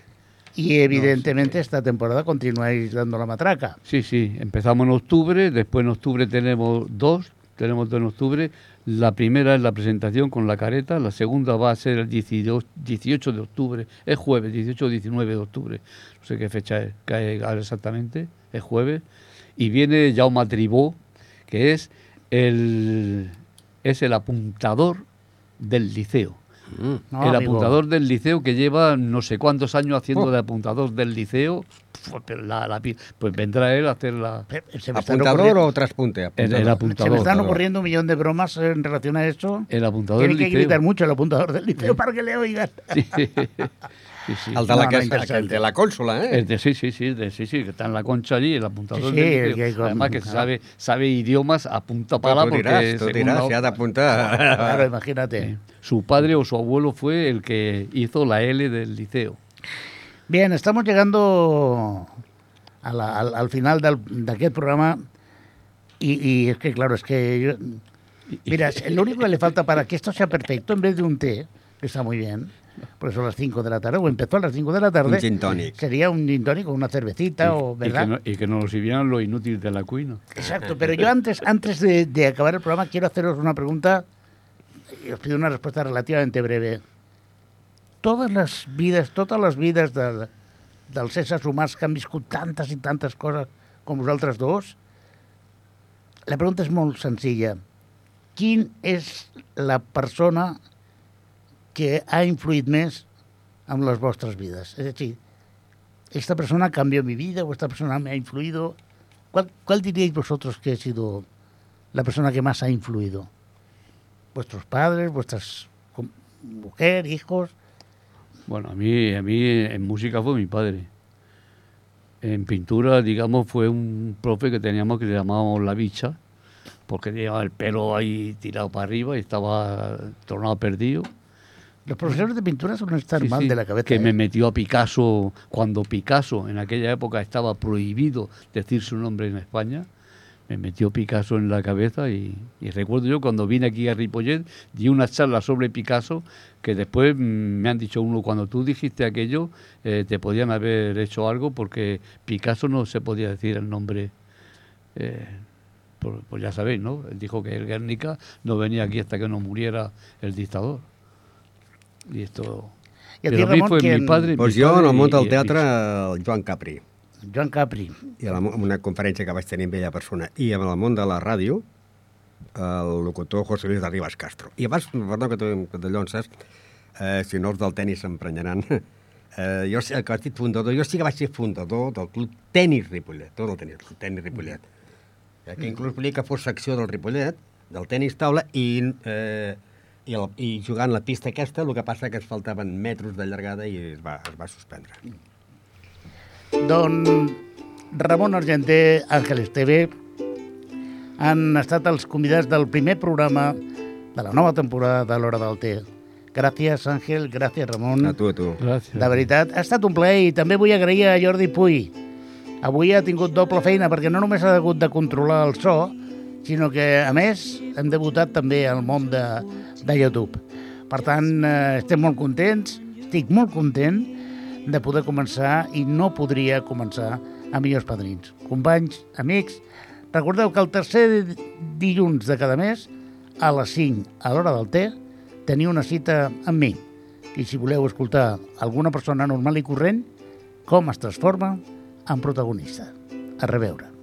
Y 0.55 0.78
evidentemente 0.80 1.61
esta 1.61 1.82
temporada 1.82 2.24
continuáis 2.24 2.93
dando 2.93 3.18
la 3.18 3.26
matraca. 3.26 3.76
Sí, 3.82 4.03
sí, 4.03 4.36
empezamos 4.41 4.86
en 4.86 4.93
octubre, 4.93 5.51
después 5.51 5.84
en 5.84 5.91
octubre 5.91 6.26
tenemos 6.26 6.86
dos, 6.91 7.30
tenemos 7.57 7.89
dos 7.89 8.01
en 8.01 8.07
octubre. 8.07 8.51
La 8.91 9.12
primera 9.12 9.55
es 9.55 9.61
la 9.61 9.72
presentación 9.72 10.30
con 10.30 10.47
la 10.47 10.57
careta, 10.57 10.99
la 10.99 11.11
segunda 11.11 11.57
va 11.57 11.70
a 11.70 11.76
ser 11.76 11.99
el 11.99 12.09
18, 12.09 12.66
18 12.74 13.32
de 13.32 13.41
octubre, 13.41 13.86
es 14.07 14.16
jueves, 14.16 14.51
18 14.51 14.86
o 14.86 14.89
19 14.89 15.30
de 15.30 15.36
octubre, 15.36 15.80
no 16.18 16.24
sé 16.26 16.39
qué 16.39 16.49
fecha 16.49 16.78
es, 16.78 16.95
cae 17.05 17.36
exactamente, 17.59 18.28
es 18.51 18.62
jueves. 18.62 19.03
Y 19.59 19.68
viene 19.68 20.14
Jaume 20.16 20.47
Tribó, 20.47 20.95
que 21.45 21.72
es 21.74 21.91
el, 22.30 23.30
es 23.84 24.01
el 24.01 24.14
apuntador 24.14 25.05
del 25.59 25.93
liceo. 25.93 26.34
¿No, 27.11 27.23
el 27.29 27.35
amigo? 27.37 27.53
apuntador 27.53 27.87
del 27.87 28.07
liceo 28.09 28.43
que 28.43 28.55
lleva 28.55 28.97
no 28.97 29.23
sé 29.23 29.39
cuántos 29.39 29.75
años 29.75 29.97
haciendo 29.97 30.25
Oh. 30.27 30.31
de 30.31 30.39
apuntador 30.39 30.93
del 30.93 31.14
liceo, 31.14 31.64
la- 32.45 32.66
la 32.69 32.81
pi- 32.81 32.97
pues 33.19 33.33
vendrá 33.35 33.75
él 33.75 33.87
a 33.89 33.93
hacer 33.93 34.14
la, 34.14 34.45
Se 34.79 34.93
me, 34.93 35.01
están 35.01 35.21
¿Apuntador 35.21 35.59
o 35.59 35.73
traspunte? 35.73 36.25
Apuntador. 36.27 36.61
el 36.61 36.69
apuntador. 36.69 37.05
se 37.07 37.11
me 37.11 37.16
están 37.19 37.41
ocurriendo 37.41 37.81
un 37.81 37.85
millón 37.85 38.07
de 38.07 38.14
bromas 38.14 38.57
en 38.57 38.85
relación 38.85 39.16
a 39.16 39.27
eso. 39.27 39.64
El 39.69 39.85
apuntador 39.85 40.21
Tiene 40.23 40.35
del 40.35 40.39
que 40.39 40.45
liceo. 40.47 40.61
gritar 40.61 40.81
mucho 40.81 41.05
el 41.05 41.11
apuntador 41.11 41.53
del 41.53 41.66
liceo 41.66 41.95
para 41.97 42.12
que 42.12 42.23
le 42.23 42.37
oigan. 42.37 42.71
Sí, 42.95 43.07
sí. 44.35 44.51
El 44.57 44.66
de 44.66 44.74
No, 44.74 44.76
la, 44.76 44.85
no, 44.85 44.91
casa, 45.11 45.39
el 45.39 45.49
de 45.49 45.59
la 45.61 45.72
consola, 45.72 46.24
¿eh? 46.24 46.39
El 46.41 46.47
de- 46.47 46.59
sí, 46.59 46.74
sí, 46.74 46.93
sí, 46.93 47.14
de- 47.14 47.31
sí, 47.31 47.47
sí, 47.47 47.64
que 47.64 47.70
está 47.70 47.87
en 47.87 47.95
la 47.95 48.03
concha 48.03 48.37
allí, 48.37 48.55
el 48.55 48.64
apuntador 48.64 49.11
Sí, 49.11 49.16
del 49.20 49.24
sí, 49.24 49.35
el 49.35 49.49
liceo. 49.51 49.66
que 49.70 49.74
con- 49.76 49.85
Además 49.87 50.11
que 50.11 50.18
ah. 50.18 50.20
sabe, 50.22 50.61
sabe 50.76 51.09
idiomas 51.09 51.66
a 51.66 51.81
punta 51.83 52.18
Pues 52.18 52.33
pala 52.35 52.45
tú 52.45 52.51
porque 52.51 52.68
dirás, 52.68 52.97
tú 52.99 53.07
dirás, 53.07 53.47
si 53.47 53.53
ha 53.53 53.61
d'apuntar. 53.61 54.37
Claro, 54.37 54.87
imagínate. 54.87 55.59
su 55.81 56.03
padre 56.03 56.35
o 56.35 56.45
su 56.45 56.57
abuelo 56.57 56.93
fue 56.93 57.29
el 57.29 57.43
que 57.43 57.89
hizo 57.93 58.24
la 58.26 58.43
L 58.43 58.68
del 58.68 58.95
liceo. 58.97 59.37
Bien, 60.29 60.53
estamos 60.53 60.85
llegando 60.85 62.07
a 62.83 62.93
la- 62.93 63.18
al, 63.18 63.35
al 63.35 63.51
final 63.51 63.81
del- 63.81 63.99
d'aquest 64.24 64.55
programa 64.55 64.99
y, 65.99 66.12
y 66.29 66.49
es 66.51 66.59
que, 66.59 66.72
claro, 66.72 66.95
es 66.95 67.03
que... 67.03 67.41
yo- 67.41 68.39
mira, 68.45 68.70
lo 68.91 69.03
único 69.03 69.20
que 69.20 69.29
le 69.29 69.39
falta 69.39 69.64
para 69.64 69.85
que 69.87 69.97
esto 69.97 70.12
sea 70.12 70.26
perfecto, 70.26 70.72
en 70.74 70.81
vez 70.81 70.97
de 70.97 71.03
un 71.03 71.18
té, 71.18 71.47
que 71.81 71.87
está 71.87 72.03
muy 72.03 72.18
bien, 72.18 72.51
por 72.99 73.11
eso 73.11 73.22
a 73.22 73.26
las 73.26 73.37
5 73.37 73.62
de 73.62 73.70
la 73.70 73.81
tarde, 73.81 73.99
o 73.99 74.09
empezó 74.09 74.37
a 74.37 74.41
las 74.41 74.53
5 74.53 74.72
de 74.72 74.81
la 74.81 74.91
tarde, 74.91 75.14
Un 75.16 75.20
gin 75.20 75.39
tonic. 75.39 75.74
sería 75.76 76.11
un 76.11 76.26
gin 76.26 76.45
tonic 76.45 76.66
o 76.68 76.72
una 76.72 76.89
cervecita, 76.89 77.55
o, 77.55 77.74
y, 77.74 77.79
que 77.79 77.85
¿verdad? 77.85 78.07
no, 78.07 78.18
y 78.24 78.37
que 78.37 78.47
nos 78.47 78.70
sirvieran 78.70 79.09
lo 79.09 79.20
inútil 79.20 79.61
de 79.61 79.70
la 79.70 79.85
cuina. 79.85 80.16
Exacto, 80.35 80.76
pero 80.79 80.93
yo 80.95 81.09
antes, 81.09 81.41
antes 81.45 81.81
de, 81.81 82.07
de 82.07 82.26
acabar 82.26 82.55
el 82.55 82.61
programa 82.61 82.87
quiero 82.91 83.07
haceros 83.07 83.39
una 83.39 83.55
pregunta 83.55 84.05
y 85.07 85.11
os 85.12 85.20
pido 85.20 85.37
una 85.37 85.49
respuesta 85.49 85.85
relativamente 85.85 86.41
breve. 86.43 86.81
Todas 88.01 88.31
les 88.31 88.66
vides, 88.76 89.11
totes 89.11 89.39
les 89.39 89.57
vides 89.57 89.93
de, 89.93 90.29
dels 90.95 91.16
éssers 91.20 91.45
humans 91.45 91.74
que 91.76 91.85
han 91.85 91.95
viscut 91.97 92.29
tantes 92.33 92.70
i 92.72 92.76
tantes 92.81 93.16
coses 93.18 93.49
com 93.85 93.99
vosaltres 94.01 94.39
dos, 94.39 94.76
la 96.29 96.37
pregunta 96.37 96.62
és 96.64 96.70
molt 96.70 96.99
senzilla. 97.01 97.55
Quin 98.39 98.68
és 98.87 99.26
la 99.57 99.79
persona 99.81 100.53
que 101.79 102.03
ha 102.03 102.24
influït 102.26 102.66
més 102.66 103.05
en 103.70 103.87
les 103.87 104.01
vostres 104.03 104.35
vides? 104.39 104.74
És 104.83 104.91
a 104.91 104.97
dir, 104.99 105.12
esta 106.11 106.35
persona 106.35 106.72
cambió 106.74 107.05
mi 107.05 107.14
vida 107.14 107.45
o 107.45 107.53
esta 107.53 107.68
persona 107.68 107.99
me 108.03 108.11
ha 108.11 108.16
influido. 108.18 108.74
¿Cuál, 109.31 109.51
cuál 109.64 109.83
diríais 109.83 110.12
vosotros 110.12 110.59
que 110.59 110.72
ha 110.72 110.76
sido 110.76 111.24
la 111.93 112.03
persona 112.03 112.33
que 112.33 112.43
más 112.43 112.62
ha 112.62 112.70
influido? 112.70 113.29
¿Vuestros 114.35 114.64
padres, 114.64 115.12
vuestras 115.12 115.68
mujer, 116.43 117.07
hijos? 117.07 117.51
Bueno, 118.47 118.70
a 118.70 118.74
mí, 118.74 119.14
a 119.14 119.22
mí 119.22 119.43
en 119.43 119.87
música 119.87 120.22
fue 120.22 120.35
mi 120.35 120.47
padre. 120.47 120.87
En 122.22 122.45
pintura, 122.45 123.03
digamos, 123.03 123.47
fue 123.47 123.68
un 123.68 124.16
profe 124.20 124.51
que 124.51 124.59
teníamos 124.59 124.99
que 124.99 125.05
le 125.05 125.14
llamábamos 125.14 125.61
la 125.62 125.74
bicha, 125.74 126.18
porque 126.87 127.12
llevaba 127.12 127.43
el 127.43 127.51
pelo 127.51 127.95
ahí 127.95 128.35
tirado 128.41 128.70
para 128.70 128.85
arriba 128.85 129.16
y 129.16 129.20
estaba 129.20 129.99
tornado 130.26 130.57
perdido. 130.57 131.03
Los 131.89 131.97
profesores 131.97 132.34
de 132.34 132.43
pintura 132.43 132.76
suelen 132.76 132.99
estar 132.99 133.20
Sí, 133.20 133.28
mal 133.28 133.41
sí, 133.41 133.49
de 133.49 133.57
la 133.57 133.64
cabeza. 133.64 133.84
Que 133.84 133.95
¿eh? 133.95 133.99
me 133.99 134.12
metió 134.12 134.47
a 134.47 134.53
Picasso 134.53 135.32
cuando 135.49 135.82
Picasso 135.82 136.49
en 136.49 136.59
aquella 136.59 136.93
época 136.93 137.20
estaba 137.20 137.55
prohibido 137.55 138.28
decir 138.53 138.82
su 138.82 138.97
nombre 138.97 139.28
en 139.28 139.39
España. 139.39 139.86
Me 140.49 140.57
metió 140.57 140.91
Picasso 140.91 141.36
en 141.36 141.49
la 141.49 141.62
cabeza 141.62 142.09
y, 142.09 142.34
y 142.61 142.70
recuerdo 142.70 143.07
yo 143.07 143.20
cuando 143.20 143.47
vine 143.47 143.66
aquí 143.66 143.89
a 143.89 143.95
Ripollet 143.95 144.47
di 144.72 144.89
una 144.89 145.07
charla 145.07 145.41
sobre 145.41 145.68
Picasso 145.68 146.22
que 146.62 146.74
después 146.74 147.14
mm, 147.14 147.18
me 147.18 147.68
han 147.68 147.78
dicho 147.78 148.01
uno 148.01 148.22
cuando 148.22 148.47
tú 148.47 148.64
dijiste 148.64 149.05
aquello 149.05 149.51
eh, 149.84 150.07
te 150.09 150.18
podían 150.18 150.51
haber 150.51 150.97
hecho 150.99 151.28
algo 151.28 151.51
porque 151.51 152.01
Picasso 152.24 152.66
no 152.68 152.86
se 152.86 153.03
podía 153.03 153.28
decir 153.28 153.59
el 153.59 153.68
nombre 153.68 154.11
eh, 154.97 155.26
pues 155.99 156.43
ya 156.43 156.53
sabéis, 156.53 156.80
¿no? 156.80 157.05
Él 157.11 157.18
dijo 157.18 157.43
que 157.43 157.57
el 157.57 157.66
Guernica 157.66 158.18
no 158.45 158.57
venía 158.57 158.84
aquí 158.84 159.01
hasta 159.01 159.18
que 159.18 159.28
no 159.28 159.41
muriera 159.41 159.93
el 160.22 160.34
dictador. 160.34 160.80
Y 162.13 162.23
esto... 162.23 162.71
I 163.23 163.29
a 163.29 163.31
ti, 163.31 163.45
Ramon, 163.45 163.69
fue 163.69 163.79
quién? 163.81 164.01
mi 164.03 164.07
padre... 164.07 164.37
Doncs 164.37 164.57
mi 164.57 164.63
en 164.63 164.69
padre 164.71 165.09
y- 165.09 165.11
del 165.11 165.27
y- 165.27 165.29
teatre, 165.29 165.61
el 165.61 166.23
Joan 166.25 166.43
Capri. 166.43 166.81
Joan 167.35 167.49
Capri. 167.51 167.91
I 168.21 168.27
a 168.27 168.33
la, 168.33 168.39
en 168.39 168.63
una 168.63 168.79
conferència 168.79 169.27
que 169.27 169.35
vaig 169.35 169.47
tenir 169.51 169.67
amb 169.67 169.75
ella 169.75 169.91
persona. 169.91 170.29
I 170.39 170.53
en 170.55 170.63
el 170.63 170.77
món 170.79 170.95
de 170.95 171.05
la 171.07 171.19
ràdio, 171.21 171.63
el 172.55 172.93
locutor 173.05 173.45
José 173.45 173.67
Luis 173.69 173.81
de 173.83 173.91
Ribas 173.91 174.17
Castro. 174.17 174.53
I 174.57 174.67
abans, 174.71 174.87
perdó 174.93 175.29
que, 175.29 175.37
que 175.73 175.79
de 175.79 175.91
llonces, 175.91 176.31
eh, 177.01 177.25
si 177.27 177.41
no 177.43 177.51
els 177.51 177.59
del 177.59 177.75
tennis 177.75 178.05
s'emprenyaran, 178.05 178.63
eh, 178.71 179.67
jo 179.73 179.83
sé 179.83 179.99
que 180.05 180.13
has 180.15 180.23
dit 180.23 180.37
fundador, 180.39 180.75
jo 180.79 180.87
sí 180.87 180.97
que 180.99 181.07
vaig 181.07 181.19
ser 181.19 181.31
fundador 181.35 181.93
del 181.99 182.09
club 182.15 182.31
Tenis 182.55 182.89
Ripollet, 182.91 183.35
tot 183.35 183.51
el 183.51 183.59
tenis, 183.59 183.83
el 183.91 183.97
tenis 183.99 184.25
Ripollet. 184.25 184.61
Eh, 185.47 185.57
que 185.57 185.67
inclús 185.67 185.95
volia 185.97 186.13
que 186.15 186.23
fos 186.23 186.43
secció 186.47 186.77
del 186.79 186.87
Ripollet, 186.89 187.35
del 187.71 187.87
tenis 187.91 188.15
taula, 188.17 188.47
i, 188.55 188.83
eh, 189.05 189.57
i, 190.09 190.17
el, 190.17 190.29
i 190.41 190.49
jugant 190.65 190.93
la 190.95 191.03
pista 191.05 191.29
aquesta, 191.31 191.63
el 191.63 191.75
que 191.77 191.85
passa 191.85 192.09
que 192.09 192.21
ens 192.23 192.29
faltaven 192.29 192.73
metres 192.81 193.15
de 193.19 193.27
llargada 193.29 193.69
i 193.69 193.77
es 193.93 194.01
va, 194.05 194.17
es 194.25 194.39
va 194.41 194.49
suspendre. 194.49 194.97
Don 196.69 197.29
Ramon 198.01 198.37
Argenter, 198.39 199.05
Àngel 199.13 199.45
Esteve, 199.45 199.83
han 201.19 201.61
estat 201.61 201.87
els 201.91 202.09
convidats 202.09 202.49
del 202.49 202.67
primer 202.73 202.97
programa 203.03 203.51
de 203.53 204.25
la 204.25 204.33
nova 204.33 204.55
temporada 204.57 205.05
de 205.05 205.21
l'Hora 205.21 205.41
del 205.43 205.61
Té. 205.61 205.77
Gràcies, 206.39 206.87
Àngel, 206.89 207.29
gràcies, 207.33 207.69
Ramon. 207.69 208.07
A 208.09 208.15
tu, 208.17 208.31
a 208.31 208.37
tu. 208.37 208.53
Gràcies. 208.61 208.97
De 208.97 209.09
veritat, 209.13 209.53
ha 209.53 209.65
estat 209.65 209.85
un 209.85 209.97
plaer 209.97 210.29
i 210.29 210.35
també 210.37 210.57
vull 210.57 210.73
agrair 210.73 211.09
a 211.11 211.19
Jordi 211.21 211.51
Puy. 211.53 211.81
Avui 212.65 212.95
ha 212.95 213.05
tingut 213.07 213.35
doble 213.37 213.61
feina 213.63 213.91
perquè 213.91 214.11
no 214.11 214.23
només 214.23 214.43
ha 214.43 214.57
hagut 214.59 214.81
de 214.81 214.89
controlar 214.91 215.45
el 215.49 215.59
so, 215.61 215.91
sinó 216.49 216.71
que, 216.73 217.03
a 217.05 217.13
més, 217.13 217.59
hem 217.77 217.91
debutat 217.93 218.33
també 218.33 218.63
al 218.69 218.81
món 218.81 219.11
de, 219.13 219.25
de 219.85 219.97
YouTube. 219.99 220.41
Per 220.89 221.01
tant, 221.05 221.29
eh, 221.45 221.81
estem 221.83 222.01
molt 222.01 222.17
contents, 222.17 222.79
estic 223.03 223.29
molt 223.35 223.53
content 223.53 224.01
de 224.69 224.81
poder 224.85 225.05
començar 225.05 225.67
i 225.77 225.85
no 225.85 226.09
podria 226.17 226.63
començar 226.65 227.19
a 227.53 227.61
millors 227.61 227.85
padrins. 227.89 228.33
Companys, 228.49 229.03
amics, 229.21 229.59
recordeu 230.15 230.53
que 230.53 230.65
el 230.65 230.73
tercer 230.73 231.05
dilluns 231.81 232.25
de 232.29 232.39
cada 232.41 232.57
mes, 232.57 232.87
a 233.41 233.53
les 233.61 233.77
5, 233.77 234.09
a 234.25 234.33
l'hora 234.33 234.57
del 234.57 234.73
té, 234.73 234.87
teniu 235.49 235.73
una 235.73 235.85
cita 235.85 236.27
amb 236.49 236.65
mi. 236.65 236.73
I 237.37 237.45
si 237.45 237.61
voleu 237.61 237.85
escoltar 237.87 238.39
alguna 238.65 238.93
persona 238.95 239.29
normal 239.29 239.61
i 239.61 239.67
corrent, 239.69 240.01
com 240.69 240.89
es 240.89 241.01
transforma 241.01 241.55
en 242.09 242.25
protagonista. 242.25 242.89
A 243.39 243.47
reveure. 243.47 243.98